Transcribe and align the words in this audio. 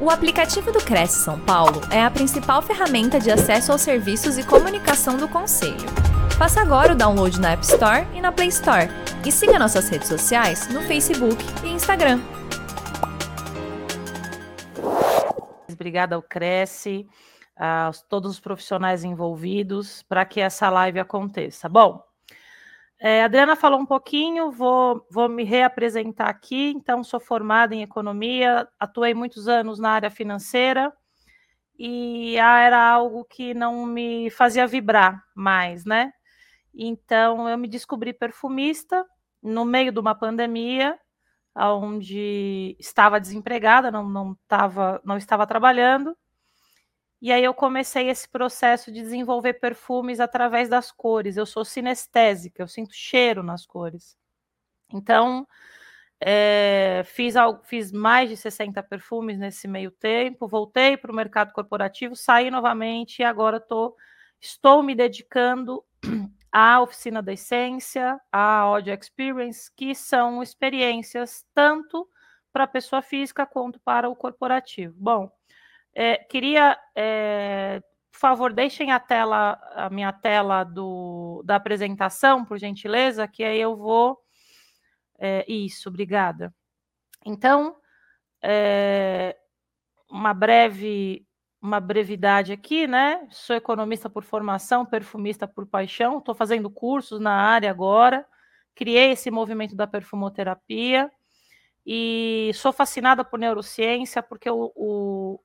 O 0.00 0.10
aplicativo 0.10 0.70
do 0.70 0.78
Cresce 0.78 1.24
São 1.24 1.40
Paulo 1.40 1.80
é 1.90 2.00
a 2.00 2.08
principal 2.08 2.62
ferramenta 2.62 3.18
de 3.18 3.32
acesso 3.32 3.72
aos 3.72 3.80
serviços 3.80 4.38
e 4.38 4.46
comunicação 4.46 5.16
do 5.16 5.26
Conselho. 5.26 5.88
Faça 6.38 6.60
agora 6.60 6.92
o 6.92 6.96
download 6.96 7.40
na 7.40 7.50
App 7.50 7.64
Store 7.64 8.06
e 8.14 8.20
na 8.20 8.30
Play 8.30 8.46
Store. 8.46 8.88
E 9.26 9.32
siga 9.32 9.58
nossas 9.58 9.88
redes 9.88 10.06
sociais 10.06 10.68
no 10.68 10.82
Facebook 10.82 11.44
e 11.64 11.70
Instagram. 11.70 12.20
Obrigada 15.68 16.14
ao 16.14 16.22
Cresce, 16.22 17.04
a 17.56 17.90
todos 18.08 18.30
os 18.30 18.40
profissionais 18.40 19.02
envolvidos 19.02 20.04
para 20.04 20.24
que 20.24 20.40
essa 20.40 20.70
live 20.70 21.00
aconteça. 21.00 21.68
Bom, 21.68 22.07
é, 23.00 23.22
a 23.22 23.26
Adriana 23.26 23.54
falou 23.54 23.78
um 23.78 23.86
pouquinho, 23.86 24.50
vou, 24.50 25.06
vou 25.10 25.28
me 25.28 25.44
reapresentar 25.44 26.28
aqui. 26.28 26.70
Então, 26.70 27.04
sou 27.04 27.20
formada 27.20 27.74
em 27.74 27.82
economia, 27.82 28.68
atuei 28.78 29.14
muitos 29.14 29.46
anos 29.48 29.78
na 29.78 29.90
área 29.90 30.10
financeira 30.10 30.92
e 31.78 32.36
era 32.36 32.90
algo 32.90 33.24
que 33.24 33.54
não 33.54 33.86
me 33.86 34.30
fazia 34.30 34.66
vibrar 34.66 35.22
mais, 35.34 35.84
né? 35.84 36.12
Então, 36.74 37.48
eu 37.48 37.56
me 37.56 37.68
descobri 37.68 38.12
perfumista 38.12 39.04
no 39.40 39.64
meio 39.64 39.92
de 39.92 40.00
uma 40.00 40.14
pandemia, 40.14 40.98
onde 41.56 42.76
estava 42.80 43.20
desempregada, 43.20 43.90
não, 43.90 44.08
não, 44.08 44.36
tava, 44.48 45.00
não 45.04 45.16
estava 45.16 45.46
trabalhando. 45.46 46.16
E 47.20 47.32
aí 47.32 47.42
eu 47.42 47.52
comecei 47.52 48.08
esse 48.08 48.28
processo 48.28 48.92
de 48.92 49.02
desenvolver 49.02 49.54
perfumes 49.54 50.20
através 50.20 50.68
das 50.68 50.92
cores. 50.92 51.36
Eu 51.36 51.46
sou 51.46 51.64
sinestésica, 51.64 52.62
eu 52.62 52.68
sinto 52.68 52.94
cheiro 52.94 53.42
nas 53.42 53.66
cores. 53.66 54.16
Então, 54.92 55.46
é, 56.20 57.02
fiz, 57.04 57.34
fiz 57.64 57.92
mais 57.92 58.28
de 58.28 58.36
60 58.36 58.82
perfumes 58.82 59.38
nesse 59.38 59.68
meio 59.68 59.90
tempo, 59.90 60.48
voltei 60.48 60.96
para 60.96 61.12
o 61.12 61.14
mercado 61.14 61.52
corporativo, 61.52 62.16
saí 62.16 62.50
novamente 62.50 63.20
e 63.20 63.24
agora 63.24 63.60
tô, 63.60 63.96
estou 64.40 64.82
me 64.82 64.94
dedicando 64.94 65.84
à 66.52 66.80
oficina 66.80 67.22
da 67.22 67.32
essência, 67.32 68.20
à 68.32 68.58
audio 68.60 68.94
experience, 68.94 69.70
que 69.76 69.94
são 69.94 70.42
experiências 70.42 71.44
tanto 71.54 72.08
para 72.52 72.64
a 72.64 72.68
pessoa 72.68 73.02
física 73.02 73.46
quanto 73.46 73.78
para 73.80 74.08
o 74.08 74.16
corporativo. 74.16 74.94
Bom, 74.98 75.30
é, 76.00 76.16
queria, 76.16 76.78
é, 76.94 77.82
por 78.12 78.20
favor, 78.20 78.52
deixem 78.52 78.92
a 78.92 79.00
tela, 79.00 79.60
a 79.74 79.90
minha 79.90 80.12
tela 80.12 80.62
do, 80.62 81.42
da 81.44 81.56
apresentação, 81.56 82.44
por 82.44 82.56
gentileza, 82.56 83.26
que 83.26 83.42
aí 83.42 83.60
eu 83.60 83.76
vou. 83.76 84.16
É, 85.18 85.44
isso, 85.50 85.88
obrigada. 85.88 86.54
Então, 87.26 87.74
é, 88.40 89.36
uma 90.08 90.32
breve 90.32 91.26
uma 91.60 91.80
brevidade 91.80 92.52
aqui, 92.52 92.86
né? 92.86 93.26
Sou 93.32 93.56
economista 93.56 94.08
por 94.08 94.22
formação, 94.22 94.86
perfumista 94.86 95.48
por 95.48 95.66
paixão, 95.66 96.18
estou 96.18 96.32
fazendo 96.32 96.70
cursos 96.70 97.18
na 97.18 97.32
área 97.32 97.68
agora, 97.68 98.24
criei 98.72 99.10
esse 99.10 99.32
movimento 99.32 99.74
da 99.74 99.88
perfumoterapia 99.88 101.10
e 101.84 102.52
sou 102.54 102.72
fascinada 102.72 103.24
por 103.24 103.40
neurociência 103.40 104.22
porque 104.22 104.48
o, 104.48 104.72
o, 104.76 105.40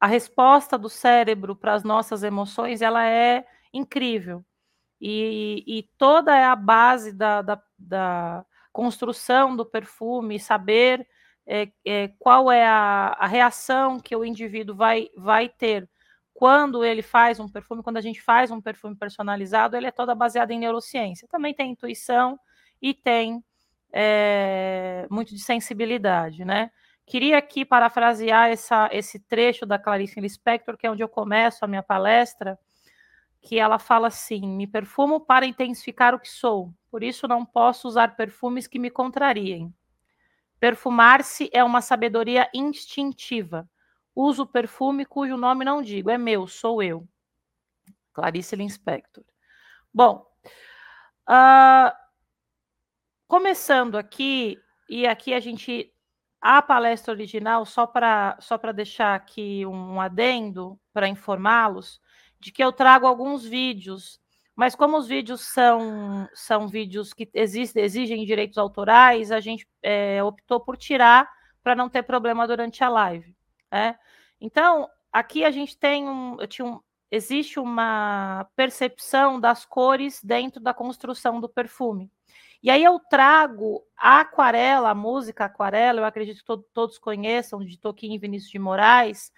a 0.00 0.06
resposta 0.06 0.78
do 0.78 0.88
cérebro 0.88 1.56
para 1.56 1.74
as 1.74 1.82
nossas 1.82 2.22
emoções 2.22 2.82
ela 2.82 3.06
é 3.06 3.44
incrível. 3.72 4.44
E, 5.00 5.64
e 5.66 5.82
toda 5.96 6.36
é 6.36 6.44
a 6.44 6.56
base 6.56 7.12
da, 7.12 7.42
da, 7.42 7.62
da 7.78 8.44
construção 8.72 9.56
do 9.56 9.64
perfume, 9.64 10.40
saber 10.40 11.06
é, 11.46 11.70
é, 11.84 12.08
qual 12.18 12.50
é 12.50 12.66
a, 12.66 13.16
a, 13.18 13.26
reação 13.26 13.98
que 13.98 14.14
o 14.14 14.24
indivíduo 14.24 14.74
vai, 14.74 15.08
vai 15.16 15.48
ter 15.48 15.88
quando 16.34 16.84
ele 16.84 17.02
faz 17.02 17.40
um 17.40 17.48
perfume, 17.48 17.82
quando 17.82 17.96
a 17.96 18.00
gente 18.00 18.20
faz 18.20 18.50
um 18.50 18.60
perfume 18.60 18.94
personalizado, 18.94 19.76
ele 19.76 19.86
é 19.86 19.90
toda 19.90 20.14
baseada 20.14 20.52
em 20.52 20.58
neurociência. 20.58 21.26
Também 21.28 21.54
tem 21.54 21.72
intuição 21.72 22.38
e 22.80 22.94
tem 22.94 23.42
é, 23.92 25.06
muito 25.10 25.34
de 25.34 25.40
sensibilidade, 25.40 26.44
né? 26.44 26.70
Queria 27.08 27.38
aqui 27.38 27.64
parafrasear 27.64 28.50
essa, 28.50 28.90
esse 28.92 29.18
trecho 29.18 29.64
da 29.64 29.78
Clarice 29.78 30.20
Lispector, 30.20 30.76
que 30.76 30.86
é 30.86 30.90
onde 30.90 31.02
eu 31.02 31.08
começo 31.08 31.64
a 31.64 31.66
minha 31.66 31.82
palestra, 31.82 32.58
que 33.40 33.58
ela 33.58 33.78
fala 33.78 34.08
assim: 34.08 34.46
Me 34.46 34.66
perfumo 34.66 35.18
para 35.18 35.46
intensificar 35.46 36.14
o 36.14 36.20
que 36.20 36.28
sou, 36.28 36.70
por 36.90 37.02
isso 37.02 37.26
não 37.26 37.46
posso 37.46 37.88
usar 37.88 38.14
perfumes 38.14 38.66
que 38.66 38.78
me 38.78 38.90
contrariem. 38.90 39.74
Perfumar-se 40.60 41.48
é 41.50 41.64
uma 41.64 41.80
sabedoria 41.80 42.46
instintiva. 42.52 43.66
Uso 44.14 44.44
perfume 44.44 45.06
cujo 45.06 45.34
nome 45.38 45.64
não 45.64 45.80
digo, 45.80 46.10
é 46.10 46.18
meu, 46.18 46.46
sou 46.46 46.82
eu. 46.82 47.08
Clarice 48.12 48.54
Lispector. 48.54 49.24
Bom, 49.94 50.26
uh, 51.26 51.90
começando 53.26 53.96
aqui, 53.96 54.58
e 54.90 55.06
aqui 55.06 55.32
a 55.32 55.40
gente 55.40 55.90
a 56.40 56.62
palestra 56.62 57.12
original, 57.12 57.64
só 57.64 57.86
para 57.86 58.36
só 58.40 58.56
deixar 58.72 59.14
aqui 59.14 59.66
um 59.66 60.00
adendo 60.00 60.78
para 60.92 61.08
informá-los, 61.08 62.00
de 62.38 62.52
que 62.52 62.62
eu 62.62 62.72
trago 62.72 63.06
alguns 63.06 63.44
vídeos, 63.44 64.20
mas 64.54 64.74
como 64.74 64.96
os 64.96 65.06
vídeos 65.06 65.40
são, 65.42 66.28
são 66.34 66.68
vídeos 66.68 67.12
que 67.12 67.28
existem, 67.34 67.82
exigem 67.82 68.24
direitos 68.24 68.58
autorais, 68.58 69.30
a 69.30 69.40
gente 69.40 69.66
é, 69.82 70.22
optou 70.22 70.60
por 70.60 70.76
tirar 70.76 71.28
para 71.62 71.74
não 71.74 71.88
ter 71.88 72.02
problema 72.02 72.46
durante 72.46 72.82
a 72.82 72.88
live. 72.88 73.36
Né? 73.70 73.98
Então, 74.40 74.88
aqui 75.12 75.44
a 75.44 75.50
gente 75.50 75.76
tem 75.76 76.08
um, 76.08 76.36
um, 76.60 76.80
existe 77.10 77.58
uma 77.60 78.48
percepção 78.56 79.40
das 79.40 79.64
cores 79.64 80.22
dentro 80.22 80.60
da 80.60 80.74
construção 80.74 81.40
do 81.40 81.48
perfume. 81.48 82.10
E 82.62 82.70
aí 82.70 82.82
eu 82.82 82.98
trago 82.98 83.84
a 83.96 84.20
aquarela, 84.20 84.90
a 84.90 84.94
música 84.94 85.44
aquarela, 85.44 86.00
eu 86.00 86.04
acredito 86.04 86.38
que 86.38 86.44
to 86.44 86.58
todos 86.72 86.98
conheçam, 86.98 87.64
de 87.64 87.78
Toquinho 87.78 88.14
e 88.14 88.18
Vinícius 88.18 88.50
de 88.50 88.58
Moraes, 88.58 89.32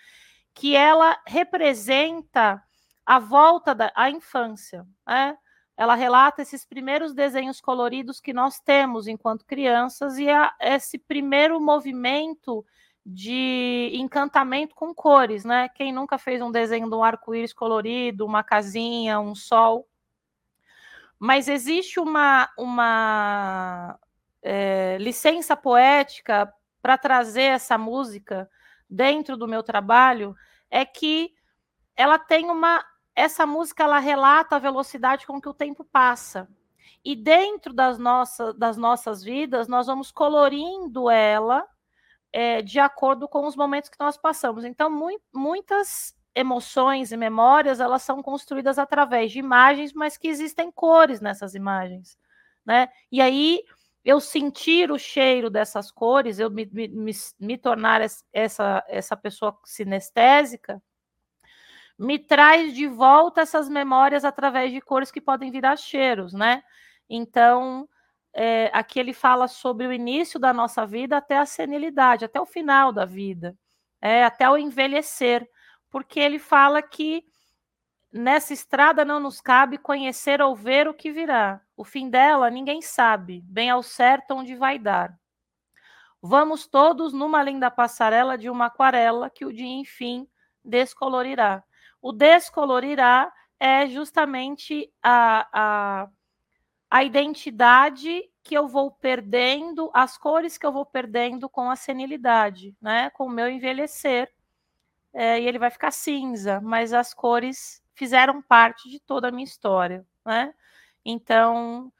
que 0.54 0.74
ela 0.74 1.18
representa 1.26 2.62
a 3.04 3.18
volta 3.18 3.74
da 3.74 3.92
a 3.94 4.10
infância. 4.10 4.86
Né? 5.06 5.36
Ela 5.76 5.94
relata 5.94 6.42
esses 6.42 6.64
primeiros 6.64 7.14
desenhos 7.14 7.60
coloridos 7.60 8.20
que 8.20 8.32
nós 8.32 8.60
temos 8.60 9.06
enquanto 9.06 9.46
crianças 9.46 10.18
e 10.18 10.28
a, 10.28 10.54
esse 10.60 10.98
primeiro 10.98 11.60
movimento 11.60 12.64
de 13.04 13.90
encantamento 13.94 14.74
com 14.74 14.94
cores, 14.94 15.44
né? 15.44 15.70
Quem 15.70 15.90
nunca 15.90 16.18
fez 16.18 16.42
um 16.42 16.50
desenho 16.50 16.88
de 16.88 16.94
um 16.94 17.02
arco-íris 17.02 17.52
colorido, 17.52 18.26
uma 18.26 18.44
casinha, 18.44 19.18
um 19.18 19.34
sol? 19.34 19.88
Mas 21.20 21.48
existe 21.48 22.00
uma, 22.00 22.50
uma 22.56 24.00
é, 24.42 24.96
licença 24.98 25.54
poética 25.54 26.50
para 26.80 26.96
trazer 26.96 27.42
essa 27.42 27.76
música 27.76 28.48
dentro 28.88 29.36
do 29.36 29.46
meu 29.46 29.62
trabalho, 29.62 30.34
é 30.70 30.82
que 30.82 31.34
ela 31.94 32.18
tem 32.18 32.50
uma. 32.50 32.82
Essa 33.14 33.44
música 33.44 33.84
ela 33.84 33.98
relata 33.98 34.56
a 34.56 34.60
velocidade 34.60 35.26
com 35.26 35.38
que 35.38 35.48
o 35.48 35.52
tempo 35.52 35.84
passa. 35.84 36.48
E 37.04 37.14
dentro 37.14 37.74
das, 37.74 37.98
nossa, 37.98 38.54
das 38.54 38.78
nossas 38.78 39.22
vidas, 39.22 39.68
nós 39.68 39.86
vamos 39.88 40.10
colorindo 40.10 41.10
ela 41.10 41.66
é, 42.32 42.62
de 42.62 42.80
acordo 42.80 43.28
com 43.28 43.46
os 43.46 43.56
momentos 43.56 43.90
que 43.90 44.00
nós 44.00 44.16
passamos. 44.16 44.64
Então, 44.64 44.90
mu 44.90 45.08
muitas 45.34 46.14
emoções 46.34 47.12
e 47.12 47.16
memórias, 47.16 47.80
elas 47.80 48.02
são 48.02 48.22
construídas 48.22 48.78
através 48.78 49.32
de 49.32 49.38
imagens, 49.38 49.92
mas 49.92 50.16
que 50.16 50.28
existem 50.28 50.70
cores 50.70 51.20
nessas 51.20 51.54
imagens, 51.54 52.16
né? 52.64 52.88
E 53.10 53.20
aí 53.20 53.62
eu 54.04 54.20
sentir 54.20 54.90
o 54.90 54.98
cheiro 54.98 55.50
dessas 55.50 55.90
cores, 55.90 56.38
eu 56.38 56.50
me, 56.50 56.68
me, 56.72 57.12
me 57.38 57.58
tornar 57.58 58.00
essa, 58.32 58.84
essa 58.88 59.16
pessoa 59.16 59.58
sinestésica, 59.64 60.82
me 61.98 62.18
traz 62.18 62.74
de 62.74 62.86
volta 62.86 63.42
essas 63.42 63.68
memórias 63.68 64.24
através 64.24 64.72
de 64.72 64.80
cores 64.80 65.10
que 65.10 65.20
podem 65.20 65.50
virar 65.50 65.76
cheiros, 65.76 66.32
né? 66.32 66.62
Então, 67.10 67.86
é, 68.32 68.70
aqui 68.72 68.98
ele 68.98 69.12
fala 69.12 69.46
sobre 69.48 69.86
o 69.86 69.92
início 69.92 70.40
da 70.40 70.52
nossa 70.52 70.86
vida 70.86 71.18
até 71.18 71.36
a 71.36 71.44
senilidade, 71.44 72.24
até 72.24 72.40
o 72.40 72.46
final 72.46 72.90
da 72.92 73.04
vida, 73.04 73.54
é, 74.00 74.24
até 74.24 74.48
o 74.48 74.56
envelhecer 74.56 75.46
porque 75.90 76.20
ele 76.20 76.38
fala 76.38 76.80
que 76.80 77.24
nessa 78.12 78.52
estrada 78.52 79.04
não 79.04 79.20
nos 79.20 79.40
cabe 79.40 79.76
conhecer 79.76 80.40
ou 80.40 80.54
ver 80.54 80.88
o 80.88 80.94
que 80.94 81.10
virá. 81.10 81.60
O 81.76 81.84
fim 81.84 82.08
dela 82.08 82.50
ninguém 82.50 82.80
sabe, 82.80 83.42
bem 83.44 83.70
ao 83.70 83.82
certo 83.82 84.34
onde 84.34 84.54
vai 84.54 84.78
dar. 84.78 85.18
Vamos 86.22 86.66
todos 86.66 87.12
numa 87.12 87.42
linda 87.42 87.70
passarela 87.70 88.36
de 88.36 88.50
uma 88.50 88.66
aquarela 88.66 89.30
que 89.30 89.44
o 89.44 89.52
dia, 89.52 89.66
enfim, 89.66 90.28
descolorirá. 90.64 91.64
O 92.00 92.12
descolorirá 92.12 93.32
é 93.58 93.86
justamente 93.86 94.92
a, 95.02 95.48
a, 95.52 96.08
a 96.90 97.04
identidade 97.04 98.22
que 98.42 98.54
eu 98.56 98.68
vou 98.68 98.90
perdendo, 98.90 99.90
as 99.94 100.16
cores 100.16 100.58
que 100.58 100.66
eu 100.66 100.72
vou 100.72 100.84
perdendo 100.84 101.48
com 101.48 101.70
a 101.70 101.76
senilidade, 101.76 102.76
né? 102.80 103.10
com 103.10 103.26
o 103.26 103.30
meu 103.30 103.48
envelhecer 103.48 104.30
é, 105.12 105.40
e 105.40 105.46
ele 105.46 105.58
vai 105.58 105.70
ficar 105.70 105.90
cinza, 105.90 106.60
mas 106.60 106.92
as 106.92 107.12
cores 107.12 107.82
fizeram 107.94 108.40
parte 108.42 108.88
de 108.88 109.00
toda 109.00 109.28
a 109.28 109.30
minha 109.30 109.44
história, 109.44 110.06
né? 110.24 110.54
Então, 111.04 111.92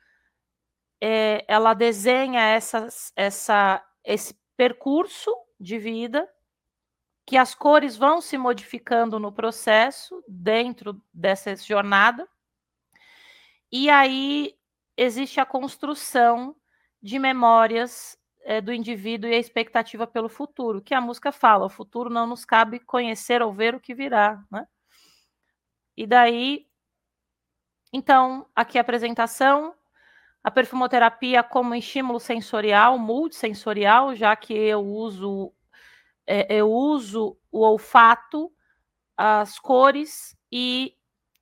é, 1.01 1.45
ela 1.49 1.75
desenha 1.75 2.41
essas, 2.41 3.13
essa, 3.17 3.85
esse 4.05 4.39
percurso 4.57 5.35
de 5.59 5.79
vida 5.79 6.29
que 7.27 7.37
as 7.37 7.55
cores 7.55 7.97
vão 7.97 8.21
se 8.21 8.37
modificando 8.37 9.19
no 9.19 9.33
processo 9.33 10.23
dentro 10.27 11.01
dessa 11.13 11.55
jornada. 11.57 12.29
E 13.71 13.89
aí 13.89 14.55
existe 14.97 15.41
a 15.41 15.47
construção 15.47 16.57
de 17.01 17.19
memórias 17.19 18.19
é, 18.51 18.61
do 18.61 18.73
indivíduo 18.73 19.31
e 19.31 19.35
a 19.37 19.39
expectativa 19.39 20.09
pelo 20.09 20.29
futuro, 20.29 20.83
que 20.83 20.93
a 20.93 21.01
música 21.01 21.31
fala, 21.31 21.67
o 21.67 21.71
futuro 21.71 22.11
não 22.11 22.27
nos 22.27 22.45
cabe 22.45 22.81
conhecer 22.81 23.41
ou 23.41 23.53
ver 23.53 23.77
o 23.77 23.81
que 23.81 23.95
virá, 23.95 24.43
né? 24.51 24.67
E 25.97 26.05
daí, 26.05 26.67
então, 27.93 28.45
aqui 28.53 28.77
a 28.77 28.81
apresentação, 28.81 29.73
a 30.43 30.51
perfumoterapia 30.51 31.45
como 31.45 31.77
estímulo 31.77 32.19
sensorial, 32.19 32.99
multissensorial, 32.99 34.17
já 34.17 34.35
que 34.35 34.53
eu 34.53 34.85
uso, 34.85 35.53
é, 36.27 36.53
eu 36.53 36.73
uso 36.73 37.39
o 37.53 37.61
olfato, 37.61 38.53
as 39.17 39.61
cores 39.61 40.37
e 40.51 40.97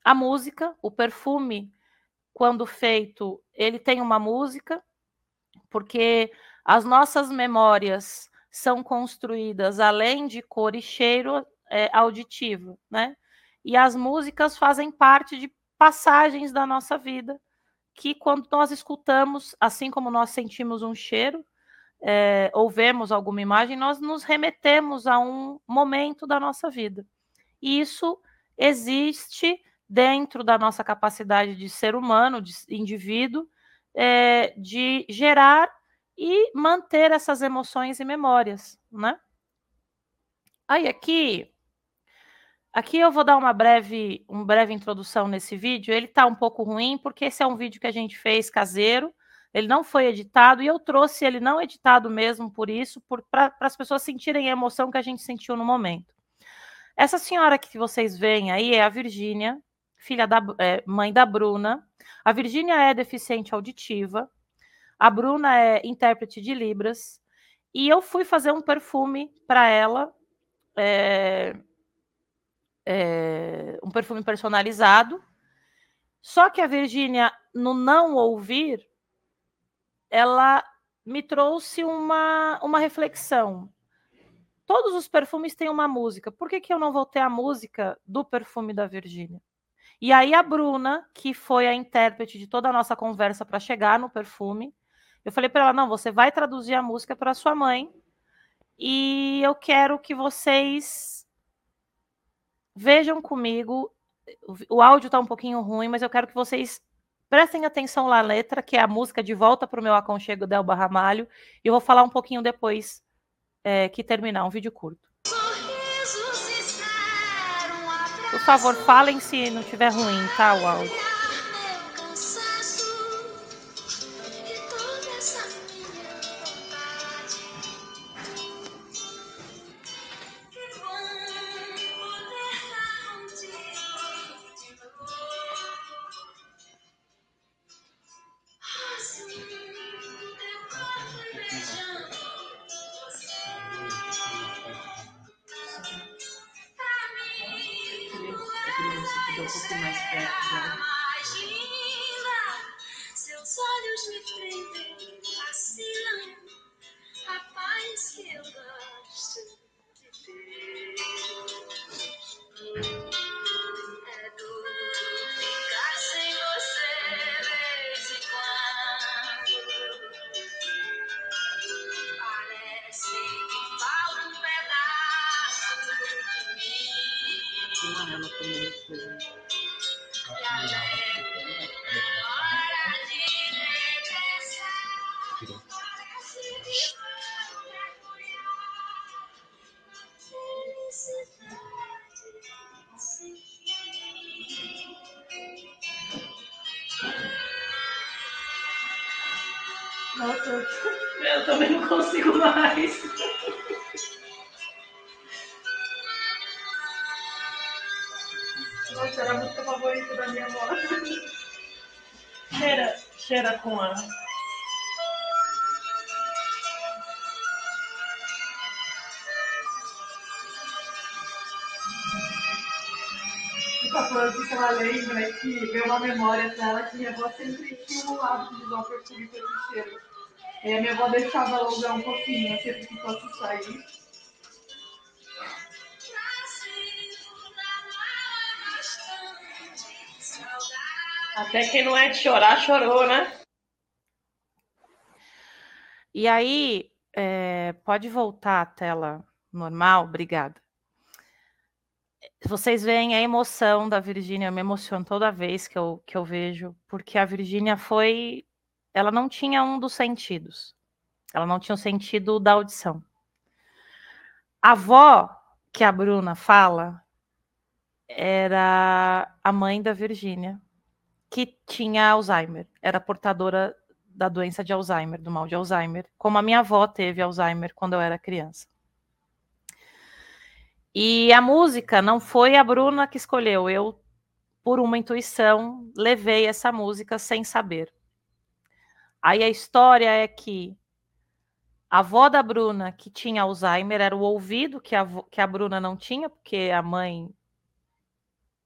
a 0.05 0.15
música, 0.15 0.77
o 0.83 0.91
perfume, 0.91 1.73
quando 2.35 2.67
feito, 2.67 3.43
ele 3.55 3.79
tem 3.79 4.03
uma 4.03 4.19
música, 4.19 4.85
porque 5.71 6.31
as 6.65 6.85
nossas 6.85 7.31
memórias 7.31 8.29
são 8.51 8.83
construídas 8.83 9.81
além 9.81 10.27
de 10.27 10.43
cor 10.43 10.75
e 10.75 10.83
cheiro 10.83 11.47
é, 11.71 11.91
auditivo, 11.93 12.79
né? 12.91 13.17
E 13.65 13.77
as 13.77 13.95
músicas 13.95 14.57
fazem 14.57 14.91
parte 14.91 15.39
de 15.39 15.53
passagens 15.77 16.53
da 16.53 16.67
nossa 16.67 16.97
vida 16.97 17.41
que 17.95 18.15
quando 18.15 18.49
nós 18.51 18.71
escutamos, 18.71 19.57
assim 19.61 19.91
como 19.91 20.11
nós 20.11 20.31
sentimos 20.31 20.83
um 20.83 20.95
cheiro 20.95 21.45
é, 22.01 22.51
ou 22.55 22.71
vemos 22.71 23.11
alguma 23.11 23.43
imagem, 23.43 23.77
nós 23.77 24.01
nos 24.01 24.23
remetemos 24.23 25.07
a 25.07 25.19
um 25.19 25.59
momento 25.67 26.27
da 26.27 26.39
nossa 26.39 26.71
vida. 26.71 27.05
E 27.61 27.81
isso 27.81 28.19
existe 28.57 29.61
dentro 29.89 30.45
da 30.45 30.57
nossa 30.57 30.85
capacidade 30.85 31.57
de 31.57 31.69
ser 31.69 31.97
humano, 31.97 32.41
de 32.41 32.55
indivíduo, 32.69 33.49
é, 33.95 34.55
de 34.57 35.05
gerar 35.09 35.69
e 36.19 36.51
manter 36.53 37.13
essas 37.13 37.41
emoções 37.43 38.01
e 38.01 38.05
memórias, 38.05 38.77
né? 38.91 39.19
Aí 40.67 40.89
aqui, 40.89 41.49
aqui 42.73 42.99
eu 42.99 43.13
vou 43.13 43.23
dar 43.23 43.37
uma 43.37 43.53
breve, 43.53 44.25
uma 44.29 44.45
breve 44.45 44.75
introdução 44.75 45.29
nesse 45.29 45.57
vídeo. 45.57 45.95
Ele 45.95 46.07
está 46.07 46.27
um 46.27 46.35
pouco 46.35 46.65
ruim 46.65 46.99
porque 46.99 47.27
esse 47.27 47.41
é 47.41 47.47
um 47.47 47.57
vídeo 47.57 47.81
que 47.81 47.87
a 47.87 47.93
gente 47.93 48.19
fez 48.19 48.51
caseiro. 48.51 49.15
Ele 49.55 49.69
não 49.69 49.85
foi 49.85 50.07
editado 50.07 50.61
e 50.61 50.67
eu 50.67 50.79
trouxe 50.81 51.25
ele 51.25 51.39
não 51.39 51.61
editado 51.61 52.11
mesmo 52.11 52.51
por 52.51 52.69
isso, 52.69 53.01
para 53.31 53.55
as 53.61 53.77
pessoas 53.77 54.03
sentirem 54.03 54.49
a 54.49 54.53
emoção 54.53 54.91
que 54.91 54.99
a 54.99 55.03
gente 55.03 55.23
sentiu 55.23 55.57
no 55.57 55.65
momento. 55.65 56.13
Essa 56.97 57.17
senhora 57.17 57.57
que 57.57 57.79
vocês 57.79 58.19
veem 58.19 58.51
aí 58.51 58.75
é 58.75 58.83
a 58.83 58.89
Virgínia, 58.89 59.57
filha 59.97 60.27
da 60.27 60.41
é, 60.59 60.83
mãe 60.85 61.13
da 61.13 61.25
Bruna. 61.25 61.87
A 62.25 62.33
Virgínia 62.33 62.75
é 62.75 62.93
deficiente 62.93 63.55
auditiva. 63.55 64.29
A 64.99 65.11
Bruna 65.11 65.57
é 65.57 65.87
intérprete 65.87 66.41
de 66.41 66.55
Libras. 66.55 67.21
E 67.73 67.89
eu 67.89 68.03
fui 68.03 68.25
fazer 68.25 68.51
um 68.51 68.63
perfume 68.63 69.31
para 69.47 69.69
ela, 69.69 70.13
é, 70.77 71.55
é, 72.85 73.79
um 73.83 73.91
perfume 73.91 74.25
personalizado. 74.25 75.23
Só 76.21 76.51
que 76.51 76.61
a 76.61 76.67
Virgínia, 76.67 77.33
no 77.55 77.75
não 77.75 78.15
ouvir, 78.15 78.89
ela 80.11 80.65
me 81.05 81.23
trouxe 81.23 81.85
uma, 81.85 82.59
uma 82.63 82.79
reflexão. 82.79 83.73
Todos 84.67 84.95
os 84.95 85.09
perfumes 85.09 85.55
têm 85.55 85.71
uma 85.71 85.89
música. 85.89 86.31
Por 86.31 86.49
que, 86.49 86.61
que 86.61 86.73
eu 86.73 86.79
não 86.79 86.93
vou 86.93 87.07
ter 87.07 87.21
a 87.21 87.31
música 87.31 87.99
do 88.07 88.25
perfume 88.25 88.75
da 88.75 88.87
Virgínia? 88.87 89.41
E 90.01 90.13
aí 90.13 90.35
a 90.35 90.43
Bruna, 90.43 91.09
que 91.15 91.33
foi 91.33 91.67
a 91.67 91.75
intérprete 91.75 92.39
de 92.39 92.47
toda 92.47 92.69
a 92.69 92.73
nossa 92.73 92.95
conversa 92.95 93.45
para 93.45 93.59
chegar 93.59 93.99
no 93.99 94.11
perfume, 94.11 94.75
eu 95.29 95.33
falei 95.33 95.49
para 95.49 95.63
ela: 95.63 95.73
"Não, 95.73 95.89
você 95.89 96.11
vai 96.11 96.33
traduzir 96.33 96.75
a 96.75 96.83
música 96.83 97.15
para 97.15 97.35
sua 97.35 97.55
mãe 97.55 97.93
e 98.79 99.41
eu 99.43 99.55
quero 99.55 99.99
que 99.99 100.15
vocês 100.15 101.27
vejam 102.75 103.21
comigo. 103.21 103.93
O 104.69 104.81
áudio 104.81 105.09
está 105.09 105.19
um 105.19 105.27
pouquinho 105.27 105.61
ruim, 105.61 105.89
mas 105.89 106.01
eu 106.01 106.09
quero 106.09 106.27
que 106.27 106.35
vocês 106.35 106.81
prestem 107.29 107.65
atenção 107.65 108.09
na 108.09 108.21
letra, 108.21 108.63
que 108.63 108.77
é 108.77 108.81
a 108.81 108.87
música 108.87 109.23
de 109.23 109.35
volta 109.35 109.67
para 109.67 109.81
o 109.81 109.83
meu 109.83 109.95
aconchego 109.95 110.47
Delba 110.47 110.75
Ramalho, 110.75 111.29
e 111.63 111.69
eu 111.69 111.73
vou 111.73 111.81
falar 111.81 112.03
um 112.03 112.09
pouquinho 112.09 112.41
depois 112.41 113.03
é, 113.65 113.89
que 113.89 114.05
terminar 114.05 114.45
um 114.45 114.51
vídeo 114.51 114.73
curto. 114.73 115.09
Por 118.31 118.41
favor, 118.41 118.75
falem 118.75 119.21
se 119.21 119.51
não 119.51 119.61
estiver 119.61 119.93
ruim, 119.93 120.27
tá, 120.37 120.55
o 120.55 120.67
áudio. 120.67 121.08
Uma 225.85 226.01
memória 226.01 226.49
dela 226.57 226.85
que 226.85 226.97
minha 226.97 227.11
avó 227.11 227.31
sempre 227.37 227.77
tinha 227.87 228.11
um 228.11 228.23
hábito 228.23 228.57
de 228.57 228.65
usar 228.65 228.77
um 228.77 228.83
perfume 228.85 229.25
esse 229.25 229.73
cheiro. 229.73 230.01
E 230.65 230.73
a 230.73 230.81
minha 230.81 230.93
avó 230.93 231.09
deixava 231.09 231.57
ela 231.57 231.69
um 231.93 232.03
pouquinho, 232.03 232.59
sempre 232.63 232.87
que 232.87 232.97
fosse 233.01 233.39
sair. 233.39 234.08
Até 241.39 241.69
quem 241.69 241.85
não 241.85 241.97
é 241.97 242.09
de 242.09 242.17
chorar, 242.17 242.59
chorou, 242.59 243.07
né? 243.07 243.33
E 246.13 246.27
aí, 246.27 246.91
é, 247.15 247.75
pode 247.85 248.09
voltar 248.09 248.61
à 248.63 248.67
tela 248.67 249.25
normal? 249.53 250.07
Obrigada. 250.07 250.61
vocês 252.45 252.83
veem 252.83 253.15
a 253.15 253.21
emoção 253.21 253.89
da 253.89 254.01
Virgínia, 254.01 254.51
me 254.51 254.61
emociono 254.61 255.05
toda 255.05 255.31
vez 255.31 255.69
que 255.69 255.79
eu, 255.79 256.03
que 256.05 256.17
eu 256.17 256.25
vejo, 256.25 256.75
porque 256.89 257.17
a 257.17 257.25
Virgínia 257.25 257.77
foi. 257.77 258.45
Ela 258.93 259.13
não 259.13 259.29
tinha 259.29 259.63
um 259.63 259.79
dos 259.79 259.93
sentidos. 259.93 260.75
Ela 261.33 261.47
não 261.47 261.61
tinha 261.61 261.75
o 261.75 261.79
sentido 261.79 262.41
da 262.41 262.55
audição. 262.55 263.01
A 264.61 264.73
avó 264.73 265.31
que 265.73 265.85
a 265.85 265.93
Bruna 265.93 266.35
fala 266.35 267.01
era 268.09 269.33
a 269.45 269.53
mãe 269.53 269.81
da 269.81 269.93
Virgínia, 269.93 270.61
que 271.31 271.59
tinha 271.67 272.11
Alzheimer, 272.11 272.67
era 272.81 273.01
portadora 273.01 273.77
da 274.07 274.29
doença 274.29 274.65
de 274.65 274.73
Alzheimer, 274.73 275.21
do 275.21 275.31
mal 275.31 275.47
de 275.47 275.55
Alzheimer, 275.55 276.09
como 276.19 276.39
a 276.39 276.43
minha 276.43 276.61
avó 276.61 276.87
teve 276.87 277.23
Alzheimer 277.23 277.73
quando 277.75 277.95
eu 277.95 278.01
era 278.01 278.19
criança. 278.19 278.67
E 280.95 281.33
a 281.33 281.41
música 281.41 282.03
não 282.03 282.19
foi 282.19 282.57
a 282.57 282.65
Bruna 282.65 283.07
que 283.07 283.17
escolheu, 283.17 283.71
eu, 283.71 284.03
por 284.65 284.81
uma 284.81 284.99
intuição, 284.99 285.93
levei 285.97 286.47
essa 286.47 286.73
música 286.73 287.19
sem 287.19 287.45
saber. 287.45 287.93
Aí 289.23 289.43
a 289.43 289.49
história 289.49 290.11
é 290.11 290.27
que 290.27 290.77
a 291.91 292.01
avó 292.01 292.29
da 292.29 292.43
Bruna, 292.43 292.93
que 292.93 293.11
tinha 293.11 293.43
Alzheimer, 293.43 294.01
era 294.01 294.17
o 294.17 294.21
ouvido 294.21 294.81
que 294.81 294.97
a, 294.97 295.07
que 295.31 295.41
a 295.41 295.47
Bruna 295.47 295.81
não 295.81 295.97
tinha, 295.97 296.29
porque 296.29 296.71
a 296.75 296.83
mãe 296.83 297.33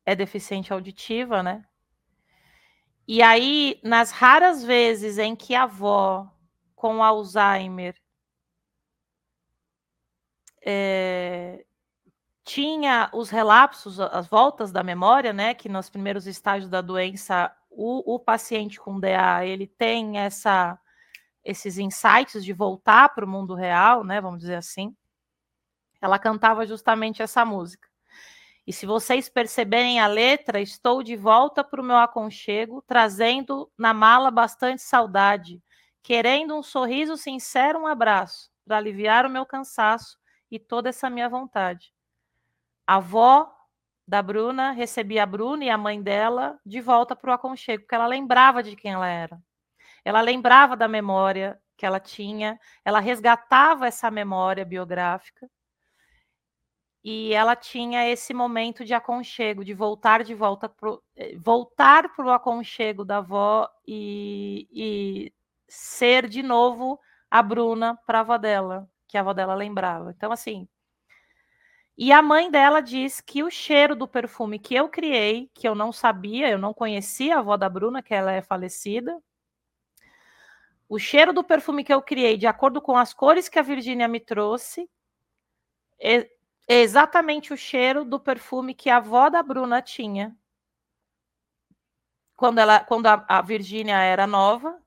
é 0.05 0.15
deficiente 0.17 0.73
auditiva, 0.73 1.43
né? 1.43 1.65
E 3.15 3.21
aí, 3.21 3.79
nas 3.85 4.11
raras 4.11 4.65
vezes 4.65 5.19
em 5.19 5.37
que 5.37 5.55
a 5.55 5.65
avó 5.65 6.27
com 6.75 7.03
Alzheimer 7.03 7.95
é, 10.65 11.63
tinha 12.43 13.11
os 13.13 13.29
relapsos, 13.29 14.01
as 14.01 14.27
voltas 14.27 14.73
da 14.73 14.83
memória, 14.83 15.31
né? 15.31 15.53
Que 15.53 15.69
nos 15.69 15.91
primeiros 15.91 16.27
estágios 16.27 16.71
da 16.71 16.81
doença, 16.81 17.55
o, 17.69 18.15
o 18.15 18.19
paciente 18.19 18.81
com 18.81 18.99
DA 18.99 19.45
ele 19.45 19.67
tem 19.67 20.17
essa, 20.17 20.81
esses 21.45 21.77
insights 21.77 22.43
de 22.43 22.55
voltar 22.55 23.11
para 23.11 23.27
o 23.27 23.29
mundo 23.29 23.55
real, 23.55 24.05
né? 24.05 24.23
Vamos 24.23 24.41
dizer 24.41 24.55
assim. 24.55 24.97
Ela 26.01 26.19
cantava 26.19 26.65
justamente 26.67 27.21
essa 27.21 27.45
música. 27.45 27.92
E 28.67 28.73
se 28.73 28.87
vocês 28.87 29.29
perceberem 29.29 29.99
a 29.99 30.07
letra, 30.07 30.61
estou 30.61 31.03
de 31.03 31.17
volta 31.17 31.65
para 31.65 31.81
o 31.81 31.85
meu 31.85 31.97
aconchego, 31.97 32.83
trazendo 32.87 33.71
na 33.77 33.93
mala 33.93 34.31
bastante 34.31 34.83
saudade, 34.83 35.61
querendo 36.03 36.57
um 36.57 36.63
sorriso 36.63 37.17
sincero, 37.17 37.81
um 37.81 37.87
abraço, 37.87 38.51
para 38.65 38.77
aliviar 38.77 39.27
o 39.27 39.31
meu 39.31 39.45
cansaço 39.45 40.17
e 40.51 40.61
toda 40.61 40.91
essa 40.91 41.11
minha 41.11 41.29
vontade. 41.29 41.93
A 42.87 42.97
avó 42.97 43.53
da 44.07 44.23
Bruna 44.23 44.71
recebia 44.71 45.25
a 45.25 45.27
Bruna 45.27 45.65
e 45.65 45.71
a 45.71 45.79
mãe 45.79 46.01
dela 46.01 46.59
de 46.65 46.81
volta 46.81 47.17
para 47.17 47.31
o 47.31 47.35
aconchego, 47.35 47.83
porque 47.83 47.95
ela 47.95 48.07
lembrava 48.07 48.63
de 48.63 48.77
quem 48.77 48.93
ela 48.93 49.09
era. 49.09 49.43
Ela 50.05 50.21
lembrava 50.21 50.77
da 50.77 50.87
memória 50.87 51.61
que 51.77 51.87
ela 51.87 51.99
tinha, 51.99 52.61
ela 52.85 53.01
resgatava 53.01 53.87
essa 53.89 54.11
memória 54.11 54.65
biográfica 54.65 55.49
e 57.05 57.33
ela 57.35 57.57
tinha 57.57 58.09
esse 58.09 58.33
momento 58.33 58.85
de 58.85 58.95
aconchego, 58.95 59.65
de 59.65 59.75
voltar 59.75 60.23
de 60.23 60.35
volta 60.35 60.69
pro, 60.69 61.03
eh, 61.17 61.37
voltar 61.37 62.15
para 62.15 62.27
o 62.27 62.31
aconchego 62.31 63.05
da 63.05 63.19
avó 63.19 63.69
e, 63.87 64.69
e, 64.71 65.33
ser 65.67 66.29
de 66.29 66.43
novo 66.43 67.01
a 67.29 67.43
Bruna 67.43 67.99
para 68.07 68.19
a 68.19 68.21
avó 68.21 68.39
dela, 68.39 68.89
que 69.09 69.19
a 69.19 69.21
avó 69.21 69.33
dela 69.33 69.55
lembrava. 69.55 70.13
Então, 70.17 70.31
assim. 70.31 70.69
E 71.99 72.13
a 72.13 72.23
mãe 72.23 72.51
dela 72.51 72.81
diz 72.81 73.21
que 73.21 73.43
o 73.43 73.51
cheiro 73.51 73.97
do 73.97 74.07
perfume 74.09 74.59
que 74.59 74.75
eu 74.75 74.89
criei, 74.89 75.51
que 75.55 75.69
eu 75.69 75.75
não 75.75 75.93
sabia, 75.93 76.49
eu 76.49 76.59
não 76.59 76.73
conhecia 76.73 77.37
a 77.37 77.39
avó 77.41 77.57
da 77.57 77.69
Bruna, 77.69 78.03
que 78.03 78.15
ela 78.15 78.33
é 78.33 78.41
falecida. 78.41 79.21
O 80.89 80.99
cheiro 80.99 81.33
do 81.33 81.43
perfume 81.43 81.85
que 81.85 81.93
eu 81.93 82.01
criei, 82.01 82.37
de 82.37 82.47
acordo 82.47 82.81
com 82.81 82.97
as 82.97 83.13
cores 83.13 83.49
que 83.49 83.59
a 83.59 83.63
Virgínia 83.63 84.07
me 84.09 84.21
trouxe, 84.21 84.89
é 86.69 86.81
exatamente 86.81 87.53
o 87.53 87.57
cheiro 87.57 88.05
do 88.05 88.21
perfume 88.21 88.75
que 88.75 88.91
a 88.91 88.97
avó 88.99 89.29
da 89.29 89.43
Bruna 89.43 89.83
tinha 89.83 90.37
quando 92.37 92.59
ela 92.59 92.81
quando 92.81 93.07
a, 93.07 93.25
a 93.29 93.43
Virgínia 93.43 93.97
era 93.99 94.27
nova 94.27 94.81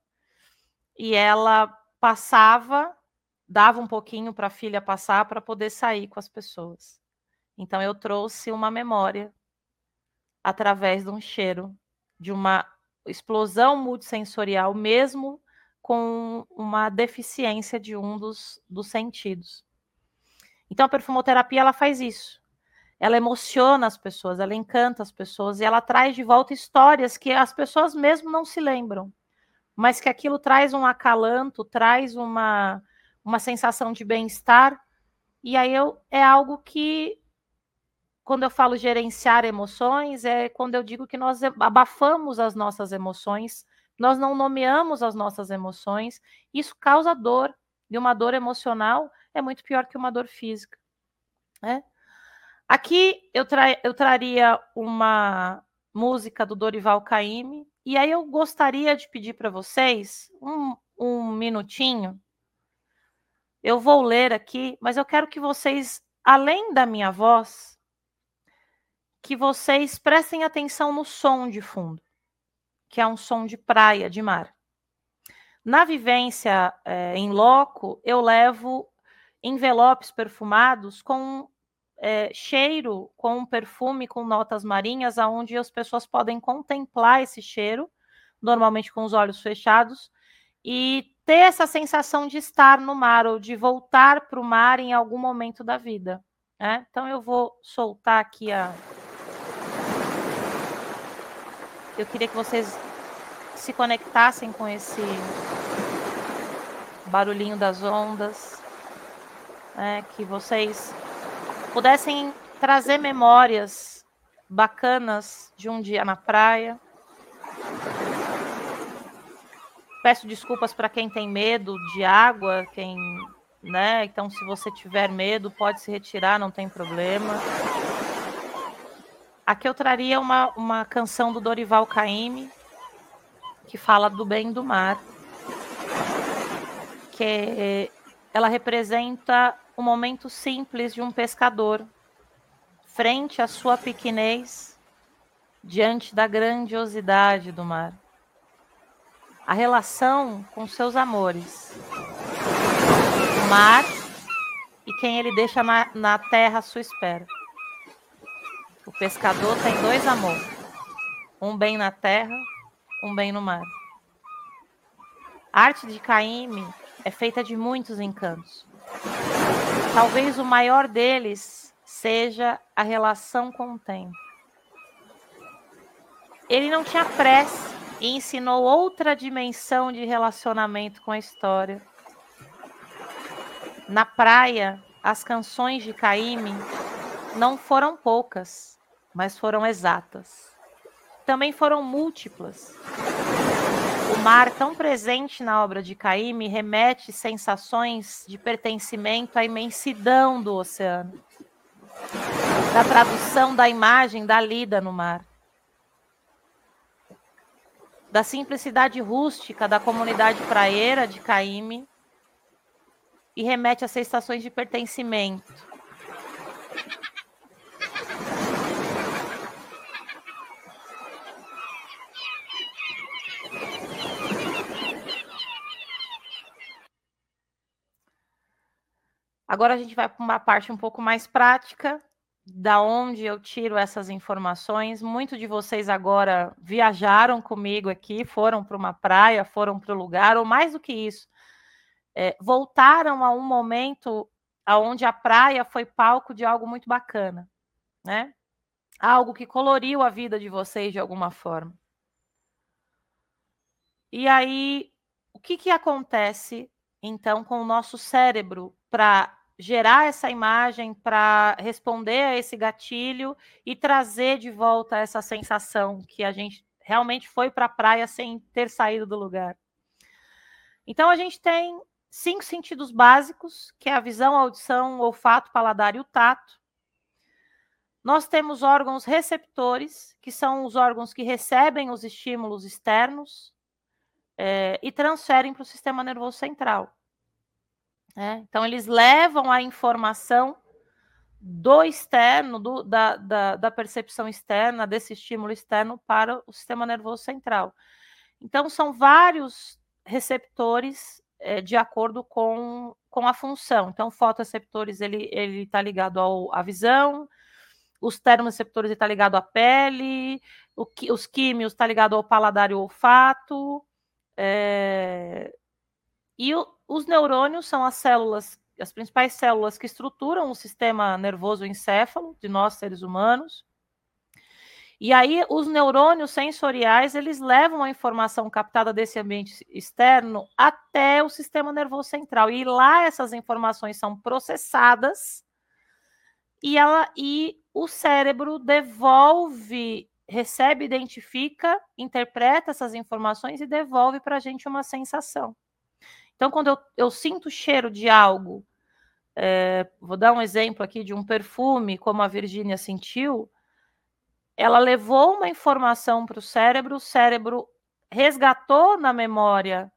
e 0.97 1.13
ela 1.15 1.67
passava, 1.99 2.95
dava 3.47 3.79
um 3.79 3.87
pouquinho 3.87 4.33
para 4.33 4.47
a 4.47 4.49
filha 4.49 4.81
passar 4.81 5.25
para 5.25 5.41
poder 5.41 5.69
sair 5.69 6.07
com 6.07 6.19
as 6.19 6.29
pessoas. 6.29 7.01
Então 7.57 7.81
eu 7.81 7.95
trouxe 7.95 8.51
uma 8.51 8.69
memória 8.69 9.33
através 10.43 11.03
de 11.03 11.09
um 11.09 11.19
cheiro, 11.19 11.75
de 12.19 12.31
uma 12.31 12.65
explosão 13.05 13.75
multissensorial, 13.75 14.73
mesmo 14.73 15.41
com 15.81 16.45
uma 16.49 16.89
deficiência 16.89 17.79
de 17.79 17.95
um 17.95 18.17
dos, 18.17 18.61
dos 18.69 18.87
sentidos. 18.87 19.64
Então 20.69 20.85
a 20.85 20.89
perfumoterapia 20.89 21.61
ela 21.61 21.73
faz 21.73 21.99
isso. 21.99 22.41
Ela 22.99 23.17
emociona 23.17 23.87
as 23.87 23.97
pessoas, 23.97 24.39
ela 24.39 24.55
encanta 24.55 25.03
as 25.03 25.11
pessoas 25.11 25.59
e 25.59 25.65
ela 25.65 25.81
traz 25.81 26.15
de 26.15 26.23
volta 26.23 26.53
histórias 26.53 27.17
que 27.17 27.31
as 27.31 27.53
pessoas 27.53 27.93
mesmo 27.93 28.31
não 28.31 28.45
se 28.45 28.61
lembram, 28.61 29.11
mas 29.75 29.99
que 29.99 30.07
aquilo 30.07 30.39
traz 30.39 30.73
um 30.73 30.85
acalanto, 30.85 31.65
traz 31.65 32.15
uma, 32.15 32.81
uma 33.23 33.37
sensação 33.37 33.91
de 33.91 34.05
bem-estar. 34.05 34.79
E 35.43 35.57
aí 35.57 35.73
eu, 35.73 35.99
é 36.09 36.23
algo 36.23 36.57
que, 36.59 37.19
quando 38.23 38.43
eu 38.43 38.49
falo 38.49 38.77
gerenciar 38.77 39.43
emoções, 39.43 40.23
é 40.23 40.47
quando 40.47 40.75
eu 40.75 40.83
digo 40.83 41.05
que 41.05 41.17
nós 41.17 41.43
abafamos 41.43 42.39
as 42.39 42.55
nossas 42.55 42.93
emoções, 42.93 43.65
nós 43.99 44.17
não 44.17 44.33
nomeamos 44.33 45.03
as 45.03 45.13
nossas 45.13 45.49
emoções, 45.49 46.21
isso 46.53 46.75
causa 46.79 47.13
dor, 47.13 47.53
e 47.89 47.97
uma 47.97 48.13
dor 48.13 48.33
emocional 48.33 49.11
é 49.35 49.41
muito 49.41 49.63
pior 49.63 49.85
que 49.85 49.97
uma 49.97 50.11
dor 50.11 50.27
física. 50.27 50.79
Né? 51.61 51.83
Aqui 52.67 53.29
eu, 53.33 53.45
tra 53.45 53.79
eu 53.83 53.93
traria 53.93 54.59
uma 54.75 55.63
música 55.93 56.45
do 56.45 56.55
Dorival 56.55 57.01
Caymmi, 57.01 57.67
e 57.85 57.97
aí 57.97 58.09
eu 58.09 58.25
gostaria 58.25 58.95
de 58.95 59.07
pedir 59.09 59.33
para 59.33 59.49
vocês 59.49 60.31
um, 60.41 60.75
um 60.97 61.31
minutinho. 61.31 62.19
Eu 63.61 63.79
vou 63.79 64.01
ler 64.01 64.33
aqui, 64.33 64.77
mas 64.81 64.97
eu 64.97 65.05
quero 65.05 65.27
que 65.27 65.39
vocês, 65.39 66.01
além 66.23 66.73
da 66.73 66.85
minha 66.85 67.11
voz, 67.11 67.77
que 69.21 69.35
vocês 69.35 69.99
prestem 69.99 70.43
atenção 70.43 70.93
no 70.93 71.03
som 71.03 71.49
de 71.49 71.61
fundo, 71.61 72.01
que 72.89 73.01
é 73.01 73.07
um 73.07 73.17
som 73.17 73.45
de 73.45 73.57
praia, 73.57 74.09
de 74.09 74.21
mar. 74.21 74.55
Na 75.63 75.83
vivência 75.83 76.73
é, 76.85 77.15
em 77.17 77.31
loco, 77.31 77.99
eu 78.03 78.21
levo 78.21 78.87
envelopes 79.45 80.09
perfumados 80.09 81.03
com 81.03 81.47
é, 81.99 82.31
cheiro, 82.33 83.11
com 83.15 83.45
perfume, 83.45 84.07
com 84.07 84.25
notas 84.25 84.63
marinhas, 84.63 85.19
aonde 85.19 85.55
as 85.55 85.69
pessoas 85.69 86.05
podem 86.05 86.39
contemplar 86.39 87.21
esse 87.21 87.41
cheiro, 87.41 87.89
normalmente 88.41 88.91
com 88.91 89.03
os 89.03 89.13
olhos 89.13 89.39
fechados, 89.39 90.11
e 90.63 91.05
ter 91.25 91.33
essa 91.35 91.67
sensação 91.67 92.27
de 92.27 92.37
estar 92.37 92.79
no 92.79 92.95
mar 92.95 93.27
ou 93.27 93.39
de 93.39 93.55
voltar 93.55 94.27
para 94.27 94.39
o 94.39 94.43
mar 94.43 94.79
em 94.79 94.93
algum 94.93 95.17
momento 95.17 95.63
da 95.63 95.77
vida. 95.77 96.23
Né? 96.59 96.85
Então 96.89 97.07
eu 97.07 97.21
vou 97.21 97.53
soltar 97.61 98.19
aqui 98.19 98.51
a. 98.51 98.73
Eu 101.97 102.05
queria 102.07 102.27
que 102.27 102.35
vocês 102.35 102.77
se 103.55 103.71
conectassem 103.71 104.51
com 104.51 104.67
esse 104.67 105.01
barulhinho 107.07 107.55
das 107.55 107.81
ondas, 107.83 108.64
né, 109.75 110.03
que 110.15 110.23
vocês 110.23 110.93
pudessem 111.73 112.33
trazer 112.59 112.97
memórias 112.97 114.05
bacanas 114.49 115.53
de 115.57 115.69
um 115.69 115.81
dia 115.81 116.05
na 116.05 116.15
praia. 116.15 116.79
Peço 120.01 120.27
desculpas 120.27 120.73
para 120.73 120.87
quem 120.87 121.09
tem 121.09 121.27
medo 121.27 121.75
de 121.93 122.03
água, 122.03 122.65
quem, 122.73 122.97
né? 123.61 124.05
Então, 124.05 124.29
se 124.29 124.45
você 124.45 124.71
tiver 124.71 125.09
medo, 125.09 125.49
pode 125.49 125.81
se 125.81 125.91
retirar, 125.91 126.39
não 126.39 126.51
tem 126.51 126.69
problema. 126.69 127.33
Aqui 129.45 129.67
eu 129.67 129.73
traria 129.73 130.19
uma, 130.19 130.51
uma 130.55 130.85
canção 130.85 131.33
do 131.33 131.41
Dorival 131.41 131.85
Caymmi, 131.85 132.49
que 133.67 133.77
fala 133.77 134.09
do 134.09 134.25
bem 134.25 134.51
do 134.51 134.63
mar, 134.63 134.99
que 137.11 137.91
ela 138.33 138.47
representa 138.47 139.55
o 139.77 139.81
momento 139.81 140.29
simples 140.29 140.93
de 140.93 141.01
um 141.01 141.11
pescador 141.11 141.85
frente 142.87 143.41
à 143.41 143.47
sua 143.47 143.77
pequenez 143.77 144.79
diante 145.63 146.15
da 146.15 146.27
grandiosidade 146.27 147.51
do 147.51 147.63
mar. 147.63 147.93
A 149.45 149.53
relação 149.53 150.45
com 150.53 150.67
seus 150.67 150.95
amores. 150.95 151.75
O 153.43 153.49
mar 153.49 153.83
e 154.85 154.93
quem 154.93 155.19
ele 155.19 155.35
deixa 155.35 155.61
na, 155.61 155.89
na 155.93 156.17
terra 156.17 156.59
à 156.59 156.61
sua 156.61 156.81
espera. 156.81 157.27
O 158.85 158.91
pescador 158.91 159.57
tem 159.61 159.81
dois 159.81 160.07
amores: 160.07 160.47
um 161.41 161.57
bem 161.57 161.77
na 161.77 161.91
terra, 161.91 162.35
um 163.03 163.13
bem 163.13 163.31
no 163.31 163.41
mar. 163.41 163.63
A 165.51 165.61
arte 165.61 165.87
de 165.87 165.99
Caíme 165.99 166.67
é 167.03 167.11
feita 167.11 167.43
de 167.43 167.55
muitos 167.55 167.99
encantos. 167.99 168.65
Talvez 169.95 170.37
o 170.37 170.43
maior 170.43 170.89
deles 170.89 171.73
seja 171.85 172.59
a 172.75 172.83
relação 172.83 173.49
com 173.49 173.75
o 173.75 173.79
tempo. 173.79 174.11
Ele 176.49 176.69
não 176.69 176.83
tinha 176.83 177.05
pressa 177.05 177.73
e 178.01 178.09
ensinou 178.09 178.61
outra 178.61 179.15
dimensão 179.15 179.93
de 179.93 180.03
relacionamento 180.03 181.01
com 181.01 181.11
a 181.11 181.17
história. 181.17 181.81
Na 183.87 184.05
praia, 184.05 184.83
as 185.01 185.23
canções 185.23 185.81
de 185.81 185.93
Caíme 185.93 186.51
não 187.37 187.57
foram 187.57 187.95
poucas, 187.95 188.77
mas 189.13 189.39
foram 189.39 189.65
exatas. 189.65 190.51
Também 191.25 191.53
foram 191.53 191.81
múltiplas. 191.81 192.75
Mar, 194.25 194.49
tão 194.49 194.73
presente 194.73 195.43
na 195.43 195.63
obra 195.63 195.83
de 195.83 195.93
Caíme, 195.93 196.47
remete 196.47 197.13
sensações 197.13 198.25
de 198.27 198.39
pertencimento 198.39 199.37
à 199.37 199.45
imensidão 199.45 200.41
do 200.41 200.55
oceano, 200.55 201.23
da 202.73 202.83
tradução 202.83 203.55
da 203.55 203.69
imagem 203.69 204.25
da 204.25 204.41
lida 204.41 204.81
no 204.81 204.91
mar 204.91 205.23
da 208.11 208.23
simplicidade 208.23 208.99
rústica 208.99 209.67
da 209.67 209.79
comunidade 209.79 210.41
praieira 210.47 211.05
de 211.05 211.19
Caíme 211.19 211.87
e 213.35 213.43
remete 213.43 213.85
a 213.85 213.87
sensações 213.87 214.41
de 214.41 214.49
pertencimento. 214.49 215.53
Agora 229.55 229.73
a 229.73 229.77
gente 229.77 229.95
vai 229.95 230.09
para 230.09 230.21
uma 230.21 230.37
parte 230.37 230.69
um 230.69 230.75
pouco 230.75 231.01
mais 231.01 231.25
prática, 231.25 232.03
da 232.45 232.81
onde 232.81 233.23
eu 233.23 233.39
tiro 233.39 233.77
essas 233.77 234.09
informações. 234.09 235.01
Muitos 235.01 235.39
de 235.39 235.47
vocês 235.47 235.87
agora 235.87 236.53
viajaram 236.57 237.41
comigo 237.41 237.89
aqui, 237.89 238.25
foram 238.25 238.65
para 238.65 238.75
uma 238.75 238.91
praia, 238.91 239.45
foram 239.45 239.79
para 239.79 239.95
o 239.95 239.97
lugar, 239.97 240.35
ou 240.35 240.43
mais 240.43 240.73
do 240.73 240.79
que 240.81 240.91
isso, 240.91 241.25
é, 242.13 242.35
voltaram 242.41 243.23
a 243.23 243.29
um 243.29 243.39
momento 243.39 244.29
onde 244.67 245.05
a 245.05 245.13
praia 245.13 245.63
foi 245.63 245.85
palco 245.85 246.33
de 246.33 246.43
algo 246.43 246.67
muito 246.67 246.89
bacana, 246.89 247.49
né? 248.03 248.33
Algo 248.99 249.33
que 249.33 249.45
coloriu 249.45 250.01
a 250.01 250.09
vida 250.09 250.37
de 250.37 250.49
vocês 250.49 250.91
de 250.91 250.99
alguma 250.99 251.31
forma. 251.31 251.73
E 254.11 254.27
aí, 254.27 254.91
o 255.31 255.39
que, 255.39 255.55
que 255.55 255.69
acontece 255.69 256.69
então 257.01 257.41
com 257.41 257.61
o 257.61 257.65
nosso 257.65 257.97
cérebro 257.97 258.75
para 258.89 259.44
gerar 259.57 260.05
essa 260.05 260.29
imagem 260.29 260.93
para 260.93 261.55
responder 261.59 262.23
a 262.23 262.37
esse 262.37 262.57
gatilho 262.57 263.35
e 263.65 263.75
trazer 263.75 264.37
de 264.37 264.51
volta 264.51 264.97
essa 264.97 265.21
sensação 265.21 266.01
que 266.07 266.23
a 266.23 266.31
gente 266.31 266.65
realmente 266.81 267.27
foi 267.29 267.49
para 267.49 267.65
a 267.65 267.69
praia 267.69 268.05
sem 268.05 268.39
ter 268.51 268.69
saído 268.69 269.05
do 269.05 269.15
lugar. 269.15 269.57
Então 270.85 271.09
a 271.09 271.15
gente 271.15 271.39
tem 271.41 271.81
cinco 272.09 272.43
sentidos 272.43 272.91
básicos, 272.91 273.73
que 273.79 273.89
é 273.89 273.93
a 273.93 273.99
visão, 273.99 274.35
a 274.37 274.41
audição, 274.41 274.99
o 274.99 275.03
olfato, 275.03 275.49
o 275.49 275.53
paladar 275.53 275.95
e 275.95 275.99
o 275.99 276.03
tato. 276.03 276.59
Nós 278.03 278.27
temos 278.27 278.61
órgãos 278.61 279.03
receptores, 279.03 280.15
que 280.21 280.31
são 280.31 280.63
os 280.63 280.75
órgãos 280.75 281.11
que 281.11 281.23
recebem 281.23 281.89
os 281.89 282.03
estímulos 282.03 282.63
externos 282.63 283.51
é, 284.37 284.79
e 284.83 284.91
transferem 284.91 285.53
para 285.53 285.63
o 285.63 285.65
sistema 285.65 286.03
nervoso 286.03 286.37
central. 286.37 286.95
É, 288.15 288.35
então, 288.35 288.65
eles 288.65 288.87
levam 288.87 289.51
a 289.51 289.61
informação 289.61 290.55
do 291.39 291.83
externo, 291.83 292.57
do, 292.57 292.81
da, 292.83 293.17
da, 293.17 293.55
da, 293.55 293.69
percepção 293.69 294.27
externa, 294.27 294.87
desse 294.87 295.13
estímulo 295.13 295.51
externo, 295.51 295.99
para 296.07 296.41
o 296.47 296.53
sistema 296.53 296.85
nervoso 296.85 297.23
central. 297.23 297.73
Então, 298.41 298.69
são 298.69 298.93
vários 298.93 299.77
receptores 300.05 301.21
é, 301.39 301.61
de 301.61 301.75
acordo 301.75 302.23
com, 302.23 302.95
com 303.09 303.27
a 303.27 303.33
função. 303.33 303.89
Então, 303.89 304.09
fotoreceptores, 304.09 305.01
ele 305.01 305.63
está 305.63 305.81
ligado 305.81 306.19
ao, 306.19 306.53
à 306.55 306.61
visão, 306.61 307.27
os 308.01 308.19
termoreceptores 308.19 308.91
está 308.91 309.05
ligado 309.05 309.35
à 309.35 309.41
pele, 309.41 310.41
o, 310.75 310.87
os 311.11 311.27
químios 311.27 311.73
está 311.73 311.85
ligado 311.85 312.15
ao 312.15 312.23
paladar 312.23 312.71
e 312.71 312.73
ao 312.73 312.81
olfato, 312.81 313.85
é, 314.37 315.53
e 316.37 316.53
o, 316.53 316.74
os 316.87 317.05
neurônios 317.05 317.65
são 317.65 317.83
as 317.83 317.95
células, 317.95 318.59
as 318.79 318.91
principais 318.91 319.33
células 319.33 319.77
que 319.77 319.85
estruturam 319.85 320.51
o 320.51 320.55
sistema 320.55 321.17
nervoso 321.17 321.65
encéfalo 321.65 322.37
de 322.39 322.47
nós 322.47 322.75
seres 322.75 323.01
humanos. 323.01 323.65
E 324.99 325.11
aí 325.11 325.43
os 325.49 325.67
neurônios 325.67 326.31
sensoriais, 326.31 327.15
eles 327.15 327.39
levam 327.39 327.83
a 327.83 327.89
informação 327.89 328.49
captada 328.49 328.93
desse 328.93 329.19
ambiente 329.19 329.65
externo 329.69 330.47
até 330.57 331.21
o 331.21 331.29
sistema 331.29 331.73
nervoso 331.73 332.09
central. 332.09 332.49
E 332.49 332.63
lá 332.63 333.03
essas 333.03 333.33
informações 333.33 333.97
são 333.97 334.17
processadas 334.17 335.43
e 336.63 336.77
ela 336.77 337.11
e 337.17 337.57
o 337.73 337.87
cérebro 337.87 338.57
devolve, 338.57 340.09
recebe, 340.27 340.85
identifica, 340.85 341.79
interpreta 341.97 342.71
essas 342.71 342.93
informações 342.93 343.59
e 343.59 343.67
devolve 343.67 344.19
para 344.21 344.37
a 344.37 344.39
gente 344.39 344.67
uma 344.67 344.81
sensação. 344.81 345.55
Então, 346.35 346.51
quando 346.51 346.67
eu, 346.67 346.77
eu 346.97 347.11
sinto 347.11 347.47
o 347.47 347.51
cheiro 347.51 347.89
de 347.89 348.09
algo, 348.09 348.65
é, 349.35 349.89
vou 349.99 350.17
dar 350.17 350.33
um 350.33 350.41
exemplo 350.41 350.83
aqui 350.83 351.03
de 351.03 351.13
um 351.13 351.23
perfume, 351.23 351.97
como 351.97 352.21
a 352.21 352.27
Virgínia 352.27 352.77
sentiu, 352.77 353.49
ela 354.57 354.79
levou 354.79 355.35
uma 355.35 355.49
informação 355.49 356.25
para 356.25 356.39
o 356.39 356.41
cérebro, 356.41 356.95
o 356.95 356.99
cérebro 356.99 357.67
resgatou 358.11 358.97
na 358.97 359.11
memória 359.11 359.91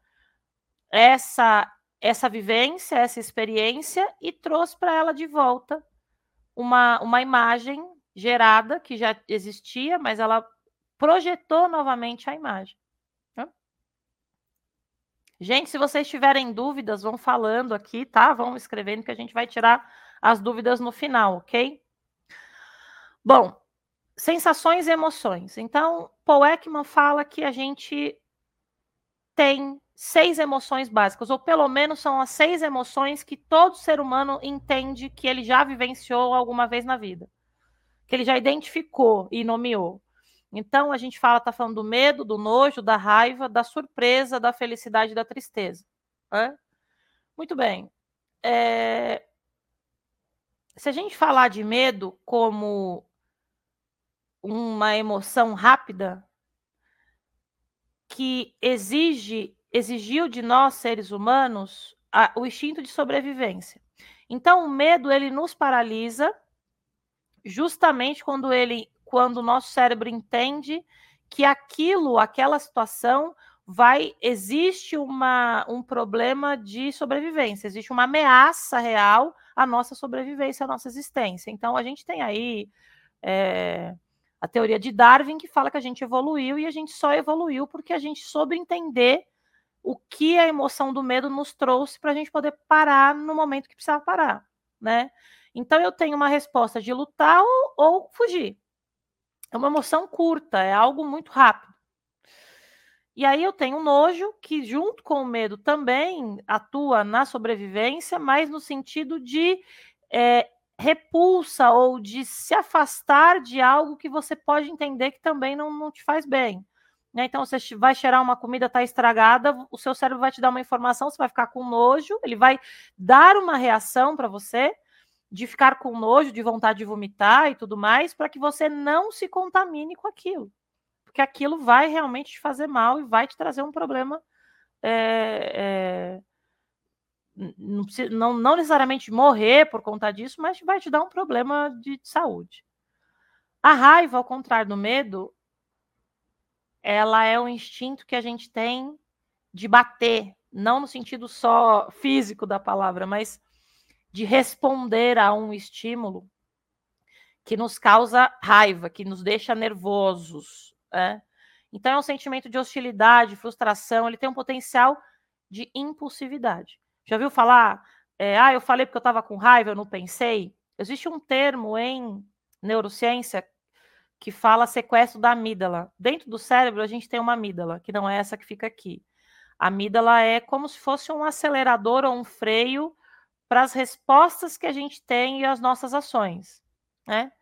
essa 0.91 1.73
essa 2.01 2.29
vivência, 2.29 2.97
essa 2.97 3.19
experiência 3.19 4.09
e 4.23 4.31
trouxe 4.31 4.79
para 4.79 4.95
ela 4.95 5.13
de 5.13 5.27
volta 5.27 5.85
uma, 6.55 7.01
uma 7.03 7.21
imagem 7.21 7.85
gerada 8.15 8.81
que 8.81 8.97
já 8.97 9.17
existia, 9.27 9.99
mas 9.99 10.21
ela 10.21 10.47
projetou 10.97 11.69
novamente 11.69 12.31
a 12.31 12.35
imagem. 12.35 12.77
Gente, 15.41 15.71
se 15.71 15.79
vocês 15.79 16.09
tiverem 16.09 16.53
dúvidas, 16.53 17.03
vão 17.03 17.17
falando 17.17 17.73
aqui, 17.73 18.05
tá? 18.05 18.35
Vão 18.35 18.57
escrevendo 18.57 19.05
que 19.05 19.11
a 19.11 19.15
gente 19.15 19.33
vai 19.33 19.47
tirar 19.47 19.89
as 20.21 20.41
dúvidas 20.41 20.81
no 20.81 20.91
final, 20.91 21.37
ok? 21.37 21.81
Bom, 23.25 23.61
sensações 24.17 24.89
e 24.89 24.91
emoções. 24.91 25.57
Então, 25.57 26.11
Paul 26.25 26.45
Ekman 26.45 26.83
fala 26.83 27.25
que 27.25 27.45
a 27.45 27.53
gente 27.53 28.19
tem 29.35 29.81
seis 29.95 30.41
emoções 30.41 30.89
básicas, 30.89 31.31
ou 31.31 31.39
pelo 31.39 31.69
menos 31.69 32.01
são 32.01 32.21
as 32.21 32.31
seis 32.31 32.63
emoções 32.63 33.23
que 33.23 33.37
todo 33.37 33.77
ser 33.77 34.01
humano 34.01 34.41
entende 34.43 35.09
que 35.11 35.29
ele 35.29 35.45
já 35.45 35.63
vivenciou 35.63 36.35
alguma 36.35 36.67
vez 36.67 36.85
na 36.85 36.97
vida, 36.97 37.29
que 38.07 38.17
ele 38.17 38.25
já 38.25 38.37
identificou 38.37 39.29
e 39.31 39.45
nomeou. 39.45 40.03
Então, 40.53 40.93
a 40.93 40.97
gente 40.97 41.19
fala, 41.19 41.39
está 41.39 41.53
falando 41.53 41.77
do 41.77 41.85
medo, 41.85 42.25
do 42.25 42.39
nojo, 42.39 42.81
da 42.81 42.97
raiva, 42.97 43.49
da 43.49 43.63
surpresa, 43.63 44.41
da 44.41 44.53
felicidade, 44.53 45.15
da 45.15 45.25
tristeza. 45.25 45.85
Né? 46.33 46.57
Muito 47.37 47.55
bem. 47.55 47.91
É... 48.43 49.25
Se 50.77 50.89
a 50.89 50.93
gente 50.93 51.17
falar 51.17 51.49
de 51.49 51.63
medo 51.63 52.19
como 52.25 53.05
uma 54.43 54.97
emoção 54.97 55.55
rápida 55.55 56.27
que 58.09 58.57
exige, 58.63 59.57
exigiu 59.73 60.29
de 60.29 60.41
nós 60.41 60.75
seres 60.75 61.11
humanos 61.11 61.97
a, 62.11 62.33
o 62.37 62.47
instinto 62.47 62.81
de 62.81 62.89
sobrevivência. 62.89 63.83
Então, 64.31 64.65
o 64.65 64.69
medo 64.69 65.11
ele 65.11 65.31
nos 65.31 65.53
paralisa 65.53 66.35
justamente 67.45 68.25
quando 68.25 68.53
ele 68.53 68.91
quando 69.09 69.39
o 69.39 69.43
nosso 69.43 69.71
cérebro 69.73 70.09
entende 70.09 70.85
que 71.31 71.43
aquilo, 71.45 72.19
aquela 72.19 72.59
situação 72.59 73.35
vai 73.67 74.15
existe 74.21 74.97
uma, 74.97 75.65
um 75.69 75.83
problema 75.83 76.57
de 76.57 76.93
sobrevivência, 76.93 77.67
existe 77.67 77.91
uma 77.91 78.05
ameaça 78.05 78.79
real 78.79 79.35
à 79.57 79.67
nossa 79.67 79.95
sobrevivência, 79.95 80.65
à 80.65 80.67
nossa 80.67 80.89
existência. 80.89 81.51
Então 81.51 81.75
a 81.75 81.83
gente 81.83 82.05
tem 82.05 82.21
aí 82.21 82.69
é, 83.23 83.95
a 84.41 84.47
teoria 84.47 84.79
de 84.79 84.93
Darwin 84.93 85.39
que 85.39 85.49
fala 85.49 85.71
que 85.71 85.77
a 85.79 85.81
gente 85.81 86.05
evoluiu 86.05 86.59
e 86.59 86.67
a 86.67 86.71
gente 86.71 86.93
só 86.93 87.13
evoluiu 87.15 87.67
porque 87.67 87.95
a 87.95 87.99
gente 87.99 88.21
soube 88.21 88.57
entender 88.57 89.25
o 89.83 89.97
que 89.97 90.39
a 90.39 90.47
emoção 90.47 90.93
do 90.93 91.03
medo 91.03 91.31
nos 91.31 91.55
trouxe 91.55 91.99
para 91.99 92.11
a 92.11 92.15
gente 92.15 92.31
poder 92.31 92.55
parar 92.69 93.15
no 93.15 93.35
momento 93.35 93.69
que 93.69 93.75
precisava 93.75 94.05
parar, 94.05 94.47
né? 94.79 95.11
Então 95.55 95.81
eu 95.81 95.91
tenho 95.91 96.15
uma 96.15 96.29
resposta 96.29 96.81
de 96.81 96.93
lutar 96.93 97.41
ou, 97.41 97.75
ou 97.77 98.11
fugir. 98.13 98.59
É 99.51 99.57
uma 99.57 99.69
emoção 99.69 100.07
curta, 100.07 100.63
é 100.63 100.73
algo 100.73 101.05
muito 101.05 101.31
rápido. 101.31 101.73
E 103.17 103.25
aí 103.25 103.43
eu 103.43 103.53
tenho 103.53 103.83
nojo, 103.83 104.33
que 104.41 104.63
junto 104.63 105.03
com 105.03 105.23
o 105.23 105.27
medo 105.27 105.59
também 105.59 106.39
atua 106.47 107.03
na 107.03 107.25
sobrevivência, 107.25 108.19
mas 108.19 108.49
no 108.49 108.61
sentido 108.61 109.19
de 109.19 109.59
é, 110.13 110.49
repulsa 110.79 111.71
ou 111.71 111.99
de 111.99 112.25
se 112.25 112.55
afastar 112.55 113.41
de 113.41 113.61
algo 113.61 113.97
que 113.97 114.09
você 114.09 114.37
pode 114.37 114.71
entender 114.71 115.11
que 115.11 115.21
também 115.21 115.57
não, 115.57 115.73
não 115.73 115.91
te 115.91 116.05
faz 116.05 116.25
bem. 116.25 116.65
Né? 117.13 117.25
Então, 117.25 117.45
você 117.45 117.59
vai 117.75 117.95
cheirar 117.95 118.23
uma 118.23 118.37
comida, 118.37 118.67
está 118.67 118.85
estragada, 118.85 119.67
o 119.71 119.77
seu 119.77 119.95
cérebro 119.95 120.21
vai 120.21 120.31
te 120.31 120.41
dar 120.41 120.51
uma 120.51 120.61
informação, 120.61 121.11
você 121.11 121.17
vai 121.19 121.29
ficar 121.29 121.49
com 121.49 121.65
nojo, 121.65 122.17
ele 122.23 122.37
vai 122.37 122.61
dar 122.97 123.37
uma 123.37 123.57
reação 123.57 124.15
para 124.15 124.29
você 124.29 124.73
de 125.31 125.47
ficar 125.47 125.79
com 125.79 125.99
nojo, 125.99 126.33
de 126.33 126.43
vontade 126.43 126.79
de 126.79 126.85
vomitar 126.85 127.51
e 127.51 127.55
tudo 127.55 127.77
mais, 127.77 128.15
para 128.15 128.29
que 128.29 128.39
você 128.39 128.69
não 128.69 129.13
se 129.13 129.29
contamine 129.29 129.95
com 129.95 130.09
aquilo. 130.09 130.51
Porque 131.05 131.21
aquilo 131.21 131.59
vai 131.59 131.89
realmente 131.89 132.33
te 132.33 132.41
fazer 132.41 132.67
mal 132.67 133.01
e 133.01 133.05
vai 133.05 133.27
te 133.27 133.37
trazer 133.37 133.63
um 133.63 133.73
problema. 133.73 134.23
É, 134.83 135.53
é, 135.55 136.21
não, 138.11 138.33
não, 138.35 138.57
necessariamente 138.57 139.11
morrer 139.11 139.67
por 139.71 139.83
conta 139.83 140.11
disso, 140.11 140.41
mas 140.41 140.61
vai 140.61 140.81
te 140.81 140.91
dar 140.91 141.03
um 141.03 141.09
problema 141.09 141.71
de 141.81 142.01
saúde. 142.03 142.65
A 143.63 143.75
raiva, 143.75 144.17
ao 144.17 144.25
contrário 144.25 144.69
do 144.69 144.77
medo, 144.77 145.35
ela 146.83 147.25
é 147.25 147.39
um 147.39 147.49
instinto 147.49 148.07
que 148.07 148.17
a 148.17 148.21
gente 148.21 148.51
tem 148.51 148.99
de 149.53 149.69
bater, 149.69 150.35
não 150.53 150.81
no 150.81 150.87
sentido 150.87 151.29
só 151.29 151.91
físico 151.91 152.47
da 152.47 152.59
palavra, 152.59 153.07
mas 153.07 153.41
de 154.11 154.25
responder 154.25 155.19
a 155.19 155.33
um 155.33 155.53
estímulo 155.53 156.29
que 157.45 157.57
nos 157.57 157.79
causa 157.79 158.33
raiva, 158.43 158.91
que 158.91 159.05
nos 159.05 159.23
deixa 159.23 159.55
nervosos. 159.55 160.75
Né? 160.93 161.23
Então, 161.73 161.93
é 161.93 161.99
um 161.99 162.03
sentimento 162.03 162.49
de 162.49 162.59
hostilidade, 162.59 163.37
frustração, 163.37 164.07
ele 164.07 164.17
tem 164.17 164.29
um 164.29 164.35
potencial 164.35 164.97
de 165.51 165.71
impulsividade. 165.75 166.79
Já 167.07 167.17
viu 167.17 167.31
falar? 167.31 167.83
É, 168.19 168.39
ah, 168.39 168.53
eu 168.53 168.61
falei 168.61 168.85
porque 168.85 168.97
eu 168.97 169.01
estava 169.01 169.23
com 169.23 169.37
raiva, 169.37 169.71
eu 169.71 169.77
não 169.77 169.87
pensei. 169.87 170.55
Existe 170.79 171.09
um 171.09 171.19
termo 171.19 171.79
em 171.79 172.23
neurociência 172.63 173.47
que 174.21 174.31
fala 174.31 174.67
sequestro 174.67 175.21
da 175.21 175.33
amígdala. 175.33 175.93
Dentro 175.99 176.29
do 176.29 176.39
cérebro, 176.39 176.83
a 176.83 176.87
gente 176.87 177.09
tem 177.09 177.21
uma 177.21 177.35
amígdala, 177.35 177.81
que 177.81 177.93
não 177.93 178.09
é 178.09 178.17
essa 178.19 178.37
que 178.37 178.45
fica 178.45 178.67
aqui. 178.67 179.03
A 179.59 179.69
amígdala 179.69 180.21
é 180.21 180.41
como 180.41 180.69
se 180.69 180.79
fosse 180.79 181.11
um 181.13 181.25
acelerador 181.25 182.05
ou 182.05 182.15
um 182.15 182.25
freio 182.25 182.95
para 183.49 183.63
as 183.63 183.73
respostas 183.73 184.57
que 184.57 184.67
a 184.67 184.73
gente 184.73 185.03
tem 185.03 185.41
e 185.41 185.45
as 185.45 185.61
nossas 185.61 185.95
ações, 185.95 186.63
né? 187.07 187.33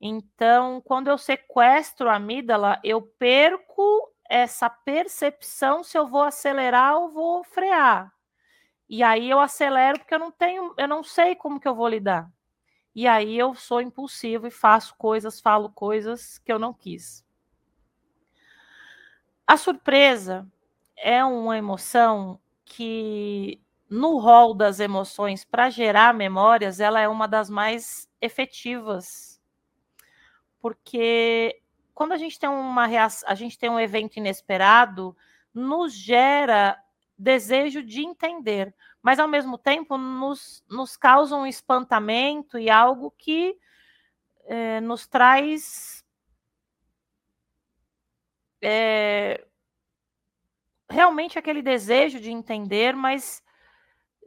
Então, 0.00 0.80
quando 0.82 1.08
eu 1.08 1.16
sequestro 1.16 2.10
a 2.10 2.16
amígdala, 2.16 2.80
eu 2.82 3.00
perco 3.00 4.12
essa 4.28 4.68
percepção 4.68 5.82
se 5.82 5.96
eu 5.96 6.06
vou 6.06 6.22
acelerar 6.22 6.96
ou 6.96 7.10
vou 7.10 7.44
frear. 7.44 8.12
E 8.88 9.02
aí 9.02 9.30
eu 9.30 9.40
acelero 9.40 9.98
porque 9.98 10.14
eu 10.14 10.18
não 10.18 10.30
tenho, 10.30 10.74
eu 10.76 10.88
não 10.88 11.02
sei 11.02 11.34
como 11.34 11.58
que 11.60 11.68
eu 11.68 11.74
vou 11.74 11.88
lidar. 11.88 12.30
E 12.94 13.06
aí 13.08 13.36
eu 13.38 13.54
sou 13.54 13.80
impulsivo 13.80 14.46
e 14.46 14.50
faço 14.50 14.94
coisas, 14.96 15.40
falo 15.40 15.70
coisas 15.70 16.38
que 16.38 16.52
eu 16.52 16.58
não 16.58 16.74
quis. 16.74 17.24
A 19.46 19.56
surpresa 19.56 20.46
é 20.96 21.24
uma 21.24 21.56
emoção 21.56 22.40
que 22.64 23.63
no 23.88 24.18
rol 24.18 24.54
das 24.54 24.80
emoções 24.80 25.44
para 25.44 25.70
gerar 25.70 26.14
memórias, 26.14 26.80
ela 26.80 27.00
é 27.00 27.08
uma 27.08 27.28
das 27.28 27.50
mais 27.50 28.08
efetivas. 28.20 29.40
Porque 30.60 31.60
quando 31.94 32.12
a 32.12 32.16
gente 32.16 32.38
tem 32.38 32.48
uma 32.48 32.86
reação, 32.86 33.28
a 33.28 33.34
gente 33.34 33.58
tem 33.58 33.70
um 33.70 33.78
evento 33.78 34.16
inesperado, 34.16 35.16
nos 35.52 35.92
gera 35.94 36.76
desejo 37.16 37.82
de 37.82 38.04
entender, 38.04 38.74
mas 39.00 39.20
ao 39.20 39.28
mesmo 39.28 39.56
tempo 39.56 39.96
nos, 39.96 40.64
nos 40.68 40.96
causa 40.96 41.36
um 41.36 41.46
espantamento 41.46 42.58
e 42.58 42.68
algo 42.68 43.12
que 43.16 43.56
é, 44.46 44.80
nos 44.80 45.06
traz 45.06 46.04
é, 48.60 49.46
realmente 50.90 51.38
aquele 51.38 51.62
desejo 51.62 52.18
de 52.18 52.30
entender, 52.30 52.96
mas 52.96 53.43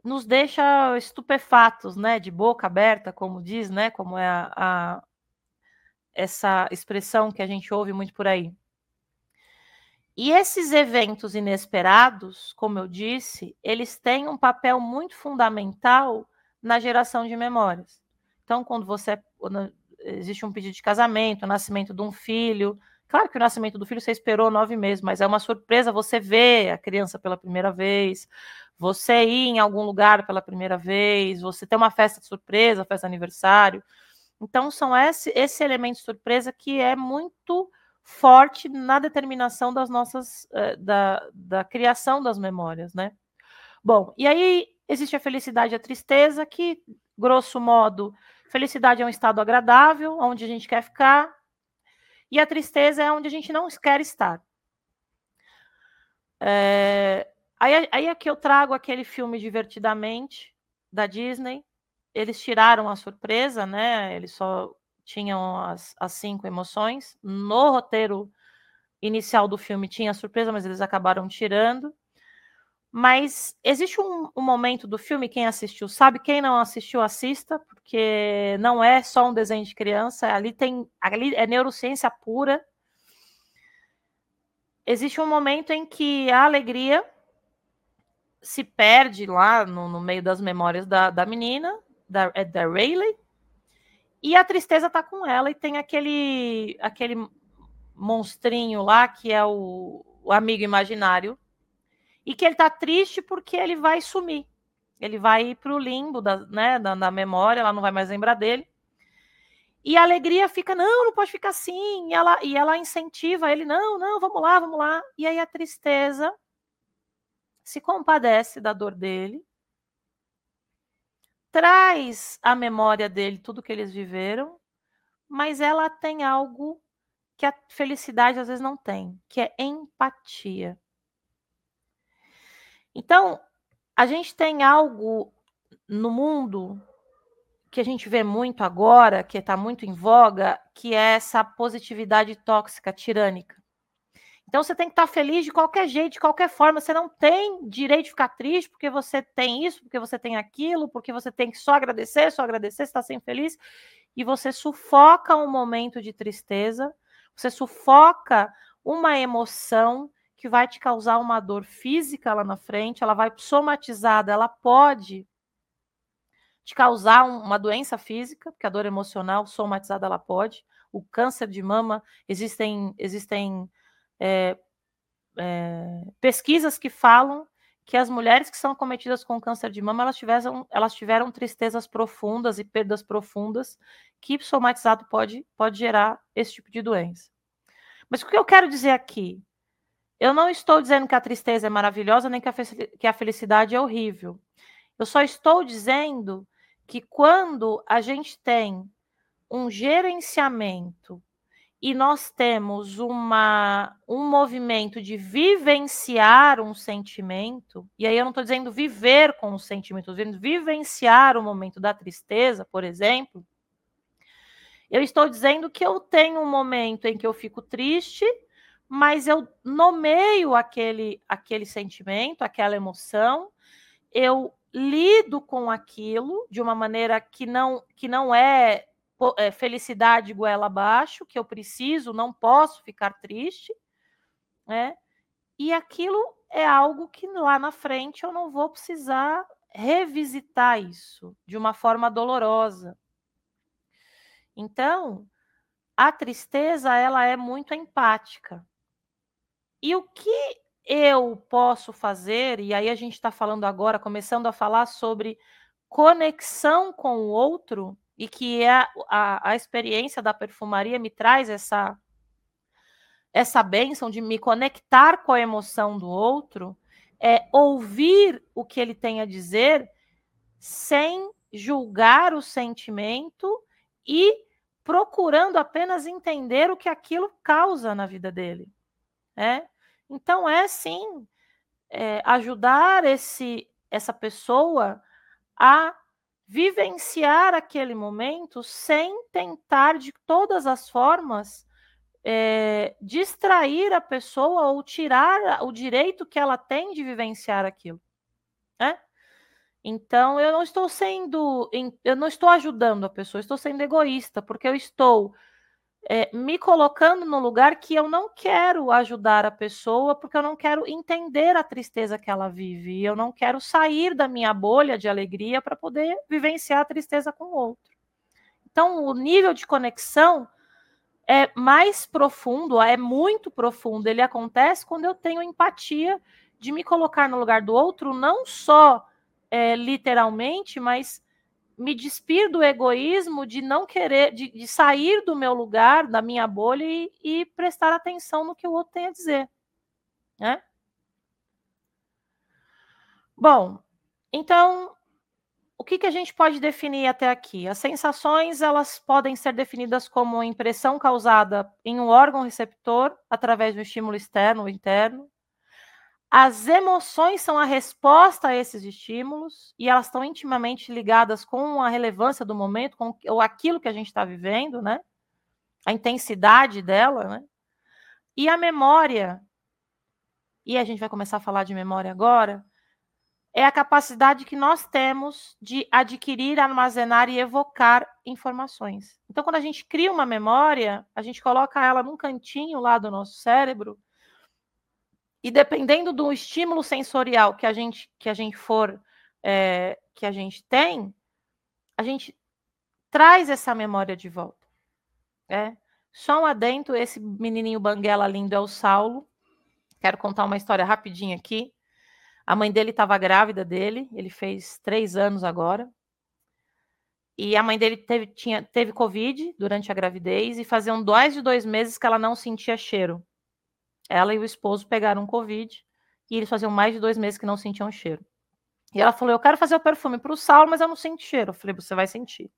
nos 0.04 0.24
deixa 0.24 0.96
estupefatos, 0.96 1.96
né, 1.96 2.18
de 2.18 2.30
boca 2.30 2.66
aberta, 2.66 3.12
como 3.12 3.42
diz, 3.42 3.70
né, 3.70 3.90
como 3.90 4.16
é 4.16 4.26
a, 4.26 4.52
a 4.56 5.02
essa 6.14 6.68
expressão 6.70 7.30
que 7.30 7.42
a 7.42 7.46
gente 7.46 7.72
ouve 7.72 7.92
muito 7.92 8.12
por 8.12 8.26
aí. 8.26 8.52
E 10.16 10.32
esses 10.32 10.72
eventos 10.72 11.36
inesperados, 11.36 12.52
como 12.54 12.76
eu 12.76 12.88
disse, 12.88 13.56
eles 13.62 13.96
têm 13.96 14.26
um 14.28 14.36
papel 14.36 14.80
muito 14.80 15.14
fundamental 15.14 16.28
na 16.60 16.80
geração 16.80 17.24
de 17.24 17.36
memórias. 17.36 18.02
Então, 18.42 18.64
quando 18.64 18.84
você 18.84 19.16
existe 20.00 20.44
um 20.44 20.52
pedido 20.52 20.74
de 20.74 20.82
casamento, 20.82 21.44
o 21.44 21.46
nascimento 21.46 21.94
de 21.94 22.02
um 22.02 22.10
filho, 22.10 22.76
claro 23.06 23.28
que 23.28 23.36
o 23.36 23.38
nascimento 23.38 23.78
do 23.78 23.86
filho 23.86 24.00
você 24.00 24.10
esperou 24.10 24.50
nove 24.50 24.76
meses, 24.76 25.02
mas 25.02 25.20
é 25.20 25.26
uma 25.26 25.38
surpresa 25.38 25.92
você 25.92 26.18
ver 26.18 26.70
a 26.70 26.78
criança 26.78 27.16
pela 27.16 27.36
primeira 27.36 27.70
vez, 27.70 28.26
você 28.78 29.24
ir 29.24 29.48
em 29.48 29.58
algum 29.58 29.82
lugar 29.82 30.26
pela 30.26 30.40
primeira 30.40 30.78
vez, 30.78 31.42
você 31.42 31.66
ter 31.66 31.76
uma 31.76 31.90
festa 31.90 32.20
de 32.20 32.26
surpresa, 32.26 32.84
festa 32.84 33.06
de 33.08 33.12
aniversário. 33.12 33.82
Então, 34.40 34.70
são 34.70 34.96
esse, 34.96 35.32
esse 35.34 35.64
elemento 35.64 35.96
de 35.96 36.04
surpresa 36.04 36.52
que 36.52 36.80
é 36.80 36.94
muito 36.94 37.70
forte 38.04 38.68
na 38.68 38.98
determinação 38.98 39.74
das 39.74 39.90
nossas 39.90 40.46
eh, 40.52 40.76
da, 40.76 41.28
da 41.34 41.64
criação 41.64 42.22
das 42.22 42.38
memórias, 42.38 42.94
né? 42.94 43.12
Bom, 43.84 44.14
e 44.16 44.26
aí 44.26 44.66
existe 44.88 45.14
a 45.14 45.20
felicidade 45.20 45.74
e 45.74 45.76
a 45.76 45.80
tristeza, 45.80 46.46
que, 46.46 46.82
grosso 47.16 47.60
modo, 47.60 48.14
felicidade 48.48 49.02
é 49.02 49.04
um 49.04 49.10
estado 49.10 49.40
agradável, 49.40 50.18
onde 50.18 50.44
a 50.44 50.48
gente 50.48 50.66
quer 50.66 50.82
ficar, 50.82 51.30
e 52.30 52.38
a 52.38 52.46
tristeza 52.46 53.02
é 53.02 53.12
onde 53.12 53.26
a 53.26 53.30
gente 53.30 53.52
não 53.52 53.68
quer 53.68 54.00
estar. 54.00 54.42
É, 56.40 57.28
aí, 57.58 57.88
aí 57.90 58.08
aqui 58.08 58.28
eu 58.28 58.36
trago 58.36 58.74
aquele 58.74 59.04
filme 59.04 59.38
Divertidamente, 59.38 60.54
da 60.92 61.06
Disney. 61.06 61.64
Eles 62.14 62.40
tiraram 62.40 62.88
a 62.88 62.96
surpresa, 62.96 63.66
né? 63.66 64.14
Eles 64.16 64.32
só 64.32 64.74
tinham 65.04 65.56
as, 65.62 65.94
as 65.98 66.12
cinco 66.12 66.46
emoções. 66.46 67.16
No 67.22 67.70
roteiro 67.70 68.30
inicial 69.00 69.46
do 69.46 69.56
filme 69.56 69.88
tinha 69.88 70.12
surpresa, 70.14 70.52
mas 70.52 70.64
eles 70.66 70.80
acabaram 70.80 71.28
tirando. 71.28 71.94
Mas 72.90 73.54
existe 73.62 74.00
um, 74.00 74.30
um, 74.34 74.42
momento 74.42 74.86
do 74.86 74.96
filme, 74.96 75.28
quem 75.28 75.46
assistiu 75.46 75.88
sabe, 75.88 76.18
quem 76.18 76.40
não 76.40 76.58
assistiu, 76.58 77.02
assista, 77.02 77.58
porque 77.58 78.56
não 78.60 78.82
é 78.82 79.02
só 79.02 79.28
um 79.28 79.34
desenho 79.34 79.64
de 79.64 79.74
criança, 79.74 80.32
ali 80.32 80.52
tem. 80.52 80.88
Ali 81.00 81.34
é 81.34 81.46
neurociência 81.46 82.10
pura. 82.10 82.64
Existe 84.86 85.20
um 85.20 85.26
momento 85.26 85.70
em 85.70 85.84
que 85.84 86.30
a 86.30 86.44
alegria 86.44 87.04
se 88.40 88.62
perde 88.64 89.26
lá 89.26 89.64
no, 89.66 89.88
no 89.88 90.00
meio 90.00 90.22
das 90.22 90.40
memórias 90.40 90.86
da, 90.86 91.10
da 91.10 91.26
menina, 91.26 91.76
da, 92.08 92.30
é 92.34 92.44
da 92.44 92.62
Rayleigh, 92.62 93.16
e 94.22 94.34
a 94.34 94.44
tristeza 94.44 94.90
tá 94.90 95.02
com 95.02 95.26
ela 95.26 95.50
e 95.50 95.54
tem 95.54 95.76
aquele 95.78 96.76
aquele 96.80 97.28
monstrinho 97.94 98.82
lá 98.82 99.06
que 99.06 99.32
é 99.32 99.44
o, 99.44 100.04
o 100.22 100.32
amigo 100.32 100.62
imaginário 100.62 101.38
e 102.24 102.34
que 102.34 102.44
ele 102.44 102.54
tá 102.54 102.68
triste 102.68 103.22
porque 103.22 103.56
ele 103.56 103.76
vai 103.76 104.00
sumir. 104.00 104.46
Ele 105.00 105.18
vai 105.18 105.50
ir 105.50 105.54
para 105.54 105.72
o 105.72 105.78
limbo 105.78 106.20
da, 106.20 106.38
né, 106.46 106.78
da, 106.78 106.94
da, 106.94 107.10
memória, 107.10 107.60
ela 107.60 107.72
não 107.72 107.80
vai 107.80 107.92
mais 107.92 108.10
lembrar 108.10 108.34
dele. 108.34 108.66
E 109.84 109.96
a 109.96 110.02
alegria 110.02 110.48
fica, 110.48 110.74
não, 110.74 111.06
não 111.06 111.12
pode 111.12 111.30
ficar 111.30 111.50
assim. 111.50 112.10
E 112.10 112.14
ela, 112.14 112.38
e 112.42 112.56
ela 112.56 112.76
incentiva 112.76 113.50
ele, 113.50 113.64
não, 113.64 113.98
não, 113.98 114.18
vamos 114.20 114.42
lá, 114.42 114.58
vamos 114.58 114.78
lá. 114.78 115.00
E 115.16 115.26
aí 115.26 115.38
a 115.38 115.46
tristeza 115.46 116.32
se 117.68 117.82
compadece 117.82 118.62
da 118.62 118.72
dor 118.72 118.94
dele 118.94 119.44
traz 121.52 122.38
à 122.42 122.54
memória 122.54 123.10
dele 123.10 123.36
tudo 123.36 123.62
que 123.62 123.70
eles 123.70 123.92
viveram, 123.92 124.58
mas 125.28 125.60
ela 125.60 125.90
tem 125.90 126.24
algo 126.24 126.80
que 127.36 127.44
a 127.44 127.52
felicidade 127.68 128.38
às 128.40 128.48
vezes 128.48 128.62
não 128.62 128.74
tem, 128.74 129.20
que 129.28 129.42
é 129.42 129.54
empatia. 129.58 130.80
Então, 132.94 133.38
a 133.94 134.06
gente 134.06 134.34
tem 134.34 134.62
algo 134.62 135.30
no 135.86 136.10
mundo 136.10 136.80
que 137.70 137.82
a 137.82 137.84
gente 137.84 138.08
vê 138.08 138.24
muito 138.24 138.64
agora, 138.64 139.22
que 139.22 139.36
está 139.36 139.58
muito 139.58 139.84
em 139.84 139.92
voga, 139.92 140.58
que 140.72 140.94
é 140.94 141.16
essa 141.16 141.44
positividade 141.44 142.34
tóxica, 142.34 142.94
tirânica. 142.94 143.57
Então 144.48 144.62
você 144.62 144.74
tem 144.74 144.88
que 144.88 144.92
estar 144.92 145.06
feliz 145.06 145.44
de 145.44 145.52
qualquer 145.52 145.86
jeito, 145.86 146.14
de 146.14 146.20
qualquer 146.20 146.48
forma. 146.48 146.80
Você 146.80 146.94
não 146.94 147.06
tem 147.08 147.68
direito 147.68 148.04
de 148.04 148.10
ficar 148.10 148.30
triste 148.30 148.70
porque 148.70 148.88
você 148.88 149.20
tem 149.22 149.66
isso, 149.66 149.82
porque 149.82 149.98
você 149.98 150.18
tem 150.18 150.36
aquilo, 150.36 150.88
porque 150.88 151.12
você 151.12 151.30
tem 151.30 151.50
que 151.50 151.58
só 151.58 151.74
agradecer, 151.74 152.32
só 152.32 152.42
agradecer, 152.42 152.84
está 152.84 153.02
sempre 153.02 153.26
feliz. 153.26 153.58
E 154.16 154.24
você 154.24 154.50
sufoca 154.50 155.36
um 155.36 155.50
momento 155.50 156.00
de 156.02 156.12
tristeza, 156.12 156.94
Você 157.36 157.50
sufoca 157.50 158.52
uma 158.84 159.16
emoção 159.18 160.10
que 160.36 160.48
vai 160.48 160.66
te 160.66 160.80
causar 160.80 161.18
uma 161.18 161.40
dor 161.40 161.64
física 161.64 162.34
lá 162.34 162.42
na 162.44 162.56
frente, 162.56 163.02
ela 163.04 163.14
vai 163.14 163.30
somatizada, 163.36 164.32
ela 164.32 164.48
pode 164.48 165.26
te 166.64 166.74
causar 166.74 167.24
uma 167.24 167.58
doença 167.58 167.96
física, 167.96 168.50
porque 168.52 168.66
a 168.66 168.70
dor 168.70 168.86
emocional 168.86 169.46
somatizada 169.46 170.06
ela 170.06 170.18
pode. 170.18 170.64
O 170.92 171.02
câncer 171.02 171.48
de 171.48 171.62
mama, 171.62 172.02
existem, 172.28 172.94
existem 172.98 173.70
é, 174.18 174.56
é, 175.38 176.02
pesquisas 176.20 176.78
que 176.78 176.90
falam 176.90 177.46
que 177.84 177.96
as 177.96 178.10
mulheres 178.10 178.50
que 178.50 178.56
são 178.58 178.74
cometidas 178.74 179.24
com 179.24 179.40
câncer 179.40 179.70
de 179.70 179.80
mama, 179.80 180.02
elas 180.02 180.16
tiveram, 180.16 180.66
elas 180.70 180.94
tiveram 180.94 181.32
tristezas 181.32 181.86
profundas 181.86 182.58
e 182.58 182.64
perdas 182.64 183.02
profundas 183.02 183.78
que 184.20 184.38
somatizado 184.40 185.06
pode, 185.06 185.46
pode 185.56 185.78
gerar 185.78 186.20
esse 186.34 186.52
tipo 186.52 186.70
de 186.70 186.82
doença. 186.82 187.30
Mas 188.10 188.22
o 188.22 188.26
que 188.26 188.36
eu 188.36 188.44
quero 188.44 188.68
dizer 188.68 188.90
aqui? 188.90 189.42
Eu 190.20 190.34
não 190.34 190.50
estou 190.50 190.82
dizendo 190.82 191.08
que 191.08 191.14
a 191.14 191.20
tristeza 191.20 191.66
é 191.66 191.70
maravilhosa, 191.70 192.28
nem 192.28 192.40
que 192.40 192.48
a, 192.48 192.54
que 192.98 193.06
a 193.06 193.12
felicidade 193.12 193.74
é 193.74 193.80
horrível. 193.80 194.38
Eu 194.98 195.06
só 195.06 195.22
estou 195.22 195.64
dizendo 195.64 196.46
que 196.86 197.00
quando 197.00 197.82
a 197.86 198.00
gente 198.00 198.38
tem 198.40 198.84
um 199.50 199.70
gerenciamento 199.70 201.22
e 201.80 201.94
nós 201.94 202.30
temos 202.30 202.98
uma, 202.98 203.96
um 204.06 204.28
movimento 204.28 205.00
de 205.00 205.16
vivenciar 205.16 206.60
um 206.60 206.74
sentimento, 206.74 207.88
e 207.96 208.04
aí 208.06 208.18
eu 208.18 208.24
não 208.24 208.30
estou 208.30 208.42
dizendo 208.42 208.72
viver 208.72 209.34
com 209.34 209.52
o 209.52 209.58
sentimento, 209.60 210.10
estou 210.10 210.16
dizendo 210.16 210.40
vivenciar 210.40 211.36
o 211.36 211.42
momento 211.42 211.78
da 211.78 211.94
tristeza, 211.94 212.64
por 212.64 212.82
exemplo. 212.82 213.46
Eu 214.90 215.02
estou 215.02 215.28
dizendo 215.28 215.70
que 215.70 215.86
eu 215.86 216.00
tenho 216.00 216.40
um 216.40 216.50
momento 216.50 217.04
em 217.04 217.16
que 217.16 217.26
eu 217.26 217.32
fico 217.32 217.62
triste, 217.62 218.24
mas 218.88 219.28
eu 219.28 219.46
nomeio 219.62 220.56
aquele, 220.56 221.22
aquele 221.28 221.64
sentimento, 221.64 222.42
aquela 222.42 222.74
emoção, 222.74 223.50
eu 224.12 224.52
lido 224.74 225.40
com 225.40 225.70
aquilo 225.70 226.44
de 226.50 226.60
uma 226.60 226.74
maneira 226.74 227.20
que 227.20 227.46
não, 227.46 227.84
que 227.94 228.08
não 228.08 228.34
é 228.34 228.48
é, 228.74 228.87
felicidade 229.52 230.32
goela 230.32 230.66
abaixo, 230.66 231.26
que 231.26 231.38
eu 231.38 231.44
preciso, 231.44 232.12
não 232.12 232.32
posso 232.32 232.82
ficar 232.82 233.20
triste, 233.20 233.74
né? 234.66 234.96
E 235.58 235.72
aquilo 235.72 236.18
é 236.50 236.66
algo 236.66 237.08
que 237.08 237.26
lá 237.26 237.58
na 237.58 237.72
frente 237.72 238.24
eu 238.24 238.32
não 238.32 238.50
vou 238.50 238.68
precisar 238.68 239.44
revisitar 239.70 240.80
isso 240.80 241.36
de 241.46 241.56
uma 241.56 241.74
forma 241.74 242.10
dolorosa. 242.10 242.96
Então, 244.56 245.28
a 245.96 246.12
tristeza 246.12 246.94
ela 246.94 247.24
é 247.24 247.36
muito 247.36 247.74
empática. 247.74 248.64
E 249.82 249.94
o 249.94 250.02
que 250.02 250.60
eu 250.84 251.36
posso 251.48 251.92
fazer, 251.92 252.60
e 252.60 252.72
aí 252.72 252.88
a 252.88 252.94
gente 252.94 253.12
está 253.14 253.30
falando 253.30 253.64
agora, 253.64 253.98
começando 253.98 254.46
a 254.46 254.52
falar 254.52 254.86
sobre 254.86 255.38
conexão 255.88 256.92
com 256.92 257.18
o 257.18 257.28
outro, 257.28 257.96
e 258.18 258.28
que 258.28 258.62
é 258.62 258.86
a, 259.08 259.50
a 259.50 259.56
experiência 259.56 260.20
da 260.20 260.34
perfumaria 260.34 260.98
me 260.98 261.08
traz 261.08 261.48
essa 261.48 261.96
essa 263.32 263.62
bênção 263.62 264.10
de 264.10 264.20
me 264.20 264.38
conectar 264.38 265.18
com 265.18 265.32
a 265.32 265.40
emoção 265.40 265.98
do 265.98 266.08
outro, 266.08 266.76
é 267.20 267.46
ouvir 267.52 268.42
o 268.54 268.64
que 268.64 268.80
ele 268.80 268.94
tem 268.94 269.20
a 269.20 269.26
dizer 269.26 269.88
sem 270.58 271.30
julgar 271.52 272.32
o 272.32 272.42
sentimento 272.42 273.62
e 274.06 274.34
procurando 274.82 275.56
apenas 275.56 276.06
entender 276.06 276.70
o 276.70 276.76
que 276.76 276.88
aquilo 276.88 277.30
causa 277.42 277.94
na 277.94 278.06
vida 278.06 278.32
dele. 278.32 278.66
É? 279.36 279.62
Então 280.08 280.48
é 280.48 280.66
sim 280.66 281.28
é, 281.90 282.22
ajudar 282.24 283.04
esse 283.04 283.68
essa 283.90 284.12
pessoa 284.12 285.00
a 285.56 285.94
vivenciar 286.48 287.52
aquele 287.52 287.94
momento 287.94 288.62
sem 288.62 289.22
tentar 289.30 289.98
de 289.98 290.12
todas 290.26 290.66
as 290.66 290.88
formas 290.88 291.68
é, 292.24 292.96
distrair 293.02 293.92
a 293.92 294.00
pessoa 294.00 294.68
ou 294.68 294.82
tirar 294.82 295.62
o 295.62 295.70
direito 295.70 296.24
que 296.24 296.38
ela 296.38 296.56
tem 296.56 296.94
de 296.94 297.04
vivenciar 297.04 297.66
aquilo. 297.66 298.00
Né? 298.80 298.98
Então 299.84 300.40
eu 300.40 300.50
não 300.50 300.62
estou 300.62 300.88
sendo, 300.88 301.70
eu 302.02 302.16
não 302.16 302.26
estou 302.26 302.48
ajudando 302.48 303.04
a 303.04 303.10
pessoa, 303.10 303.40
estou 303.40 303.58
sendo 303.58 303.82
egoísta, 303.82 304.40
porque 304.40 304.66
eu 304.66 304.74
estou 304.74 305.34
é, 306.10 306.30
me 306.32 306.56
colocando 306.56 307.26
no 307.26 307.38
lugar 307.38 307.76
que 307.76 307.94
eu 307.94 308.08
não 308.08 308.30
quero 308.34 308.90
ajudar 308.90 309.44
a 309.44 309.50
pessoa, 309.50 310.14
porque 310.14 310.38
eu 310.38 310.42
não 310.42 310.56
quero 310.56 310.88
entender 310.88 311.54
a 311.54 311.62
tristeza 311.62 312.18
que 312.18 312.30
ela 312.30 312.48
vive. 312.48 313.04
Eu 313.04 313.14
não 313.14 313.30
quero 313.30 313.60
sair 313.60 314.14
da 314.14 314.26
minha 314.26 314.54
bolha 314.54 314.96
de 314.96 315.06
alegria 315.06 315.60
para 315.60 315.76
poder 315.76 316.16
vivenciar 316.28 316.80
a 316.80 316.84
tristeza 316.86 317.30
com 317.30 317.44
o 317.44 317.54
outro. 317.54 317.92
Então, 318.70 319.04
o 319.04 319.12
nível 319.12 319.52
de 319.52 319.66
conexão 319.66 320.48
é 321.28 321.50
mais 321.54 322.06
profundo, 322.06 322.80
é 322.80 322.96
muito 322.96 323.50
profundo. 323.50 324.06
Ele 324.06 324.22
acontece 324.22 324.86
quando 324.86 325.04
eu 325.04 325.14
tenho 325.14 325.42
empatia 325.42 326.18
de 326.58 326.72
me 326.72 326.82
colocar 326.82 327.28
no 327.28 327.38
lugar 327.38 327.60
do 327.60 327.74
outro, 327.74 328.14
não 328.14 328.46
só 328.46 329.06
é, 329.50 329.76
literalmente, 329.76 330.80
mas 330.80 331.22
me 331.78 331.94
despir 331.94 332.50
do 332.50 332.62
egoísmo 332.62 333.46
de 333.46 333.62
não 333.62 333.86
querer, 333.86 334.32
de, 334.32 334.50
de 334.50 334.66
sair 334.66 335.24
do 335.24 335.36
meu 335.36 335.54
lugar, 335.54 336.06
da 336.06 336.20
minha 336.20 336.46
bolha 336.46 336.84
e, 336.84 337.10
e, 337.22 337.46
prestar 337.46 337.94
atenção 337.94 338.44
no 338.44 338.54
que 338.54 338.66
o 338.66 338.72
outro 338.72 338.92
tem 338.92 339.06
a 339.06 339.12
dizer. 339.12 339.48
Né? 340.38 340.62
Bom, 343.36 343.78
então, 344.32 344.94
o 345.78 345.84
que, 345.84 345.98
que 345.98 346.06
a 346.06 346.10
gente 346.10 346.34
pode 346.34 346.58
definir 346.58 347.06
até 347.06 347.30
aqui? 347.30 347.68
As 347.68 347.78
sensações, 347.78 348.60
elas 348.60 348.98
podem 348.98 349.36
ser 349.36 349.52
definidas 349.52 350.08
como 350.08 350.42
impressão 350.42 350.98
causada 350.98 351.72
em 351.84 352.00
um 352.00 352.08
órgão 352.08 352.42
receptor 352.42 353.16
através 353.30 353.76
do 353.76 353.80
estímulo 353.80 354.16
externo 354.16 354.62
ou 354.62 354.68
interno, 354.68 355.30
as 356.30 356.68
emoções 356.68 357.40
são 357.40 357.58
a 357.58 357.64
resposta 357.64 358.48
a 358.48 358.54
esses 358.54 358.82
estímulos 358.84 359.74
e 359.78 359.88
elas 359.88 360.06
estão 360.06 360.22
intimamente 360.22 360.92
ligadas 360.92 361.44
com 361.44 361.82
a 361.82 361.88
relevância 361.88 362.44
do 362.44 362.54
momento, 362.54 362.96
com 362.96 363.16
ou 363.28 363.40
aquilo 363.40 363.80
que 363.80 363.88
a 363.88 363.92
gente 363.92 364.08
está 364.08 364.24
vivendo, 364.24 364.82
né? 364.82 365.00
A 365.86 365.92
intensidade 365.92 366.82
dela, 366.82 367.24
né? 367.24 367.44
E 368.36 368.48
a 368.48 368.58
memória, 368.58 369.40
e 370.66 370.76
a 370.76 370.84
gente 370.84 371.00
vai 371.00 371.08
começar 371.08 371.38
a 371.38 371.40
falar 371.40 371.64
de 371.64 371.74
memória 371.74 372.10
agora, 372.10 372.62
é 373.54 373.64
a 373.64 373.72
capacidade 373.72 374.44
que 374.44 374.54
nós 374.54 374.86
temos 374.86 375.56
de 375.60 375.88
adquirir, 375.90 376.60
armazenar 376.60 377.30
e 377.30 377.38
evocar 377.38 378.06
informações. 378.24 379.18
Então, 379.30 379.42
quando 379.42 379.56
a 379.56 379.60
gente 379.60 379.84
cria 379.86 380.12
uma 380.12 380.26
memória, 380.26 381.06
a 381.14 381.22
gente 381.22 381.42
coloca 381.42 381.82
ela 381.82 382.02
num 382.02 382.18
cantinho 382.18 382.80
lá 382.80 382.98
do 382.98 383.10
nosso 383.10 383.38
cérebro 383.38 383.98
e 385.42 385.50
dependendo 385.50 386.12
do 386.12 386.32
estímulo 386.32 386.82
sensorial 386.82 387.54
que 387.54 387.66
a 387.66 387.72
gente 387.72 388.10
que 388.18 388.28
a 388.28 388.34
gente 388.34 388.56
for 388.56 389.00
é, 389.42 389.98
que 390.14 390.26
a 390.26 390.32
gente 390.32 390.64
tem, 390.64 391.14
a 391.96 392.02
gente 392.02 392.36
traz 393.10 393.48
essa 393.48 393.74
memória 393.74 394.16
de 394.16 394.28
volta. 394.28 394.66
É. 395.48 395.76
Só 396.12 396.42
um 396.42 396.46
adentro, 396.46 396.96
esse 396.96 397.20
menininho 397.20 397.78
banguela 397.78 398.26
lindo 398.26 398.54
é 398.54 398.60
o 398.60 398.66
Saulo. 398.66 399.28
Quero 400.00 400.18
contar 400.18 400.44
uma 400.44 400.56
história 400.56 400.84
rapidinho 400.84 401.36
aqui. 401.36 401.72
A 402.46 402.56
mãe 402.56 402.72
dele 402.72 402.90
estava 402.90 403.16
grávida 403.18 403.64
dele, 403.64 404.08
ele 404.12 404.30
fez 404.30 404.78
três 404.78 405.16
anos 405.16 405.44
agora. 405.44 405.88
E 407.36 407.54
a 407.56 407.62
mãe 407.62 407.78
dele 407.78 407.96
teve, 407.96 408.26
tinha, 408.26 408.62
teve 408.62 408.92
Covid 408.92 409.54
durante 409.58 409.92
a 409.92 409.94
gravidez 409.94 410.58
e 410.58 410.64
faziam 410.64 411.02
dois 411.02 411.34
de 411.34 411.42
dois 411.42 411.64
meses 411.64 411.96
que 411.96 412.06
ela 412.06 412.18
não 412.18 412.34
sentia 412.34 412.76
cheiro. 412.76 413.24
Ela 414.08 414.34
e 414.34 414.38
o 414.38 414.44
esposo 414.44 414.86
pegaram 414.86 415.26
Covid 415.26 415.84
e 416.30 416.36
eles 416.36 416.48
faziam 416.48 416.70
mais 416.70 416.94
de 416.94 417.00
dois 417.00 417.18
meses 417.18 417.38
que 417.38 417.46
não 417.46 417.56
sentiam 417.56 417.90
cheiro. 417.90 418.24
E 418.94 419.00
ela 419.00 419.12
falou: 419.12 419.32
Eu 419.32 419.38
quero 419.38 419.56
fazer 419.56 419.74
o 419.74 419.80
perfume 419.80 420.18
para 420.18 420.32
o 420.32 420.36
Saulo, 420.36 420.70
mas 420.70 420.80
eu 420.80 420.88
não 420.88 420.96
sinto 420.96 421.22
cheiro. 421.22 421.50
Eu 421.50 421.54
falei: 421.54 421.74
Você 421.74 421.94
vai 421.94 422.06
sentir. 422.06 422.50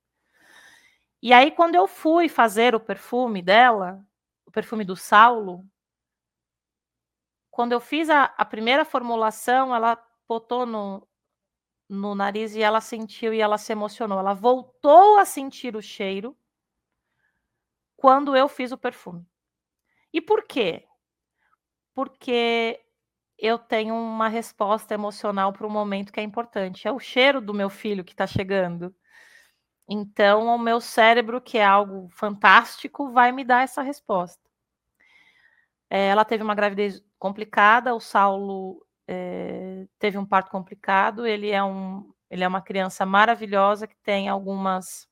E 1.21 1.33
aí, 1.33 1.51
quando 1.51 1.75
eu 1.75 1.87
fui 1.87 2.27
fazer 2.27 2.73
o 2.73 2.79
perfume 2.79 3.41
dela, 3.41 4.03
o 4.45 4.51
perfume 4.51 4.83
do 4.83 4.95
Saulo, 4.95 5.63
quando 7.51 7.73
eu 7.73 7.79
fiz 7.79 8.09
a, 8.09 8.25
a 8.37 8.45
primeira 8.45 8.83
formulação, 8.83 9.75
ela 9.75 10.01
botou 10.27 10.65
no, 10.65 11.07
no 11.87 12.15
nariz 12.15 12.55
e 12.55 12.61
ela 12.61 12.81
sentiu 12.81 13.33
e 13.33 13.41
ela 13.41 13.57
se 13.57 13.71
emocionou. 13.71 14.17
Ela 14.19 14.33
voltou 14.33 15.17
a 15.17 15.25
sentir 15.25 15.75
o 15.75 15.81
cheiro 15.81 16.35
quando 17.95 18.35
eu 18.35 18.47
fiz 18.47 18.71
o 18.71 18.77
perfume. 18.77 19.27
E 20.11 20.19
por 20.19 20.43
quê? 20.47 20.87
Porque 21.93 22.79
eu 23.37 23.57
tenho 23.57 23.95
uma 23.95 24.27
resposta 24.27 24.93
emocional 24.93 25.51
para 25.51 25.65
um 25.65 25.69
momento 25.69 26.13
que 26.13 26.19
é 26.19 26.23
importante. 26.23 26.87
É 26.87 26.91
o 26.91 26.99
cheiro 26.99 27.41
do 27.41 27.53
meu 27.53 27.69
filho 27.69 28.03
que 28.03 28.13
está 28.13 28.27
chegando. 28.27 28.95
Então, 29.89 30.47
o 30.47 30.57
meu 30.57 30.79
cérebro, 30.79 31.41
que 31.41 31.57
é 31.57 31.65
algo 31.65 32.07
fantástico, 32.11 33.11
vai 33.11 33.31
me 33.31 33.43
dar 33.43 33.63
essa 33.63 33.81
resposta. 33.81 34.41
É, 35.89 36.07
ela 36.07 36.23
teve 36.23 36.43
uma 36.43 36.55
gravidez 36.55 37.03
complicada, 37.19 37.93
o 37.93 37.99
Saulo 37.99 38.85
é, 39.07 39.85
teve 39.99 40.17
um 40.17 40.25
parto 40.25 40.49
complicado, 40.49 41.25
ele 41.27 41.51
é, 41.51 41.61
um, 41.61 42.13
ele 42.29 42.43
é 42.43 42.47
uma 42.47 42.61
criança 42.61 43.05
maravilhosa 43.05 43.85
que 43.85 43.97
tem 43.97 44.29
algumas 44.29 45.05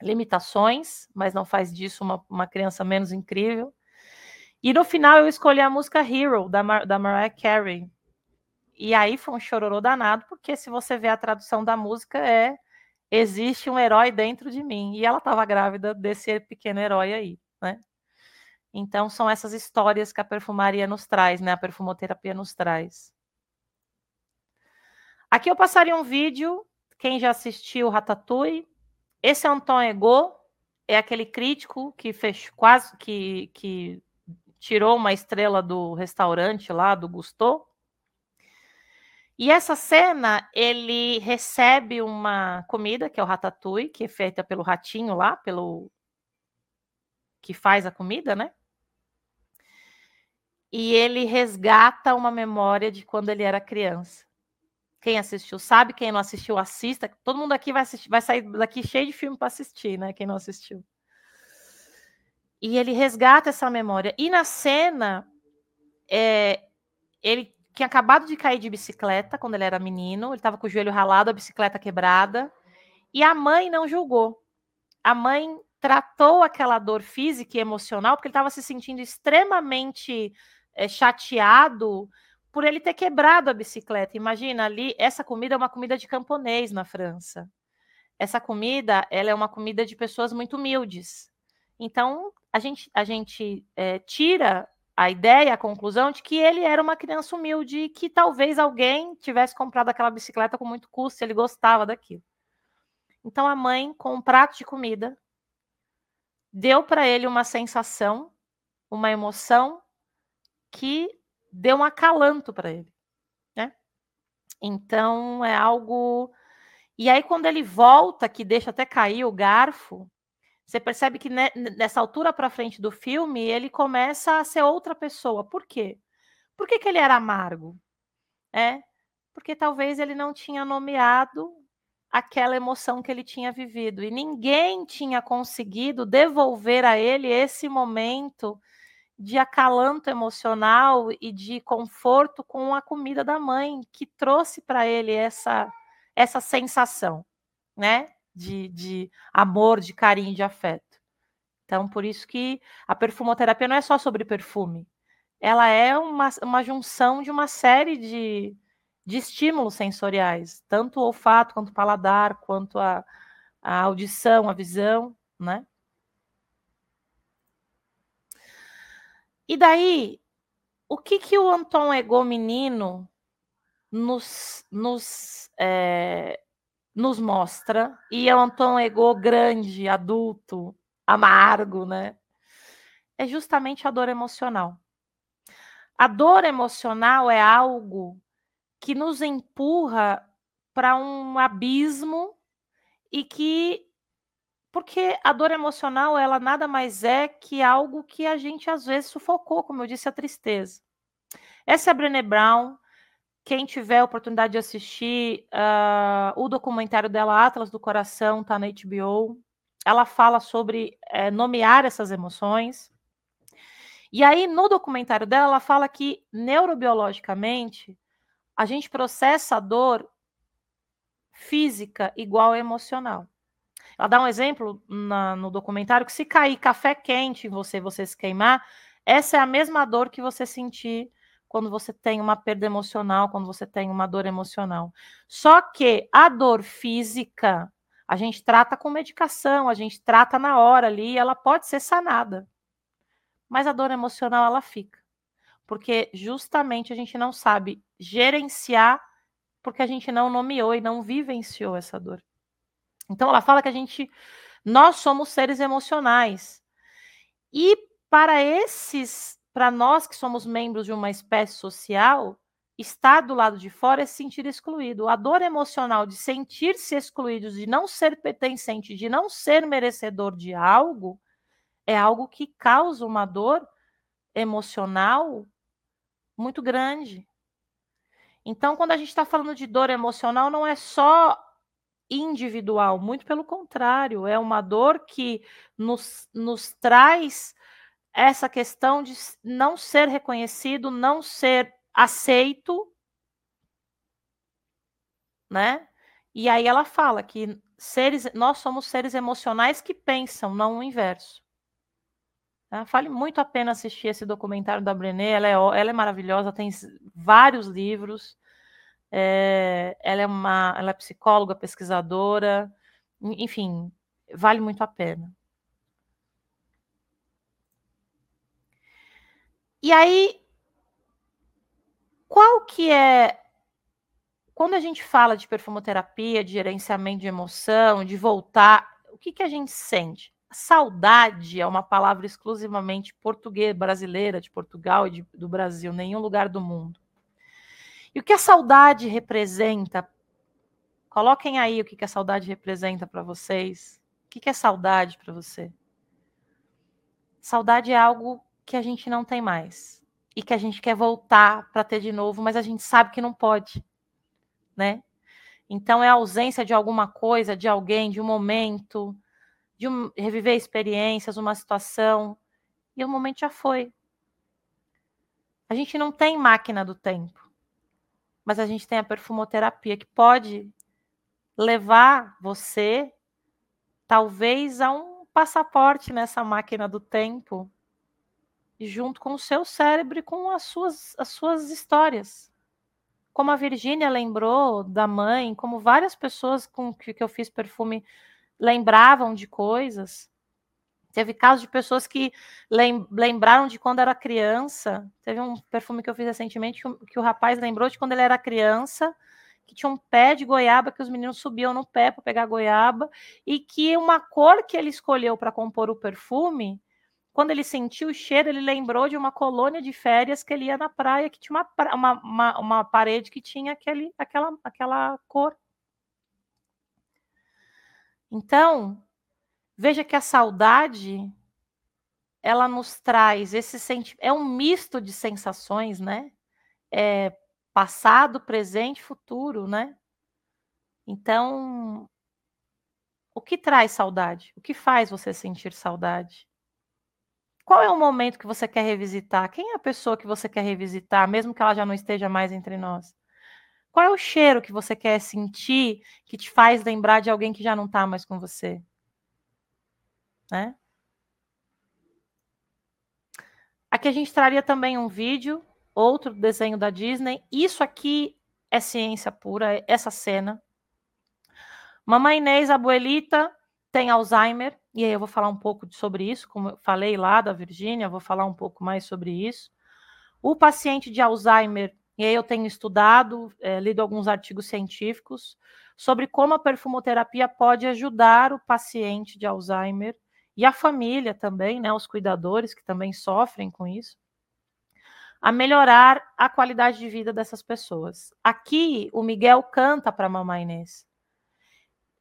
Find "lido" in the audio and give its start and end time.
473.80-474.02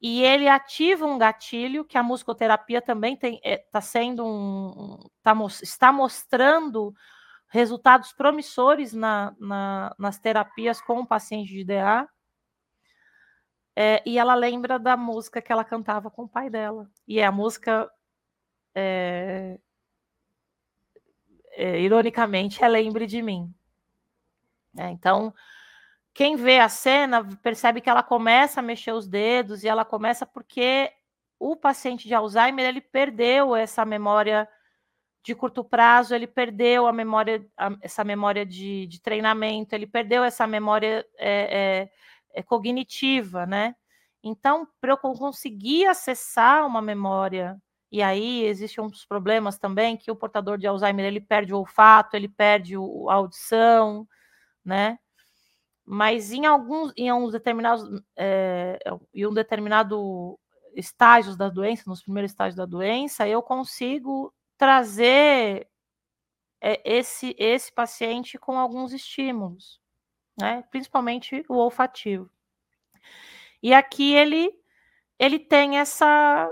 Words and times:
E 0.02 0.22
ele 0.24 0.48
ativa 0.48 1.06
um 1.06 1.18
gatilho 1.18 1.86
que 1.86 1.98
a 1.98 2.04
musicoterapia 2.04 2.82
também 2.82 3.14
está 3.16 3.28
é, 3.44 3.58
tá 3.58 3.82
sendo 3.82 4.26
um, 4.26 5.00
tá, 5.24 5.34
está 5.62 5.92
mostrando 5.92 6.94
resultados 7.48 8.12
promissores 8.12 8.94
na, 8.94 9.36
na, 9.40 9.96
nas 9.98 10.20
terapias 10.20 10.82
com 10.82 11.00
o 11.00 11.08
paciente 11.08 11.52
de 11.52 11.64
DA. 11.64 12.08
É, 13.76 14.02
e 14.06 14.18
ela 14.18 14.36
lembra 14.36 14.80
da 14.80 14.96
música 14.96 15.42
que 15.42 15.52
ela 15.52 15.64
cantava 15.64 16.10
com 16.10 16.24
o 16.24 16.30
pai 16.30 16.50
dela. 16.50 16.90
E 17.08 17.20
é 17.20 17.26
a 17.26 17.32
música, 17.32 17.90
é, 18.74 19.60
é, 21.52 21.80
ironicamente, 21.82 22.64
é 22.64 22.68
Lembre 22.68 23.06
de 23.06 23.22
Mim. 23.22 23.54
É, 24.78 24.90
então, 24.90 25.34
quem 26.16 26.38
vê 26.38 26.60
a 26.60 26.70
cena 26.70 27.28
percebe 27.44 27.82
que 27.82 27.90
ela 27.90 28.02
começa 28.02 28.62
a 28.62 28.64
mexer 28.64 28.94
os 28.94 29.06
dedos 29.06 29.64
e 29.64 29.68
ela 29.68 29.84
começa 29.84 30.26
porque 30.26 30.90
o 31.38 31.58
paciente 31.58 32.08
de 32.08 32.14
Alzheimer 32.14 32.66
ele 32.66 32.80
perdeu 32.80 33.54
essa 33.54 33.84
memória 33.84 34.48
de 35.22 35.36
curto 35.36 35.62
prazo, 35.62 36.16
ele 36.16 36.26
perdeu 36.26 36.88
a 36.88 36.94
memória, 36.94 37.46
a, 37.58 37.76
essa 37.82 38.02
memória 38.06 38.46
de, 38.46 38.88
de, 38.88 39.02
treinamento, 39.02 39.76
ele 39.76 39.86
perdeu 39.86 40.24
essa 40.24 40.48
memória 40.48 41.06
é, 41.18 41.90
é, 42.34 42.40
é 42.40 42.44
cognitiva, 42.44 43.46
né? 43.46 43.76
Então, 44.24 44.66
para 44.80 44.94
eu 44.94 44.98
conseguir 44.98 45.86
acessar 45.86 46.66
uma 46.66 46.82
memória, 46.82 47.62
e 47.92 48.02
aí 48.02 48.46
existem 48.46 48.82
uns 48.82 49.06
problemas 49.06 49.58
também, 49.58 49.98
que 49.98 50.10
o 50.10 50.16
portador 50.16 50.58
de 50.58 50.66
Alzheimer, 50.66 51.06
ele 51.06 51.20
perde 51.20 51.54
o 51.54 51.58
olfato, 51.58 52.16
ele 52.16 52.30
perde 52.30 52.78
o, 52.78 53.10
a 53.10 53.16
audição, 53.16 54.08
né? 54.64 54.98
Mas 55.86 56.32
em 56.32 56.46
alguns, 56.46 56.92
em 56.98 57.10
alguns 57.10 57.32
determinados, 57.32 58.02
é, 58.18 58.80
em 59.14 59.28
um 59.28 59.34
determinado 59.34 60.40
estágios 60.76 61.38
da 61.38 61.48
doença, 61.48 61.84
nos 61.86 62.02
primeiros 62.02 62.32
estágios 62.32 62.56
da 62.56 62.66
doença, 62.66 63.28
eu 63.28 63.42
consigo 63.42 64.34
trazer 64.58 65.68
é, 66.60 66.82
esse, 66.84 67.36
esse 67.38 67.72
paciente 67.72 68.38
com 68.38 68.58
alguns 68.58 68.94
estímulos, 68.94 69.80
né? 70.38 70.64
principalmente 70.72 71.46
o 71.48 71.56
olfativo. 71.56 72.30
E 73.62 73.74
aqui 73.74 74.14
ele, 74.14 74.52
ele 75.20 75.40
tem 75.40 75.78
essa, 75.78 76.50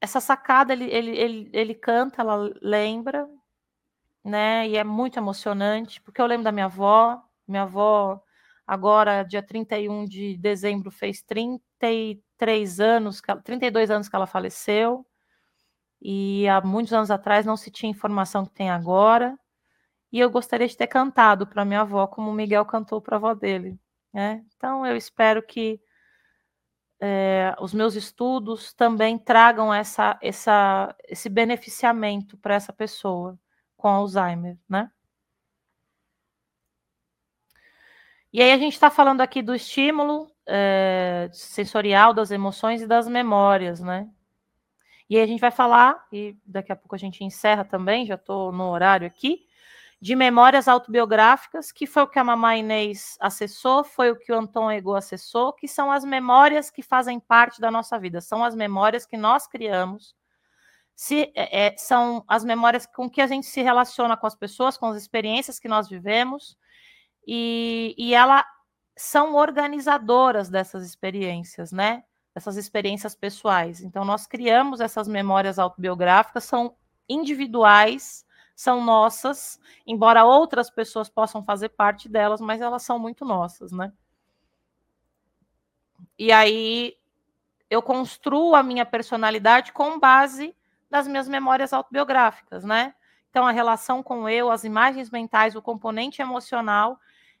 essa 0.00 0.20
sacada, 0.20 0.72
ele, 0.72 0.84
ele, 0.84 1.16
ele, 1.16 1.50
ele 1.52 1.74
canta, 1.74 2.22
ela 2.22 2.52
lembra, 2.60 3.28
né? 4.24 4.68
E 4.68 4.76
é 4.76 4.84
muito 4.84 5.18
emocionante, 5.18 6.00
porque 6.02 6.20
eu 6.20 6.26
lembro 6.26 6.44
da 6.44 6.52
minha 6.52 6.66
avó, 6.66 7.22
minha 7.46 7.62
avó, 7.62 8.22
agora, 8.66 9.22
dia 9.22 9.42
31 9.42 10.04
de 10.04 10.36
dezembro, 10.36 10.90
fez 10.90 11.22
33 11.22 12.80
anos, 12.80 13.22
32 13.44 13.90
anos 13.90 14.08
que 14.08 14.16
ela 14.16 14.26
faleceu. 14.26 15.06
E 16.00 16.46
há 16.48 16.60
muitos 16.60 16.92
anos 16.92 17.10
atrás 17.10 17.46
não 17.46 17.56
se 17.56 17.70
tinha 17.70 17.90
informação 17.90 18.44
que 18.44 18.52
tem 18.52 18.70
agora. 18.70 19.38
E 20.12 20.20
eu 20.20 20.30
gostaria 20.30 20.68
de 20.68 20.76
ter 20.76 20.86
cantado 20.86 21.46
para 21.46 21.64
minha 21.64 21.80
avó 21.82 22.06
como 22.06 22.30
o 22.30 22.34
Miguel 22.34 22.64
cantou 22.64 23.00
para 23.00 23.16
a 23.16 23.18
avó 23.18 23.34
dele. 23.34 23.78
Né? 24.12 24.44
Então 24.56 24.86
eu 24.86 24.96
espero 24.96 25.42
que 25.42 25.80
é, 27.00 27.54
os 27.60 27.74
meus 27.74 27.94
estudos 27.94 28.72
também 28.72 29.18
tragam 29.18 29.72
essa, 29.72 30.18
essa, 30.22 30.94
esse 31.08 31.28
beneficiamento 31.28 32.36
para 32.38 32.54
essa 32.54 32.72
pessoa 32.72 33.38
com 33.76 33.88
Alzheimer, 33.88 34.58
né? 34.68 34.90
E 38.36 38.42
aí 38.42 38.52
a 38.52 38.58
gente 38.58 38.74
está 38.74 38.90
falando 38.90 39.22
aqui 39.22 39.40
do 39.40 39.54
estímulo 39.54 40.30
é, 40.46 41.30
sensorial 41.32 42.12
das 42.12 42.30
emoções 42.30 42.82
e 42.82 42.86
das 42.86 43.08
memórias, 43.08 43.80
né? 43.80 44.10
E 45.08 45.16
aí 45.16 45.22
a 45.22 45.26
gente 45.26 45.40
vai 45.40 45.50
falar, 45.50 46.06
e 46.12 46.36
daqui 46.44 46.70
a 46.70 46.76
pouco 46.76 46.94
a 46.94 46.98
gente 46.98 47.24
encerra 47.24 47.64
também, 47.64 48.04
já 48.04 48.16
estou 48.16 48.52
no 48.52 48.64
horário 48.68 49.06
aqui, 49.06 49.46
de 49.98 50.14
memórias 50.14 50.68
autobiográficas, 50.68 51.72
que 51.72 51.86
foi 51.86 52.02
o 52.02 52.06
que 52.06 52.18
a 52.18 52.24
mamãe 52.24 52.60
Inês 52.60 53.16
acessou, 53.22 53.82
foi 53.82 54.10
o 54.10 54.16
que 54.18 54.30
o 54.30 54.38
Anton 54.38 54.70
Ego 54.70 54.94
acessou, 54.94 55.54
que 55.54 55.66
são 55.66 55.90
as 55.90 56.04
memórias 56.04 56.70
que 56.70 56.82
fazem 56.82 57.18
parte 57.18 57.58
da 57.58 57.70
nossa 57.70 57.98
vida, 57.98 58.20
são 58.20 58.44
as 58.44 58.54
memórias 58.54 59.06
que 59.06 59.16
nós 59.16 59.46
criamos, 59.46 60.14
se, 60.94 61.32
é, 61.34 61.68
é, 61.68 61.76
são 61.78 62.22
as 62.28 62.44
memórias 62.44 62.84
com 62.84 63.08
que 63.08 63.22
a 63.22 63.26
gente 63.26 63.46
se 63.46 63.62
relaciona 63.62 64.14
com 64.14 64.26
as 64.26 64.34
pessoas, 64.34 64.76
com 64.76 64.84
as 64.84 64.96
experiências 64.98 65.58
que 65.58 65.68
nós 65.68 65.88
vivemos, 65.88 66.54
e, 67.26 67.94
e 67.98 68.14
elas 68.14 68.44
são 68.96 69.34
organizadoras 69.34 70.48
dessas 70.48 70.86
experiências, 70.86 71.72
né? 71.72 72.04
Essas 72.34 72.56
experiências 72.56 73.14
pessoais. 73.14 73.80
Então, 73.80 74.04
nós 74.04 74.26
criamos 74.26 74.80
essas 74.80 75.08
memórias 75.08 75.58
autobiográficas, 75.58 76.44
são 76.44 76.74
individuais, 77.08 78.24
são 78.54 78.82
nossas, 78.82 79.60
embora 79.86 80.24
outras 80.24 80.70
pessoas 80.70 81.10
possam 81.10 81.44
fazer 81.44 81.68
parte 81.70 82.08
delas, 82.08 82.40
mas 82.40 82.60
elas 82.60 82.82
são 82.82 82.98
muito 82.98 83.24
nossas, 83.24 83.70
né? 83.70 83.92
E 86.18 86.32
aí 86.32 86.96
eu 87.68 87.82
construo 87.82 88.54
a 88.54 88.62
minha 88.62 88.86
personalidade 88.86 89.72
com 89.72 89.98
base 89.98 90.56
nas 90.90 91.06
minhas 91.06 91.28
memórias 91.28 91.72
autobiográficas, 91.72 92.64
né? 92.64 92.94
Então 93.28 93.46
a 93.46 93.50
relação 93.50 94.02
com 94.02 94.26
eu, 94.26 94.50
as 94.50 94.64
imagens 94.64 95.10
mentais, 95.10 95.54
o 95.54 95.60
componente 95.60 96.22
emocional, 96.22 96.98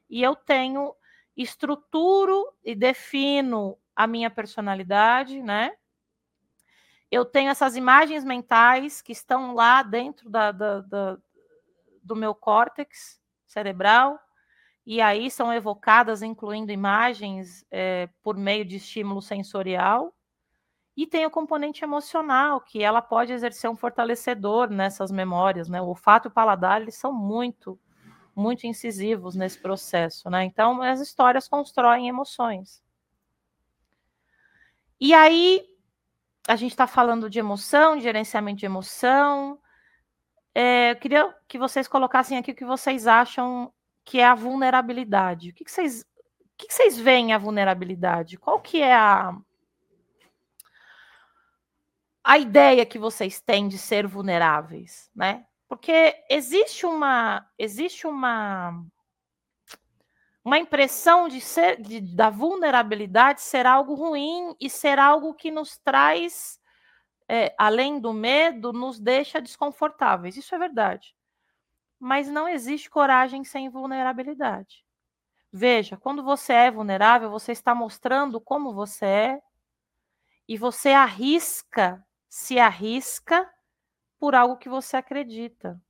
e 0.08 0.22
eu 0.22 0.34
tenho 0.34 0.94
estruturo 1.36 2.52
e 2.64 2.74
defino 2.74 3.78
a 3.94 4.06
minha 4.06 4.30
personalidade, 4.30 5.42
né? 5.42 5.72
eu 7.10 7.24
tenho 7.24 7.50
essas 7.50 7.76
imagens 7.76 8.24
mentais 8.24 9.00
que 9.00 9.12
estão 9.12 9.54
lá 9.54 9.82
dentro 9.82 10.28
da, 10.28 10.50
da, 10.50 10.80
da, 10.80 11.18
do 12.02 12.16
meu 12.16 12.34
córtex 12.34 13.20
cerebral, 13.46 14.18
e 14.84 15.00
aí 15.00 15.30
são 15.30 15.52
evocadas, 15.52 16.22
incluindo 16.22 16.72
imagens 16.72 17.64
é, 17.70 18.08
por 18.22 18.36
meio 18.36 18.64
de 18.64 18.76
estímulo 18.76 19.20
sensorial. 19.20 20.14
E 20.96 21.06
tem 21.06 21.26
o 21.26 21.30
componente 21.30 21.84
emocional, 21.84 22.60
que 22.60 22.82
ela 22.82 23.02
pode 23.02 23.32
exercer 23.32 23.68
um 23.68 23.76
fortalecedor 23.76 24.70
nessas 24.70 25.10
memórias, 25.10 25.68
né? 25.68 25.82
O 25.82 25.86
olfato 25.86 26.28
e 26.28 26.30
o 26.30 26.32
paladar, 26.32 26.80
eles 26.80 26.94
são 26.94 27.12
muito, 27.12 27.78
muito 28.36 28.66
incisivos 28.66 29.34
nesse 29.34 29.58
processo, 29.58 30.28
né? 30.28 30.44
Então, 30.44 30.82
as 30.82 31.00
histórias 31.00 31.48
constroem 31.48 32.08
emoções. 32.08 32.82
E 35.00 35.14
aí, 35.14 35.66
a 36.46 36.54
gente 36.54 36.72
está 36.72 36.86
falando 36.86 37.30
de 37.30 37.38
emoção, 37.38 37.96
de 37.96 38.02
gerenciamento 38.02 38.58
de 38.58 38.66
emoção. 38.66 39.58
É, 40.54 40.92
eu 40.92 40.96
queria 40.96 41.34
que 41.48 41.58
vocês 41.58 41.88
colocassem 41.88 42.36
aqui 42.36 42.52
o 42.52 42.54
que 42.54 42.64
vocês 42.64 43.06
acham 43.06 43.72
que 44.04 44.20
é 44.20 44.26
a 44.26 44.34
vulnerabilidade. 44.34 45.50
O 45.50 45.54
que, 45.54 45.64
que 45.64 45.72
vocês, 45.72 46.02
o 46.02 46.56
que, 46.56 46.72
vocês 46.72 46.98
veem 46.98 47.32
a 47.32 47.38
vulnerabilidade? 47.38 48.36
Qual 48.36 48.60
que 48.60 48.82
é 48.82 48.94
a 48.94 49.34
a 52.22 52.38
ideia 52.38 52.84
que 52.84 52.98
vocês 52.98 53.40
têm 53.40 53.68
de 53.68 53.78
ser 53.78 54.04
vulneráveis, 54.04 55.08
né? 55.14 55.46
Porque 55.68 56.24
existe 56.30 56.86
uma 56.86 57.48
existe 57.58 58.06
uma 58.06 58.84
uma 60.44 60.58
impressão 60.58 61.28
de 61.28 61.40
ser 61.40 61.80
de, 61.80 62.00
da 62.00 62.30
vulnerabilidade 62.30 63.40
ser 63.40 63.66
algo 63.66 63.94
ruim 63.94 64.54
e 64.60 64.70
ser 64.70 64.98
algo 64.98 65.34
que 65.34 65.50
nos 65.50 65.76
traz, 65.78 66.60
é, 67.28 67.52
além 67.58 67.98
do 67.98 68.12
medo, 68.12 68.72
nos 68.72 69.00
deixa 69.00 69.40
desconfortáveis. 69.40 70.36
Isso 70.36 70.54
é 70.54 70.58
verdade. 70.58 71.16
Mas 71.98 72.28
não 72.28 72.48
existe 72.48 72.88
coragem 72.88 73.42
sem 73.42 73.68
vulnerabilidade. 73.68 74.84
Veja, 75.52 75.96
quando 75.96 76.22
você 76.22 76.52
é 76.52 76.70
vulnerável, 76.70 77.30
você 77.30 77.50
está 77.50 77.74
mostrando 77.74 78.40
como 78.40 78.72
você 78.74 79.06
é 79.06 79.42
e 80.48 80.56
você 80.56 80.90
arrisca, 80.90 82.06
se 82.28 82.58
arrisca 82.58 83.50
por 84.18 84.34
algo 84.34 84.56
que 84.56 84.68
você 84.68 84.96
acredita. 84.96 85.80